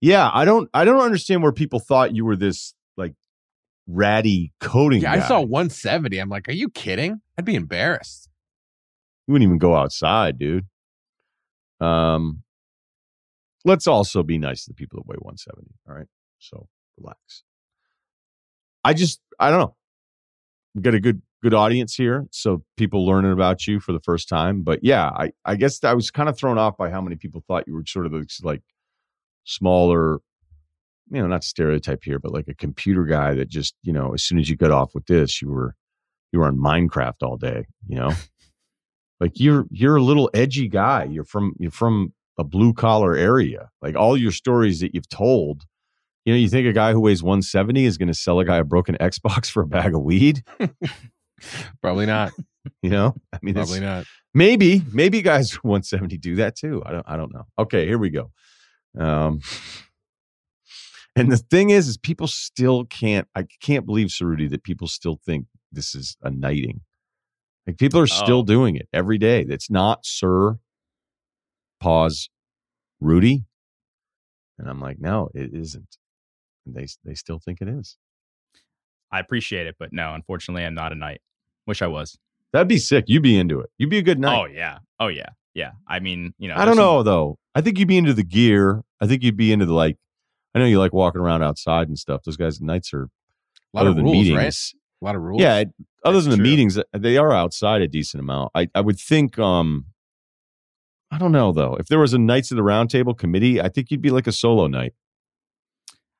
[0.00, 3.14] Yeah, I don't I don't understand where people thought you were this like
[3.86, 6.18] ratty coding Yeah, I saw 170.
[6.18, 7.20] I'm like, are you kidding?
[7.36, 8.28] I'd be embarrassed.
[9.26, 10.66] You wouldn't even go outside, dude.
[11.80, 12.42] Um,
[13.64, 15.68] let's also be nice to the people that weigh 170.
[15.88, 16.06] All right.
[16.38, 17.44] So relax.
[18.84, 19.76] I just, I don't know.
[20.74, 22.26] We got a good, good audience here.
[22.30, 24.62] So people learning about you for the first time.
[24.62, 27.42] But yeah, I, I guess I was kind of thrown off by how many people
[27.46, 28.62] thought you were sort of this like
[29.48, 30.18] smaller,
[31.10, 34.22] you know, not stereotype here, but like a computer guy that just, you know, as
[34.22, 35.74] soon as you got off with this, you were,
[36.32, 38.12] you were on Minecraft all day, you know?
[39.20, 41.04] like you're you're a little edgy guy.
[41.04, 43.70] You're from you're from a blue collar area.
[43.82, 45.64] Like all your stories that you've told
[46.24, 48.58] you know you think a guy who weighs 170 is going to sell a guy
[48.58, 50.44] a broken xbox for a bag of weed?
[51.80, 52.32] Probably not.
[52.82, 53.14] you know?
[53.32, 54.04] I mean Probably not.
[54.34, 56.82] maybe maybe guys 170 do that too.
[56.84, 57.46] I don't i don't know.
[57.58, 58.30] Okay here we go
[58.98, 59.40] um
[61.16, 65.18] and the thing is is people still can't i can't believe Ceruti that people still
[65.24, 66.80] think this is a knighting
[67.66, 68.44] like people are still Oh.
[68.44, 70.58] doing it every day That's not sir
[71.80, 72.28] pause
[73.00, 73.44] rudy
[74.58, 75.96] and i'm like no it isn't
[76.66, 77.96] and they they still think it is
[79.10, 81.22] I appreciate it, but no, unfortunately, I'm not a knight.
[81.66, 82.18] Wish I was.
[82.52, 84.80] that'd be sick you'd be into it you'd be a good knight Oh yeah.
[85.00, 85.30] Oh yeah.
[85.54, 85.70] Yeah.
[85.86, 87.38] I mean, you know, I don't some- know though.
[87.58, 88.82] I think you'd be into the gear.
[89.00, 89.96] I think you'd be into the like.
[90.54, 92.22] I know you like walking around outside and stuff.
[92.22, 93.08] Those guys, knights are A
[93.74, 94.36] lot other of than rules, meetings.
[94.36, 94.54] right?
[95.02, 95.42] A lot of rules.
[95.42, 95.70] Yeah, it-
[96.04, 96.44] other That's than the true.
[96.44, 98.52] meetings, uh, they are outside a decent amount.
[98.54, 99.38] I I would think.
[99.38, 99.86] um
[101.10, 101.74] I don't know though.
[101.74, 104.26] If there was a Knights of the Round Table committee, I think you'd be like
[104.28, 104.92] a solo knight.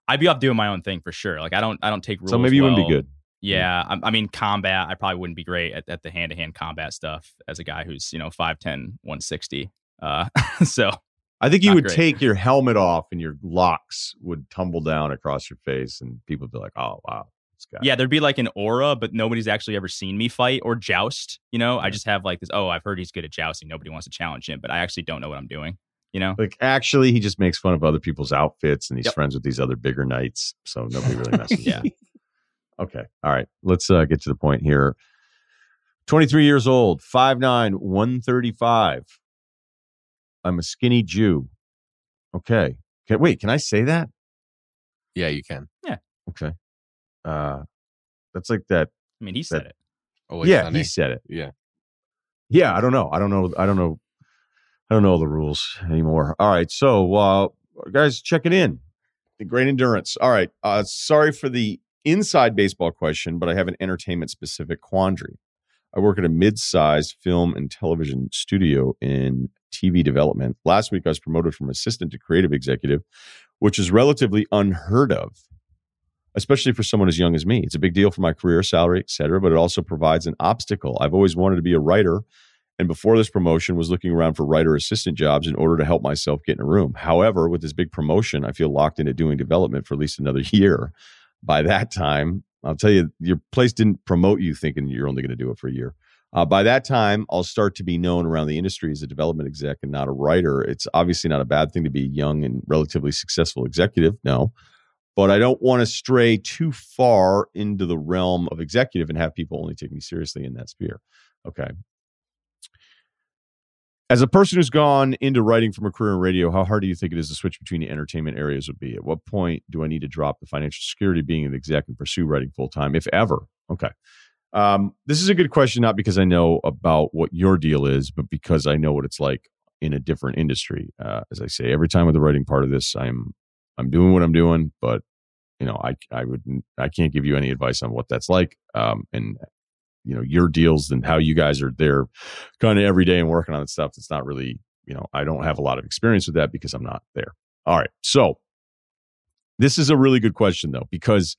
[0.09, 1.41] I'd be off doing my own thing for sure.
[1.41, 2.31] Like I don't, I don't take rules.
[2.31, 3.07] So maybe you wouldn't be good.
[3.41, 4.89] Yeah, I, I mean combat.
[4.89, 7.65] I probably wouldn't be great at, at the hand to hand combat stuff as a
[7.65, 9.71] guy who's you know 5'10", 160.
[10.03, 10.27] Uh,
[10.65, 10.91] so
[11.41, 11.95] I think you Not would great.
[11.97, 16.45] take your helmet off and your locks would tumble down across your face, and people
[16.47, 19.47] would be like, "Oh wow, this guy." yeah, there'd be like an aura, but nobody's
[19.47, 21.39] actually ever seen me fight or joust.
[21.53, 22.49] You know, I just have like this.
[22.53, 23.69] Oh, I've heard he's good at jousting.
[23.69, 25.79] Nobody wants to challenge him, but I actually don't know what I'm doing.
[26.13, 29.15] You know, Like actually, he just makes fun of other people's outfits, and he's Yep.
[29.15, 31.65] friends with these other bigger knights, so nobody really messes.
[31.67, 31.83] Yeah.
[31.83, 31.93] with him.
[32.81, 33.03] Okay.
[33.23, 33.47] All right.
[33.63, 34.97] Let's uh, get to the point here.
[36.07, 39.18] Twenty-three years old, 5'9", 135.
[40.45, 41.49] I'm a skinny Jew.
[42.35, 42.77] Okay.
[43.07, 44.09] Can, wait, can I say that?
[45.15, 45.69] Yeah, you can.
[45.85, 45.97] Yeah.
[46.31, 46.53] Okay.
[47.25, 47.63] Uh,
[48.35, 48.89] that's like that.
[49.21, 49.77] I mean he said That- it.
[50.31, 50.79] Always yeah, sunny.
[50.79, 51.23] he said it.
[51.29, 51.51] Yeah.
[52.51, 53.09] Yeah, I don't know.
[53.11, 53.53] I don't know.
[53.57, 53.99] I don't know.
[54.91, 56.37] I don't know the rules anymore.
[56.39, 57.49] All right, so uh,
[57.93, 58.81] guys, check it in.
[59.39, 60.17] The great endurance.
[60.21, 60.51] All right.
[60.63, 65.39] Uh, sorry for the inside baseball question, but I have an entertainment specific quandary.
[65.97, 70.57] I work at a mid-sized film and television studio in TV development.
[70.65, 73.03] Last week, I was promoted from assistant to creative executive,
[73.59, 75.37] which is relatively unheard of,
[76.35, 77.61] especially for someone as young as me.
[77.61, 80.35] It's a big deal for my career, salary, et cetera, but it also provides an
[80.41, 80.99] obstacle.
[81.01, 82.23] I've always wanted to be a writer,
[82.79, 86.03] and before this promotion, was looking around for writer assistant jobs in order to help
[86.03, 86.95] myself get in a room.
[86.95, 90.41] However, with this big promotion, I feel locked into doing development for at least another
[90.53, 90.93] year.
[91.43, 95.31] By that time, I'll tell you, your place didn't promote you thinking you're only going
[95.31, 95.95] to do it for a year.
[96.33, 99.49] Uh, by that time, I'll start to be known around the industry as a development
[99.49, 100.61] exec and not a writer.
[100.61, 104.53] It's obviously not a bad thing to be a young and relatively successful executive, no.
[105.17, 109.35] But I don't want to stray too far into the realm of executive and have
[109.35, 111.01] people only take me seriously in that sphere.
[111.47, 111.69] Okay.
[114.11, 116.89] As a person who's gone into writing from a career in radio, how hard do
[116.89, 118.95] you think it is to switch between the entertainment areas would be?
[118.95, 121.97] At what point do I need to drop the financial security being an exec and
[121.97, 123.41] pursue writing full time, if ever?
[123.71, 123.91] Okay.
[124.53, 128.11] Um, this is a good question, not because I know about what your deal is,
[128.11, 129.51] but because I know what it's like
[129.81, 130.93] in a different industry.
[131.03, 133.35] Uh, as I say, every time with the writing part of this, I'm
[133.77, 135.03] I'm doing what I'm doing, but
[135.61, 136.43] you know, I I would
[136.79, 138.57] I can't give you any advice on what that's like.
[138.75, 139.37] Um, and
[140.05, 142.07] you know, your deals and how you guys are there,
[142.61, 143.93] kind of every day and working on stuff.
[143.97, 146.73] It's not really, you know, I don't have a lot of experience with that because
[146.73, 147.35] I'm not there.
[147.67, 148.39] All right, so
[149.59, 151.37] this is a really good question though because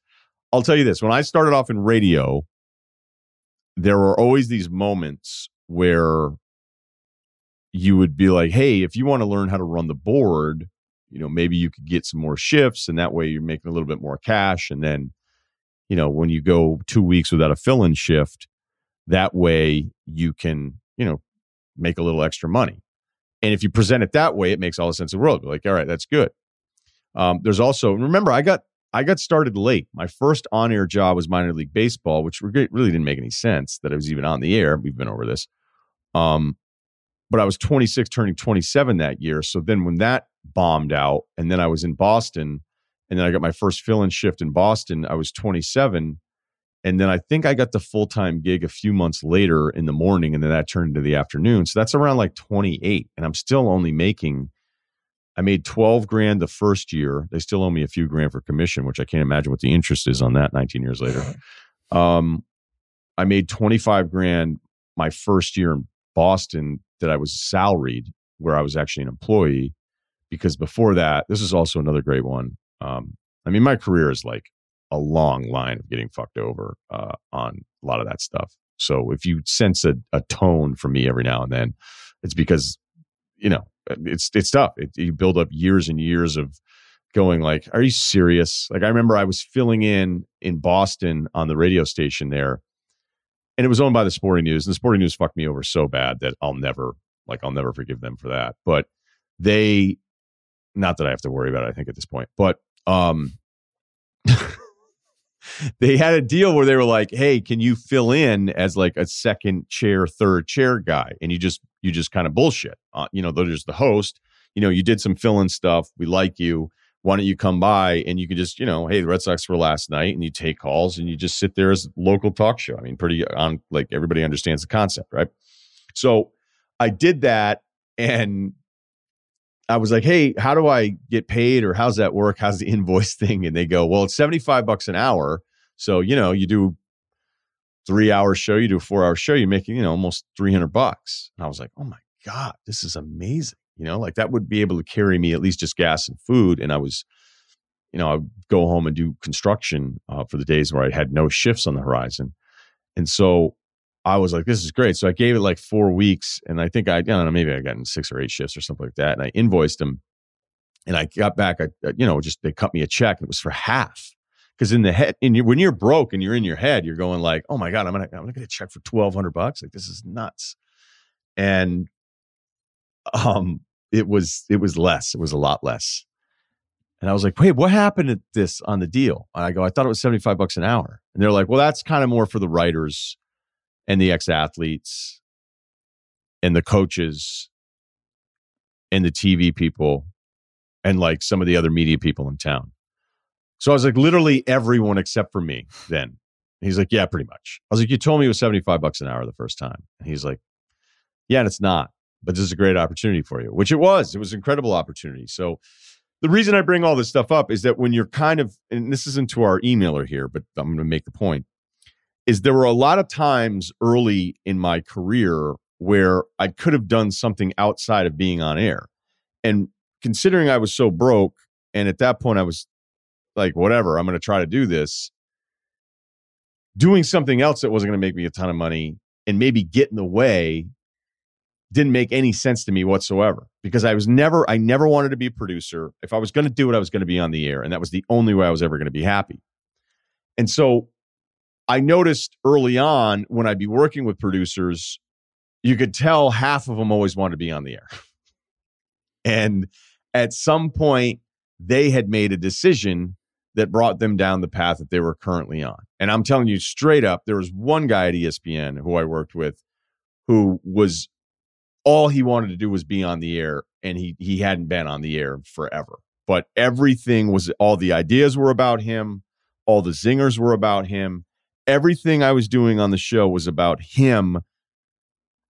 [0.54, 2.44] I'll tell you this: when I started off in radio,
[3.84, 6.32] there were always these moments where
[7.72, 10.70] you would be like, "Hey, if you want to learn how to run the board,
[11.10, 13.74] you know, maybe you could get some more shifts, and that way you're making a
[13.74, 15.14] little bit more cash." And then,
[15.90, 18.48] you know, when you go two weeks without a fill-in shift,
[19.08, 21.22] that way you can, you know,
[21.78, 22.82] make a little extra money.
[23.42, 25.42] And if you present it that way, it makes all the sense in the world.
[25.42, 26.30] Be like, all right, that's good.
[27.16, 29.88] Um, there's also remember, I got I got started late.
[29.94, 33.92] My first on-air job was minor league baseball, which really didn't make any sense that
[33.92, 34.78] I was even on the air.
[34.78, 35.48] We've been over this.
[36.16, 36.58] Um,
[37.30, 39.44] but I was 26, turning 27 that year.
[39.44, 42.64] So then when that bombed out, and then I was in Boston,
[43.10, 45.06] and then I got my first fill-in shift in Boston.
[45.06, 46.20] I was 27,
[46.84, 49.94] and then I think I got the full-time gig a few months later in the
[49.94, 51.66] morning, and then that turned into the afternoon.
[51.66, 54.50] So that's around like 28, and I'm still only making
[55.40, 57.30] I made 12 grand the first year.
[57.32, 59.74] They still owe me a few grand for commission, which I can't imagine what the
[59.74, 61.24] interest is on that 19 years later.
[61.92, 62.44] Um,
[63.18, 64.60] I made 25 grand
[64.96, 69.74] my first year in Boston that I was salaried, where I was actually an employee.
[70.30, 72.58] Because before that, this is also another great one.
[72.80, 74.52] Um, I mean, my career is like
[74.92, 78.54] a long line of getting fucked over uh, on a lot of that stuff.
[78.78, 81.74] So if you sense a, a tone from me every now and then,
[82.22, 82.78] it's because,
[83.36, 84.74] you know, it's it's tough.
[84.78, 86.60] It, you build up years and years of
[87.14, 91.48] going like, "Are you serious?" Like I remember I was filling in in Boston on
[91.48, 92.62] the radio station there,
[93.58, 95.64] and it was owned by the Sporting News, and the Sporting News fucked me over
[95.64, 96.94] so bad that I'll never
[97.28, 98.56] like I'll never forgive them for that.
[98.66, 98.86] But
[99.40, 99.98] they,
[100.76, 102.58] not that I have to worry about it, I think at this point, but
[102.88, 103.34] um.
[105.80, 108.98] they had a deal where they were like, "Hey, can you fill in as like
[108.98, 112.78] a second chair, third chair guy?" And you just you just kind of bullshit.
[112.94, 114.20] Uh, you know, there's the host.
[114.56, 115.90] You know, you did some fill in stuff.
[115.98, 116.70] We like you.
[117.02, 119.48] Why don't you come by and you can just, you know, hey, the Red Sox
[119.48, 122.60] were last night, and you take calls and you just sit there as local talk
[122.60, 122.78] show.
[122.78, 125.30] I mean, pretty on like everybody understands the concept, right?
[125.96, 126.32] So
[126.80, 127.62] I did that,
[127.98, 128.54] and
[129.70, 132.40] I was like, hey, how do I get paid or how's that work?
[132.40, 133.46] How's the invoice thing?
[133.46, 135.42] And they go, well, it's 75 bucks an hour.
[135.78, 136.76] So, you know, you do
[137.88, 140.68] three hour show, you do a four hour show, you're making, you know, almost 300
[140.68, 141.32] bucks.
[141.38, 143.58] And I was like, oh my God, this is amazing.
[143.78, 146.20] You know, like that would be able to carry me at least just gas and
[146.20, 146.60] food.
[146.60, 147.06] And I was,
[147.94, 151.14] you know, I'd go home and do construction uh, for the days where I had
[151.14, 152.34] no shifts on the horizon.
[152.98, 153.56] And so
[154.10, 154.98] I was like, this is great.
[154.98, 156.40] So I gave it like four weeks.
[156.48, 158.58] And I think I, I don't know, maybe I got in six or eight shifts
[158.58, 159.14] or something like that.
[159.14, 160.02] And I invoiced them.
[160.88, 161.68] And I got back, I,
[161.98, 163.22] you know, just they cut me a check.
[163.22, 164.12] It was for half
[164.60, 166.98] because in the head, in your, when you're broke and you're in your head, you're
[166.98, 169.32] going like, "Oh my god, I'm gonna I'm gonna get a check for twelve hundred
[169.32, 169.62] bucks.
[169.62, 170.58] Like this is nuts."
[171.38, 171.88] And
[173.14, 173.62] um,
[173.92, 175.16] it was it was less.
[175.16, 176.06] It was a lot less.
[177.00, 179.64] And I was like, "Wait, what happened to this on the deal?" And I go,
[179.64, 182.04] "I thought it was seventy five bucks an hour." And they're like, "Well, that's kind
[182.04, 183.18] of more for the writers
[183.90, 185.20] and the ex athletes
[186.42, 187.50] and the coaches
[188.90, 190.06] and the TV people
[190.86, 192.72] and like some of the other media people in town."
[193.58, 196.18] So I was like, literally everyone except for me then.
[196.62, 197.62] He's like, yeah, pretty much.
[197.70, 199.84] I was like, you told me it was 75 bucks an hour the first time.
[200.00, 200.40] And he's like,
[201.30, 201.92] yeah, and it's not,
[202.24, 204.16] but this is a great opportunity for you, which it was.
[204.16, 205.26] It was an incredible opportunity.
[205.28, 205.60] So
[206.22, 208.92] the reason I bring all this stuff up is that when you're kind of, and
[208.92, 211.46] this isn't to our emailer here, but I'm going to make the point,
[212.30, 216.88] is there were a lot of times early in my career where I could have
[216.88, 218.88] done something outside of being on air.
[219.44, 219.70] And
[220.02, 221.36] considering I was so broke,
[221.74, 222.68] and at that point I was
[223.36, 225.12] like whatever i'm going to try to do this
[226.76, 229.64] doing something else that wasn't going to make me a ton of money and maybe
[229.64, 230.68] get in the way
[231.72, 235.18] didn't make any sense to me whatsoever because I was never I never wanted to
[235.18, 235.92] be a producer.
[236.02, 237.62] If I was going to do it, I was going to be on the air,
[237.62, 239.44] and that was the only way I was ever going to be happy.
[240.36, 240.88] And so
[241.70, 245.00] I noticed early on when I'd be working with producers,
[245.62, 247.88] you could tell half of them always wanted to be on the air.
[249.24, 249.68] and
[250.14, 251.20] at some point,
[251.60, 253.16] they had made a decision
[253.56, 255.78] that brought them down the path that they were currently on.
[256.00, 259.36] And I'm telling you straight up, there was one guy at ESPN who I worked
[259.36, 259.62] with
[260.28, 261.10] who was
[261.84, 264.88] all he wanted to do was be on the air and he he hadn't been
[264.88, 266.00] on the air forever.
[266.28, 269.24] But everything was all the ideas were about him,
[269.66, 271.26] all the zingers were about him.
[271.70, 274.40] Everything I was doing on the show was about him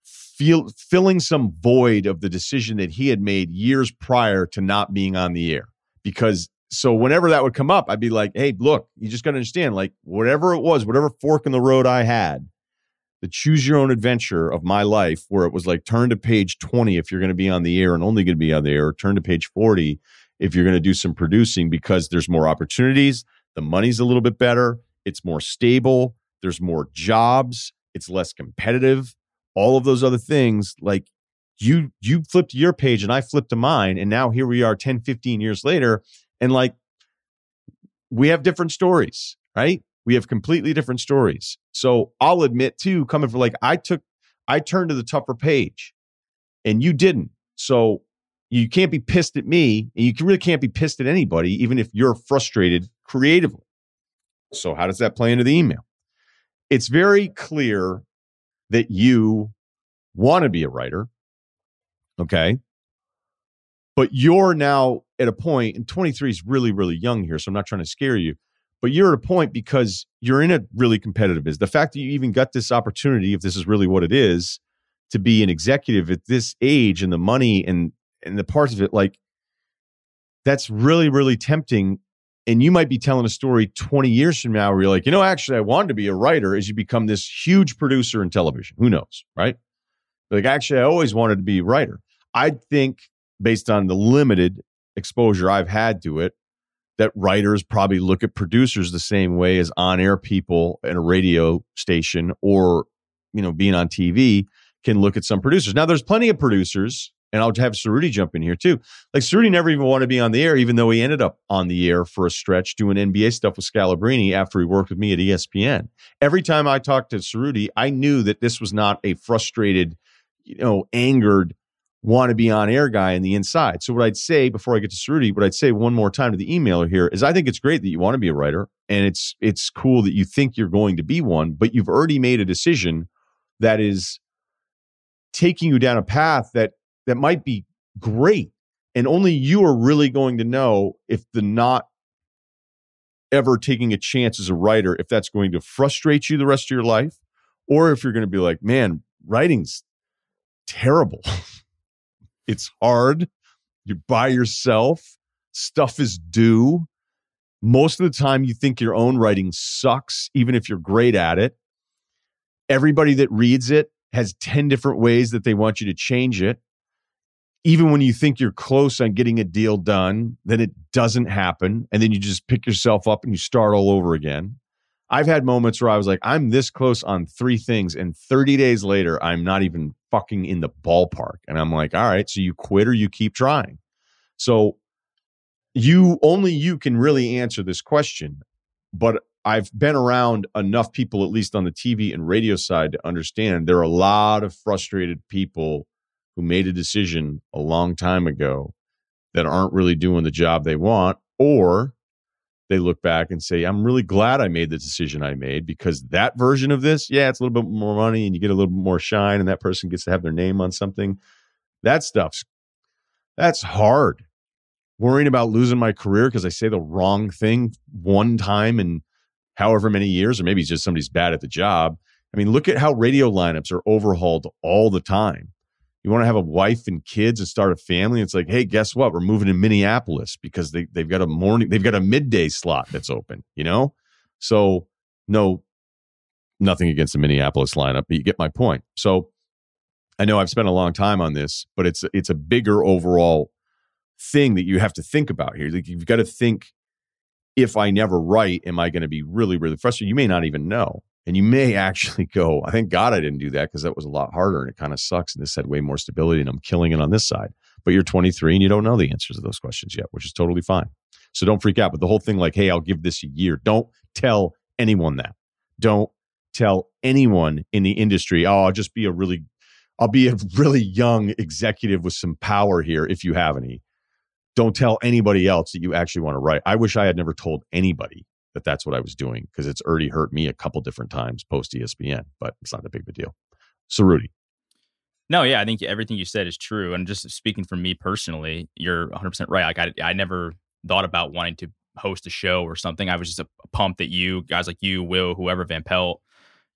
[0.03, 4.93] feel, filling some void of the decision that he had made years prior to not
[4.93, 5.69] being on the air.
[6.03, 9.31] Because so whenever that would come up, I'd be like, hey, look, you just got
[9.31, 12.49] to understand, like, whatever it was, whatever fork in the road I had,
[13.21, 16.59] the choose your own adventure of my life, where it was like, turn to page
[16.59, 18.65] 20 if you're going to be on the air and only going to be on
[18.65, 20.01] the air, turn to page 40
[20.37, 23.23] if you're going to do some producing because there's more opportunities,
[23.55, 24.79] the money's a little bit better,
[25.09, 29.15] it's more stable, there's more jobs, it's less competitive,
[29.55, 31.07] all of those other things like
[31.59, 34.75] you you flipped your page and I flipped to mine and now here we are
[34.75, 36.01] 10 15 years later
[36.39, 36.75] and like
[38.09, 39.83] we have different stories, right?
[40.05, 41.57] We have completely different stories.
[41.73, 44.01] So I'll admit too coming from like I took
[44.47, 45.93] I turned to the tougher page
[46.65, 47.31] and you didn't.
[47.55, 48.01] So
[48.49, 51.77] you can't be pissed at me and you really can't be pissed at anybody even
[51.77, 53.65] if you're frustrated creatively.
[54.53, 55.85] So how does that play into the email?
[56.69, 58.03] It's very clear
[58.69, 59.51] that you
[60.15, 61.07] want to be a writer.
[62.19, 62.59] Okay.
[63.95, 67.39] But you're now at a point, and 23 is really, really young here.
[67.39, 68.35] So I'm not trying to scare you,
[68.81, 71.59] but you're at a point because you're in a really competitive business.
[71.59, 74.59] The fact that you even got this opportunity, if this is really what it is,
[75.11, 77.91] to be an executive at this age and the money and
[78.23, 79.17] and the parts of it, like
[80.45, 81.99] that's really, really tempting.
[82.49, 85.11] And you might be telling a story 20 years from now where you're like, you
[85.11, 88.31] know, actually, I wanted to be a writer as you become this huge producer in
[88.31, 88.75] television.
[88.79, 89.55] Who knows, right?
[90.31, 91.99] Like, actually, I always wanted to be a writer.
[92.33, 93.01] I think,
[93.39, 94.61] based on the limited
[94.95, 96.33] exposure I've had to it,
[96.97, 101.63] that writers probably look at producers the same way as on-air people at a radio
[101.75, 102.85] station or,
[103.31, 104.45] you know, being on TV
[104.83, 105.75] can look at some producers.
[105.75, 108.79] Now, there's plenty of producers, and I'll have Ceruti jump in here too.
[109.13, 111.39] Like Ceruti never even wanted to be on the air, even though he ended up
[111.49, 114.99] on the air for a stretch doing NBA stuff with Scalabrine after he worked with
[114.99, 115.89] me at ESPN.
[116.21, 119.97] Every time I talked to Ceruti, I knew that this was not a frustrated,
[120.43, 121.55] you know, angered
[122.01, 123.83] want to be on air guy in the inside.
[123.83, 126.31] So what I'd say before I get to Ceruti, what I'd say one more time
[126.31, 128.33] to the emailer here is I think it's great that you want to be a
[128.33, 131.89] writer and it's it's cool that you think you're going to be one, but you've
[131.89, 133.09] already made a decision
[133.59, 134.19] that is
[135.33, 136.73] taking you down a path that
[137.09, 137.65] that might be
[137.99, 138.51] great
[138.95, 141.87] and only you are really going to know if the not
[143.31, 146.65] ever taking a chance as a writer if that's going to frustrate you the rest
[146.65, 147.17] of your life
[147.67, 149.83] or if you're going to be like man writing's
[150.67, 151.21] terrible.
[152.47, 153.29] It's hard.
[153.85, 155.17] You're by yourself.
[155.51, 156.87] Stuff is due.
[157.61, 161.37] Most of the time you think your own writing sucks even if you're great at
[161.37, 161.55] it.
[162.67, 166.59] Everybody that reads it has 10 different ways that they want you to change it
[167.63, 171.87] even when you think you're close on getting a deal done, then it doesn't happen.
[171.91, 174.55] And then you just pick yourself up and you start all over again.
[175.09, 177.95] I've had moments where I was like, I'm this close on three things.
[177.95, 181.37] And 30 days later, I'm not even fucking in the ballpark.
[181.47, 183.79] And I'm like, all right, so you quit or you keep trying.
[184.37, 184.77] So
[185.73, 188.43] you only you can really answer this question.
[188.93, 193.07] But I've been around enough people, at least on the TV and radio side, to
[193.07, 195.87] understand there are a lot of frustrated people
[196.39, 198.73] who made a decision a long time ago
[199.33, 201.93] that aren't really doing the job they want, or
[202.69, 206.01] they look back and say, I'm really glad I made the decision I made because
[206.11, 208.53] that version of this, yeah, it's a little bit more money and you get a
[208.53, 211.17] little bit more shine, and that person gets to have their name on something.
[211.83, 212.45] That stuff's
[213.35, 214.23] that's hard.
[214.97, 219.01] Worrying about losing my career because I say the wrong thing one time in
[219.55, 221.97] however many years, or maybe it's just somebody's bad at the job.
[222.33, 225.51] I mean, look at how radio lineups are overhauled all the time
[226.09, 228.19] you want to have a wife and kids and start a family.
[228.19, 229.13] It's like, hey, guess what?
[229.13, 232.89] We're moving to Minneapolis because they, they've got a morning, they've got a midday slot
[232.91, 233.93] that's open, you know?
[234.39, 234.87] So,
[235.27, 235.63] no,
[236.59, 238.83] nothing against the Minneapolis lineup, but you get my point.
[238.95, 239.29] So,
[240.17, 243.51] I know I've spent a long time on this, but it's it's a bigger overall
[244.19, 245.69] thing that you have to think about here.
[245.69, 246.73] Like you've got to think
[247.55, 250.09] if I never write, am I going to be really, really frustrated?
[250.09, 251.03] You may not even know.
[251.29, 254.03] And you may actually go, I thank God I didn't do that because that was
[254.03, 255.35] a lot harder and it kind of sucks.
[255.35, 257.53] And this had way more stability and I'm killing it on this side.
[257.85, 260.33] But you're 23 and you don't know the answers to those questions yet, which is
[260.33, 260.87] totally fine.
[261.33, 261.91] So don't freak out.
[261.91, 263.61] But the whole thing, like, hey, I'll give this a year.
[263.63, 265.35] Don't tell anyone that.
[265.79, 266.09] Don't
[266.53, 269.45] tell anyone in the industry, oh, I'll just be a really,
[269.99, 273.83] I'll be a really young executive with some power here if you have any.
[274.55, 276.63] Don't tell anybody else that you actually want to write.
[276.65, 279.81] I wish I had never told anybody that that's what I was doing because it's
[279.81, 283.07] already hurt me a couple different times post ESPN, but it's not a big of
[283.09, 283.35] a deal.
[283.87, 284.31] So, Rudy.
[285.29, 286.93] No, yeah, I think everything you said is true.
[286.93, 289.65] And just speaking for me personally, you're 100% right.
[289.65, 290.53] Like, I, I never
[290.87, 293.09] thought about wanting to host a show or something.
[293.09, 296.21] I was just a, a pump that you guys like you, Will, whoever, Van Pelt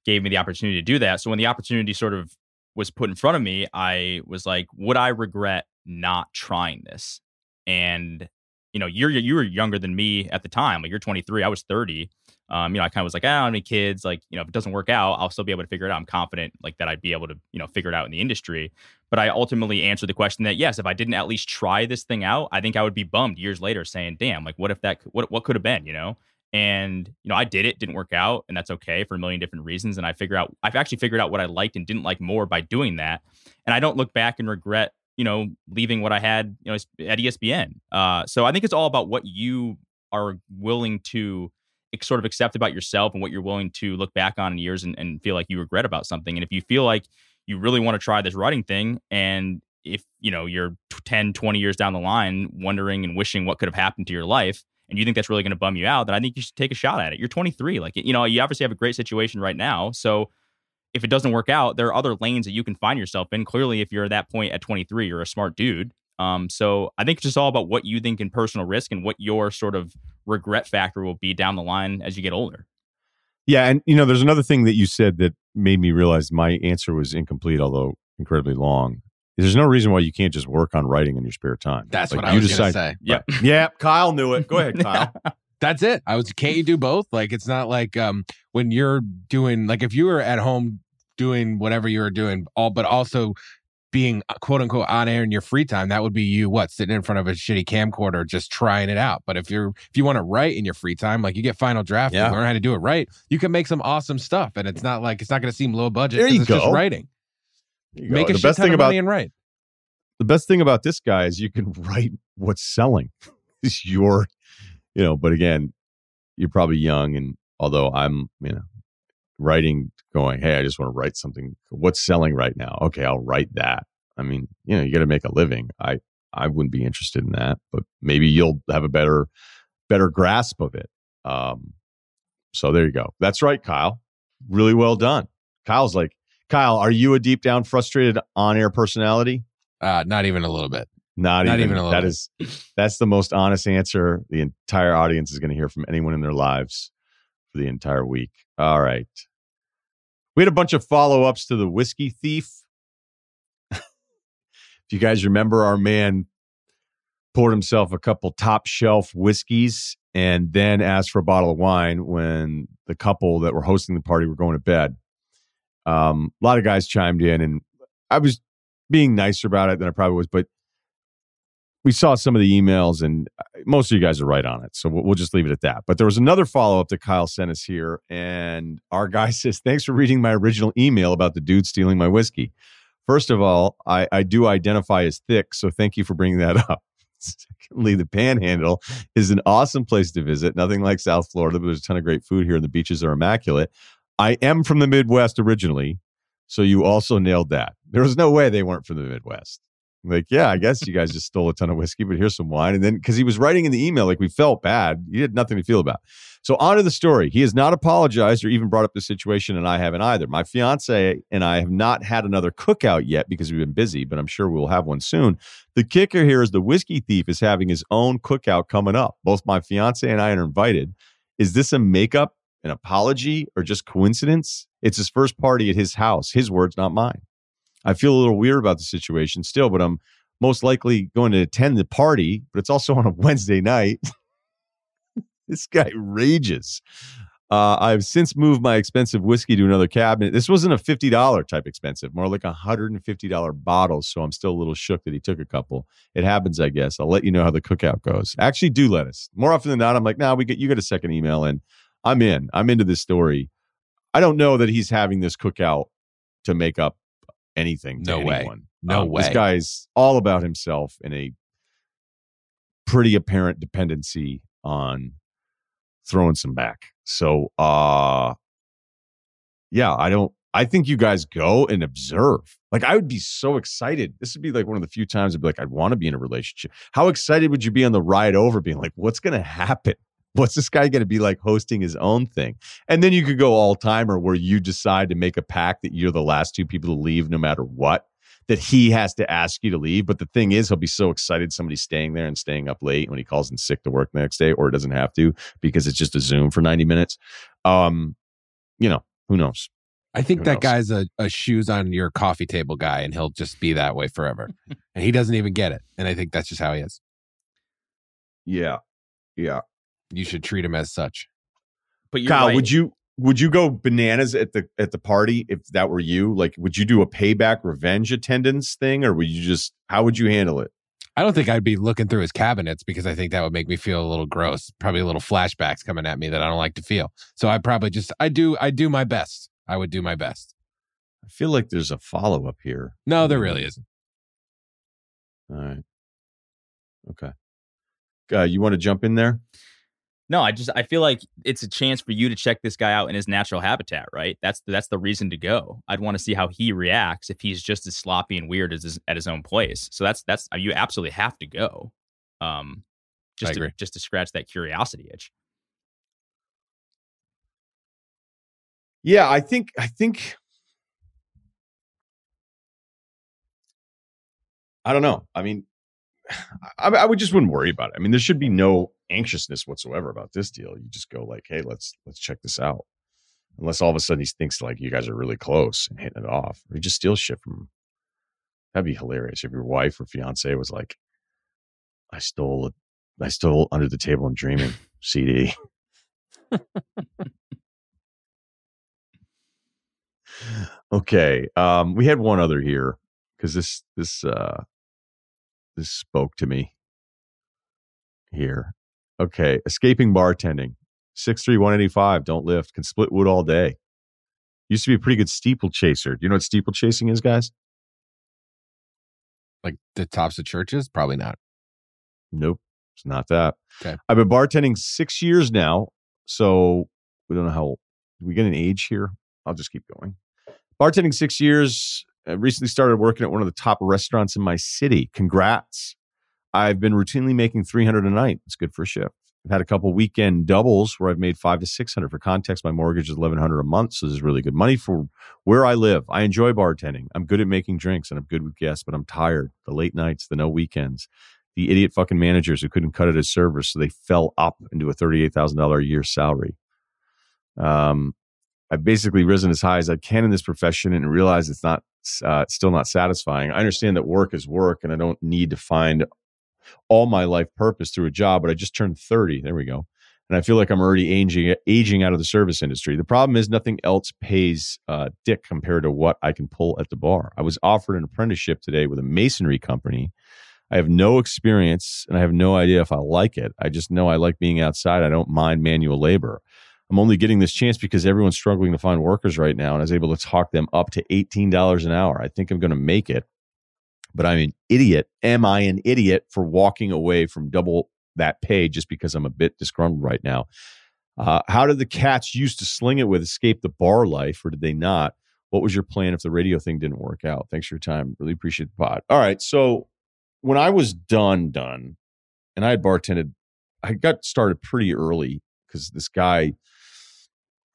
[0.05, 1.21] gave me the opportunity to do that.
[1.21, 2.31] So, when the opportunity sort of
[2.75, 7.21] was put in front of me, I was like, would I regret not trying this?
[7.65, 8.27] And
[8.73, 10.81] you know, you're you were younger than me at the time.
[10.81, 12.09] Like you're 23, I was 30.
[12.49, 14.03] Um, you know, I kind of was like, I don't have any kids.
[14.03, 15.91] Like, you know, if it doesn't work out, I'll still be able to figure it
[15.91, 15.95] out.
[15.95, 18.19] I'm confident like that I'd be able to, you know, figure it out in the
[18.19, 18.71] industry.
[19.09, 22.03] But I ultimately answered the question that yes, if I didn't at least try this
[22.03, 24.81] thing out, I think I would be bummed years later saying, damn, like what if
[24.81, 26.17] that what what could have been, you know?
[26.51, 29.39] And you know, I did it, didn't work out, and that's okay for a million
[29.39, 29.97] different reasons.
[29.97, 32.45] And I figure out, I've actually figured out what I liked and didn't like more
[32.45, 33.21] by doing that.
[33.65, 36.77] And I don't look back and regret, you know, leaving what I had, you know,
[37.07, 37.75] at ESPN.
[37.91, 39.77] Uh, so I think it's all about what you
[40.11, 41.51] are willing to
[42.01, 44.83] sort of accept about yourself and what you're willing to look back on in years
[44.83, 46.35] and, and feel like you regret about something.
[46.35, 47.05] And if you feel like
[47.45, 50.75] you really want to try this writing thing and if you know you're
[51.05, 54.25] 10 20 years down the line wondering and wishing what could have happened to your
[54.25, 56.41] life and you think that's really going to bum you out then i think you
[56.41, 58.75] should take a shot at it you're 23 like you know you obviously have a
[58.75, 60.29] great situation right now so
[60.93, 63.45] if it doesn't work out there are other lanes that you can find yourself in
[63.45, 67.03] clearly if you're at that point at 23 you're a smart dude um, so i
[67.03, 69.75] think it's just all about what you think in personal risk and what your sort
[69.75, 69.93] of
[70.25, 72.65] regret factor will be down the line as you get older
[73.45, 76.59] yeah and you know there's another thing that you said that made me realize my
[76.63, 79.01] answer was incomplete although incredibly long
[79.37, 81.87] there's no reason why you can't just work on writing in your spare time.
[81.89, 82.95] That's like, what I was decide, gonna say.
[83.01, 83.23] Yep.
[83.41, 83.67] yeah.
[83.79, 84.47] Kyle knew it.
[84.47, 85.11] Go ahead, Kyle.
[85.59, 86.03] That's it.
[86.05, 87.07] I was can't you do both?
[87.11, 90.81] Like it's not like um when you're doing like if you were at home
[91.17, 93.33] doing whatever you were doing, all but also
[93.93, 96.71] being uh, quote unquote on air in your free time, that would be you what
[96.71, 99.23] sitting in front of a shitty camcorder just trying it out.
[99.25, 101.55] But if you're if you want to write in your free time, like you get
[101.55, 102.29] Final Draft, yeah.
[102.29, 105.01] learn how to do it right, you can make some awesome stuff, and it's not
[105.01, 106.19] like it's not going to seem low budget.
[106.19, 106.59] There you it's go.
[106.59, 107.07] Just writing.
[107.95, 109.31] Make a the best thing about right.
[110.19, 113.11] The best thing about this guy is you can write what's selling.
[113.61, 114.27] it's your,
[114.95, 115.15] you know.
[115.15, 115.73] But again,
[116.35, 118.61] you're probably young, and although I'm, you know,
[119.43, 121.55] writing, going, hey, I just want to write something.
[121.69, 122.77] What's selling right now?
[122.81, 123.83] Okay, I'll write that.
[124.17, 125.69] I mean, you know, you got to make a living.
[125.79, 125.99] I
[126.33, 129.27] I wouldn't be interested in that, but maybe you'll have a better
[129.89, 130.89] better grasp of it.
[131.25, 131.73] Um,
[132.53, 133.13] so there you go.
[133.19, 133.99] That's right, Kyle.
[134.49, 135.27] Really well done.
[135.65, 136.15] Kyle's like,
[136.49, 139.43] Kyle, are you a deep down frustrated on air personality?
[139.81, 140.87] Uh, not even a little bit.
[141.15, 141.91] Not, not even, even, a little.
[141.91, 142.07] That bit.
[142.07, 142.29] is,
[142.75, 146.21] that's the most honest answer the entire audience is going to hear from anyone in
[146.21, 146.91] their lives
[147.51, 148.31] for the entire week.
[148.57, 149.07] All right.
[150.35, 152.49] We had a bunch of follow ups to the whiskey thief.
[153.71, 153.81] if
[154.91, 156.25] you guys remember, our man
[157.33, 162.05] poured himself a couple top shelf whiskeys and then asked for a bottle of wine
[162.05, 164.95] when the couple that were hosting the party were going to bed.
[165.85, 167.61] Um, a lot of guys chimed in, and
[168.09, 168.39] I was
[168.89, 170.47] being nicer about it than I probably was, but
[171.83, 174.63] we saw some of the emails, and uh, most of you guys are right on
[174.63, 174.75] it.
[174.75, 175.83] So we'll, just leave it at that.
[175.85, 179.59] But there was another follow up that Kyle sent us here, and our guy says,
[179.59, 182.53] Thanks for reading my original email about the dude stealing my whiskey.
[183.05, 186.57] First of all, I, I do identify as thick, so thank you for bringing that
[186.69, 186.83] up.
[187.19, 188.81] Secondly, the Panhandle
[189.15, 190.55] is an awesome place to visit.
[190.55, 193.03] Nothing like South Florida, but there's a ton of great food here, and the beaches
[193.03, 193.71] are immaculate.
[194.19, 195.99] I am from the Midwest originally,
[196.47, 197.73] so you also nailed that.
[197.89, 199.61] There was no way they weren't from the Midwest.
[200.03, 202.49] Like, yeah, I guess you guys just stole a ton of whiskey, but here's some
[202.49, 202.75] wine.
[202.75, 205.05] And then because he was writing in the email, like we felt bad.
[205.11, 206.01] He had nothing to feel about.
[206.43, 207.29] So on to the story.
[207.29, 210.27] He has not apologized or even brought up the situation, and I haven't either.
[210.27, 214.19] My fiance and I have not had another cookout yet because we've been busy, but
[214.19, 215.37] I'm sure we'll have one soon.
[215.75, 219.15] The kicker here is the whiskey thief is having his own cookout coming up.
[219.23, 220.93] Both my fiance and I are invited.
[221.39, 222.35] Is this a makeup
[222.65, 224.67] an apology or just coincidence?
[224.81, 226.31] It's his first party at his house.
[226.33, 227.21] His words, not mine.
[227.85, 229.99] I feel a little weird about the situation still, but I'm
[230.41, 233.99] most likely going to attend the party, but it's also on a Wednesday night.
[235.47, 236.81] this guy rages.
[237.51, 240.33] Uh, I've since moved my expensive whiskey to another cabinet.
[240.33, 244.01] This wasn't a $50 type expensive, more like a $150 bottle.
[244.01, 245.85] So I'm still a little shook that he took a couple.
[246.15, 246.99] It happens, I guess.
[246.99, 248.35] I'll let you know how the cookout goes.
[248.39, 249.29] Actually, do let us.
[249.35, 251.61] More often than not, I'm like, nah, we get you get a second email and
[252.03, 252.49] I'm in.
[252.53, 253.51] I'm into this story.
[254.15, 255.85] I don't know that he's having this cookout
[256.45, 256.97] to make up
[257.55, 258.01] anything.
[258.03, 258.37] no way.
[258.37, 258.63] Anyone.
[258.81, 259.23] No um, way.
[259.23, 261.31] This guy's all about himself in a
[262.85, 265.13] pretty apparent dependency on
[266.07, 266.87] throwing some back.
[267.03, 268.33] So, uh,
[269.71, 270.31] yeah, I don't.
[270.55, 272.59] I think you guys go and observe.
[272.71, 274.13] Like, I would be so excited.
[274.19, 275.95] This would be like one of the few times I'd be like, I'd want to
[275.95, 276.71] be in a relationship.
[276.91, 279.95] How excited would you be on the ride over, being like, what's going to happen?
[280.33, 282.55] What's this guy going to be like hosting his own thing?
[282.87, 285.93] And then you could go all timer where you decide to make a pact that
[285.93, 288.07] you're the last two people to leave no matter what,
[288.47, 290.05] that he has to ask you to leave.
[290.05, 293.09] But the thing is, he'll be so excited somebody's staying there and staying up late
[293.09, 295.87] when he calls in sick to work the next day, or doesn't have to because
[295.87, 297.17] it's just a Zoom for 90 minutes.
[297.63, 298.15] Um,
[298.79, 299.69] you know, who knows?
[300.15, 300.89] I think who that knows?
[300.89, 304.07] guy's a, a shoes on your coffee table guy, and he'll just be that way
[304.07, 304.49] forever.
[304.95, 305.81] and he doesn't even get it.
[305.97, 307.01] And I think that's just how he is.
[308.45, 308.79] Yeah.
[309.35, 309.61] Yeah
[310.11, 311.27] you should treat him as such.
[312.11, 312.55] But Kyle, right.
[312.55, 316.33] would you would you go bananas at the at the party if that were you?
[316.33, 320.17] Like, would you do a payback revenge attendance thing, or would you just how would
[320.17, 320.71] you handle it?
[321.15, 323.67] I don't think I'd be looking through his cabinets because I think that would make
[323.67, 324.71] me feel a little gross.
[324.79, 327.11] Probably a little flashbacks coming at me that I don't like to feel.
[327.35, 329.49] So I probably just I do I do my best.
[329.67, 330.55] I would do my best.
[331.23, 332.95] I feel like there's a follow up here.
[333.05, 333.85] No, there really isn't.
[335.49, 335.83] All right.
[337.11, 337.31] Okay.
[338.31, 339.39] Uh, you want to jump in there?
[340.33, 342.91] No, I just I feel like it's a chance for you to check this guy
[342.91, 344.35] out in his natural habitat, right?
[344.41, 345.83] That's that's the reason to go.
[345.87, 348.81] I'd want to see how he reacts if he's just as sloppy and weird as
[348.81, 349.89] his, at his own place.
[349.91, 351.91] So that's that's you absolutely have to go,
[352.41, 352.83] um,
[353.37, 355.31] just to, just to scratch that curiosity itch.
[359.03, 360.35] Yeah, I think I think
[364.83, 365.27] I don't know.
[365.35, 365.67] I mean,
[366.79, 367.97] I, I would just wouldn't worry about it.
[367.97, 370.71] I mean, there should be no anxiousness whatsoever about this deal.
[370.77, 372.85] You just go like, "Hey, let's let's check this out."
[373.59, 376.23] Unless all of a sudden he thinks like you guys are really close and hitting
[376.23, 377.53] it off, or he just steals shit from.
[377.53, 377.69] him.
[378.73, 380.97] That'd be hilarious if your wife or fiance was like,
[382.11, 382.73] "I stole it.
[383.21, 385.53] I stole under the table and dreaming CD."
[390.93, 392.97] okay, um, we had one other here
[393.37, 394.63] because this this uh
[395.77, 396.73] this spoke to me
[398.31, 398.73] here.
[399.19, 400.75] Okay, escaping bartending.
[401.13, 402.23] Six three one eighty five.
[402.23, 402.73] Don't lift.
[402.73, 403.75] Can split wood all day.
[404.69, 406.15] Used to be a pretty good steeple chaser.
[406.15, 407.51] Do you know what steeple chasing is, guys?
[409.63, 410.89] Like the tops of churches?
[410.89, 411.37] Probably not.
[412.31, 412.59] Nope,
[412.95, 413.55] it's not that.
[413.81, 413.97] Okay.
[414.09, 415.89] I've been bartending six years now,
[416.25, 416.89] so
[417.29, 417.75] we don't know how.
[418.19, 419.11] Do we get an age here?
[419.45, 420.15] I'll just keep going.
[420.81, 422.05] Bartending six years.
[422.25, 425.09] I recently started working at one of the top restaurants in my city.
[425.13, 425.95] Congrats!
[426.53, 428.41] I've been routinely making three hundred a night.
[428.45, 429.15] It's good for a shift.
[429.45, 432.11] I've had a couple weekend doubles where I've made five to six hundred.
[432.11, 434.77] For context, my mortgage is eleven hundred a month, so this is really good money
[434.77, 435.07] for
[435.43, 436.05] where I live.
[436.09, 437.07] I enjoy bartending.
[437.13, 439.51] I'm good at making drinks and I'm good with guests, but I'm tired.
[439.65, 441.09] The late nights, the no weekends,
[441.55, 444.89] the idiot fucking managers who couldn't cut it as servers, so they fell up into
[444.89, 446.55] a thirty-eight thousand dollar a year salary.
[447.57, 448.15] Um,
[448.71, 451.83] I've basically risen as high as I can in this profession and realize it's not
[452.23, 453.51] uh, still not satisfying.
[453.51, 456.05] I understand that work is work, and I don't need to find
[456.89, 458.41] all my life purpose through a job.
[458.41, 459.41] But I just turned thirty.
[459.41, 459.85] There we go,
[460.29, 462.95] and I feel like I'm already aging aging out of the service industry.
[462.95, 466.89] The problem is nothing else pays uh, dick compared to what I can pull at
[466.89, 467.31] the bar.
[467.37, 470.11] I was offered an apprenticeship today with a masonry company.
[470.71, 473.51] I have no experience and I have no idea if I like it.
[473.59, 475.03] I just know I like being outside.
[475.03, 476.41] I don't mind manual labor.
[476.89, 479.83] I'm only getting this chance because everyone's struggling to find workers right now, and I
[479.83, 482.21] was able to talk them up to $18 an hour.
[482.21, 483.23] I think I'm going to make it,
[484.13, 485.07] but I'm an idiot.
[485.21, 489.29] Am I an idiot for walking away from double that pay just because I'm a
[489.29, 490.45] bit disgruntled right now?
[491.17, 494.49] Uh, how did the cats used to sling it with escape the bar life, or
[494.49, 495.13] did they not?
[495.51, 497.47] What was your plan if the radio thing didn't work out?
[497.51, 498.15] Thanks for your time.
[498.19, 499.01] Really appreciate the pod.
[499.09, 499.39] All right.
[499.41, 499.87] So
[500.41, 501.97] when I was done, done,
[502.55, 503.33] and I had bartended,
[503.83, 506.53] I got started pretty early because this guy,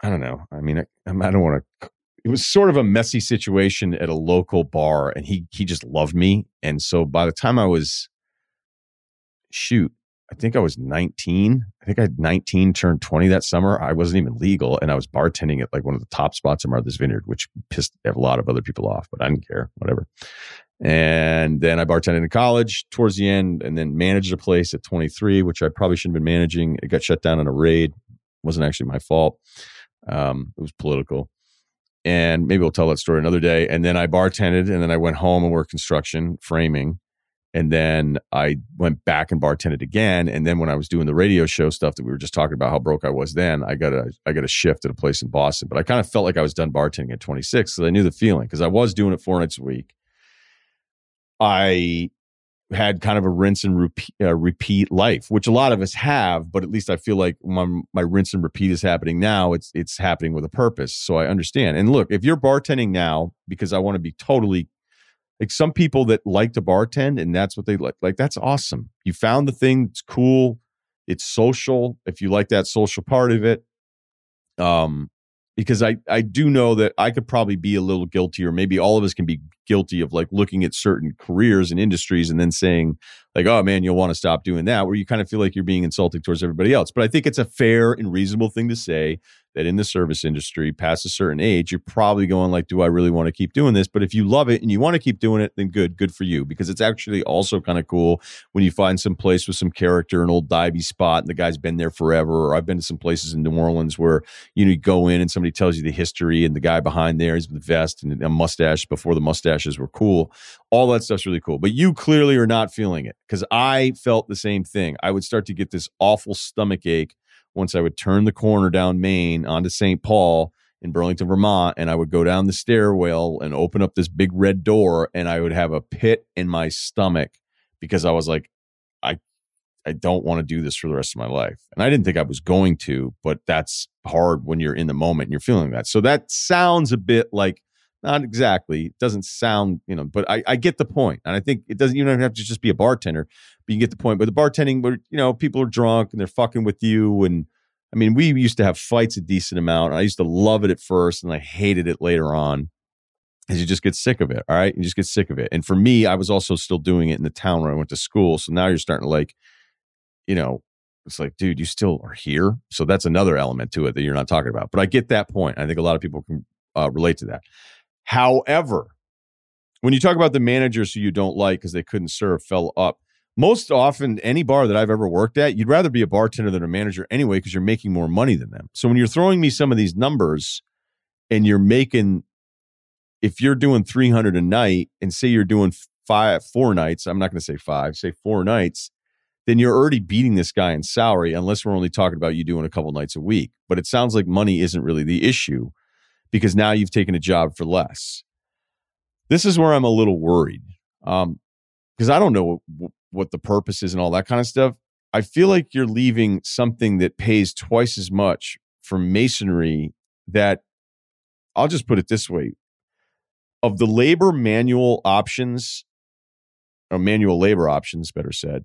[0.02, 0.44] I don't know.
[0.50, 1.90] I mean, I, I don't want to.
[2.28, 5.82] It was sort of a messy situation at a local bar, and he he just
[5.82, 8.10] loved me, and so by the time I was,
[9.50, 9.90] shoot,
[10.30, 11.64] I think I was 19.
[11.82, 13.80] I think I had 19 turned 20 that summer.
[13.80, 16.66] I wasn't even legal, and I was bartending at like one of the top spots
[16.66, 19.70] in Martha's Vineyard, which pissed a lot of other people off, but I didn't care,
[19.76, 20.06] whatever.
[20.84, 24.82] And then I bartended in college towards the end, and then managed a place at
[24.82, 26.78] 23, which I probably shouldn't have been managing.
[26.82, 27.94] It got shut down in a raid.
[28.42, 29.38] wasn't actually my fault.
[30.06, 31.30] Um, it was political.
[32.04, 33.68] And maybe we'll tell that story another day.
[33.68, 37.00] And then I bartended, and then I went home and worked construction framing.
[37.54, 40.28] And then I went back and bartended again.
[40.28, 42.52] And then when I was doing the radio show stuff that we were just talking
[42.54, 44.94] about, how broke I was then, I got a I got a shift at a
[44.94, 45.66] place in Boston.
[45.68, 48.02] But I kind of felt like I was done bartending at 26 because I knew
[48.02, 49.94] the feeling because I was doing it four nights a week.
[51.40, 52.10] I
[52.70, 55.94] had kind of a rinse and repeat, uh, repeat life, which a lot of us
[55.94, 59.54] have, but at least I feel like my, my rinse and repeat is happening now.
[59.54, 61.76] It's it's happening with a purpose, so I understand.
[61.76, 64.68] And look, if you're bartending now, because I want to be totally
[65.40, 68.90] like some people that like to bartend and that's what they like, like that's awesome.
[69.04, 70.58] You found the thing, it's cool,
[71.06, 71.96] it's social.
[72.06, 73.64] If you like that social part of it,
[74.58, 75.10] um,
[75.58, 78.78] because I I do know that I could probably be a little guilty, or maybe
[78.78, 82.38] all of us can be guilty of like looking at certain careers and industries and
[82.38, 82.96] then saying
[83.34, 85.56] like, oh man, you'll want to stop doing that, where you kind of feel like
[85.56, 86.92] you're being insulting towards everybody else.
[86.92, 89.18] But I think it's a fair and reasonable thing to say
[89.58, 92.86] that in the service industry, past a certain age, you're probably going like, "Do I
[92.86, 95.00] really want to keep doing this?" But if you love it and you want to
[95.00, 96.44] keep doing it, then good, good for you.
[96.44, 98.22] Because it's actually also kind of cool
[98.52, 101.58] when you find some place with some character, an old divey spot, and the guy's
[101.58, 102.46] been there forever.
[102.46, 104.22] Or I've been to some places in New Orleans where
[104.54, 107.20] you know you go in and somebody tells you the history, and the guy behind
[107.20, 110.30] there is with the vest and a mustache before the mustaches were cool.
[110.70, 111.58] All that stuff's really cool.
[111.58, 114.96] But you clearly are not feeling it because I felt the same thing.
[115.02, 117.16] I would start to get this awful stomach ache
[117.58, 120.02] once I would turn the corner down Main onto St.
[120.02, 124.08] Paul in Burlington, Vermont, and I would go down the stairwell and open up this
[124.08, 127.32] big red door, and I would have a pit in my stomach
[127.80, 128.48] because I was like,
[129.02, 129.18] I,
[129.84, 132.04] I don't want to do this for the rest of my life, and I didn't
[132.04, 135.40] think I was going to, but that's hard when you're in the moment and you're
[135.40, 135.86] feeling that.
[135.86, 137.60] So that sounds a bit like
[138.02, 138.86] not exactly.
[138.86, 141.20] It doesn't sound, you know, but I, I get the point.
[141.24, 143.26] And I think it doesn't, you don't have to just be a bartender,
[143.66, 144.18] but you get the point.
[144.18, 147.24] But the bartending, where, you know, people are drunk and they're fucking with you.
[147.24, 147.46] And
[147.92, 149.94] I mean, we used to have fights a decent amount.
[149.94, 152.70] I used to love it at first and I hated it later on
[153.48, 154.42] as you just get sick of it.
[154.48, 154.74] All right.
[154.76, 155.48] You just get sick of it.
[155.50, 157.88] And for me, I was also still doing it in the town where I went
[157.88, 158.38] to school.
[158.38, 159.34] So now you're starting to like,
[160.26, 160.62] you know,
[161.06, 162.58] it's like, dude, you still are here.
[162.70, 164.70] So that's another element to it that you're not talking about.
[164.70, 165.58] But I get that point.
[165.58, 166.44] I think a lot of people can
[166.76, 167.42] uh, relate to that.
[168.08, 168.86] However,
[169.82, 172.72] when you talk about the managers who you don't like because they couldn't serve fell
[172.74, 173.00] up,
[173.36, 176.62] most often any bar that I've ever worked at, you'd rather be a bartender than
[176.62, 178.70] a manager anyway because you're making more money than them.
[178.72, 180.62] So when you're throwing me some of these numbers
[181.30, 182.22] and you're making
[183.20, 185.74] if you're doing 300 a night and say you're doing
[186.06, 188.90] five four nights, I'm not going to say five, say four nights,
[189.46, 192.64] then you're already beating this guy in salary unless we're only talking about you doing
[192.64, 193.50] a couple nights a week.
[193.68, 195.72] But it sounds like money isn't really the issue
[196.30, 198.22] because now you've taken a job for less.
[199.28, 200.62] This is where I'm a little worried
[201.00, 204.46] because um, I don't know what, what the purpose is and all that kind of
[204.46, 204.74] stuff.
[205.12, 209.94] I feel like you're leaving something that pays twice as much for masonry
[210.26, 210.60] that
[211.56, 212.52] I'll just put it this way
[213.62, 215.84] of the labor manual options
[216.90, 218.64] or manual labor options better said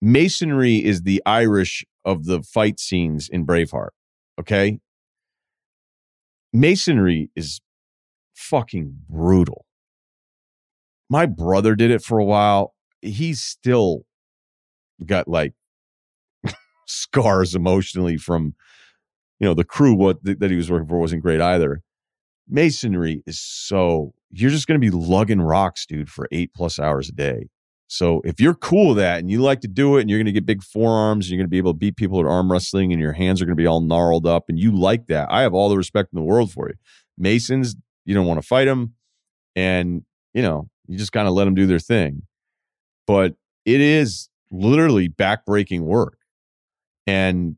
[0.00, 3.90] masonry is the irish of the fight scenes in braveheart
[4.40, 4.80] okay
[6.54, 7.60] masonry is
[8.34, 9.66] fucking brutal.
[11.10, 12.74] My brother did it for a while.
[13.02, 14.06] He's still
[15.04, 15.52] got like
[16.86, 18.54] scars emotionally from
[19.40, 21.82] you know the crew what that he was working for wasn't great either
[22.48, 27.08] masonry is so you're just going to be lugging rocks dude for 8 plus hours
[27.08, 27.48] a day
[27.86, 30.26] so if you're cool with that and you like to do it and you're going
[30.26, 32.50] to get big forearms and you're going to be able to beat people at arm
[32.50, 35.28] wrestling and your hands are going to be all gnarled up and you like that,
[35.30, 36.74] I have all the respect in the world for you.
[37.18, 38.94] Masons, you don't want to fight them
[39.54, 40.02] and,
[40.32, 42.22] you know, you just kind of let them do their thing.
[43.06, 43.34] But
[43.64, 46.18] it is literally backbreaking work.
[47.06, 47.56] And,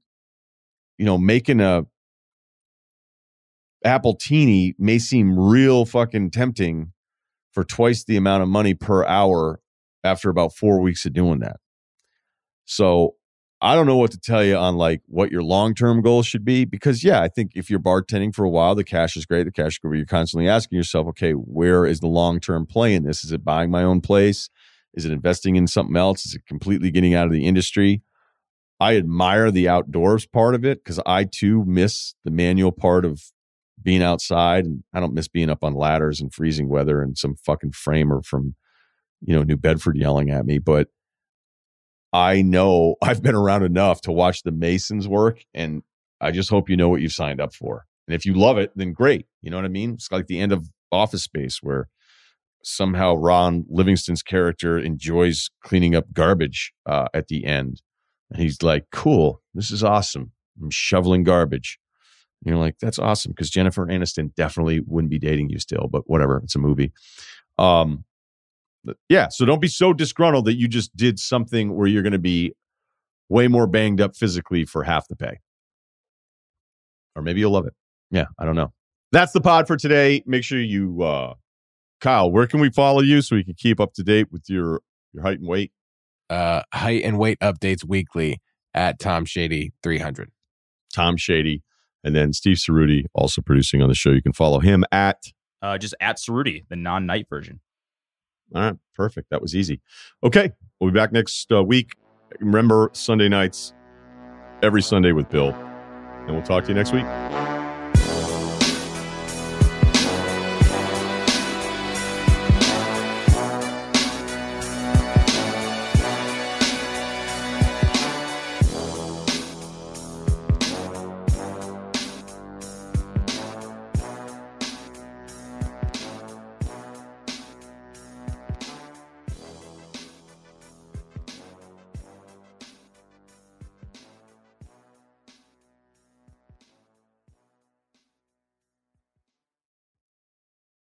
[0.98, 1.86] you know, making a
[3.84, 6.92] appletini may seem real fucking tempting
[7.52, 9.60] for twice the amount of money per hour
[10.06, 11.56] after about four weeks of doing that.
[12.64, 13.16] So
[13.60, 16.44] I don't know what to tell you on like what your long term goals should
[16.44, 19.44] be because yeah, I think if you're bartending for a while, the cash is great.
[19.44, 19.96] The cash is great.
[19.96, 23.24] You're constantly asking yourself, okay, where is the long term play in this?
[23.24, 24.50] Is it buying my own place?
[24.94, 26.26] Is it investing in something else?
[26.26, 28.02] Is it completely getting out of the industry?
[28.78, 33.22] I admire the outdoors part of it because I too miss the manual part of
[33.82, 37.36] being outside, and I don't miss being up on ladders in freezing weather and some
[37.36, 38.54] fucking framer from
[39.20, 40.88] you know, New Bedford yelling at me, but
[42.12, 45.82] I know I've been around enough to watch the Masons work, and
[46.20, 47.84] I just hope you know what you've signed up for.
[48.08, 49.26] And if you love it, then great.
[49.42, 49.94] You know what I mean?
[49.94, 51.88] It's like the end of Office Space, where
[52.62, 57.82] somehow Ron Livingston's character enjoys cleaning up garbage uh, at the end,
[58.30, 60.32] and he's like, "Cool, this is awesome.
[60.60, 61.78] I'm shoveling garbage."
[62.42, 66.08] And you're like, "That's awesome," because Jennifer Aniston definitely wouldn't be dating you still, but
[66.08, 66.40] whatever.
[66.44, 66.92] It's a movie.
[67.58, 68.04] Um,
[69.08, 72.18] yeah, so don't be so disgruntled that you just did something where you're going to
[72.18, 72.52] be
[73.28, 75.38] way more banged up physically for half the pay.
[77.14, 77.74] Or maybe you'll love it.
[78.10, 78.72] Yeah, I don't know.
[79.12, 80.22] That's the pod for today.
[80.26, 81.34] Make sure you uh
[82.00, 84.80] Kyle, where can we follow you so we can keep up to date with your
[85.12, 85.72] your height and weight?
[86.28, 88.40] Uh height and weight updates weekly
[88.74, 90.30] at Tom Shady 300.
[90.94, 91.62] Tom Shady.
[92.04, 94.10] And then Steve Ceruti also producing on the show.
[94.10, 95.18] You can follow him at
[95.62, 97.60] uh, just at Ceruti, the non-knight version.
[98.54, 99.30] All right, perfect.
[99.30, 99.80] That was easy.
[100.22, 101.92] Okay, we'll be back next uh, week.
[102.40, 103.72] Remember Sunday nights
[104.62, 107.04] every Sunday with Bill, and we'll talk to you next week.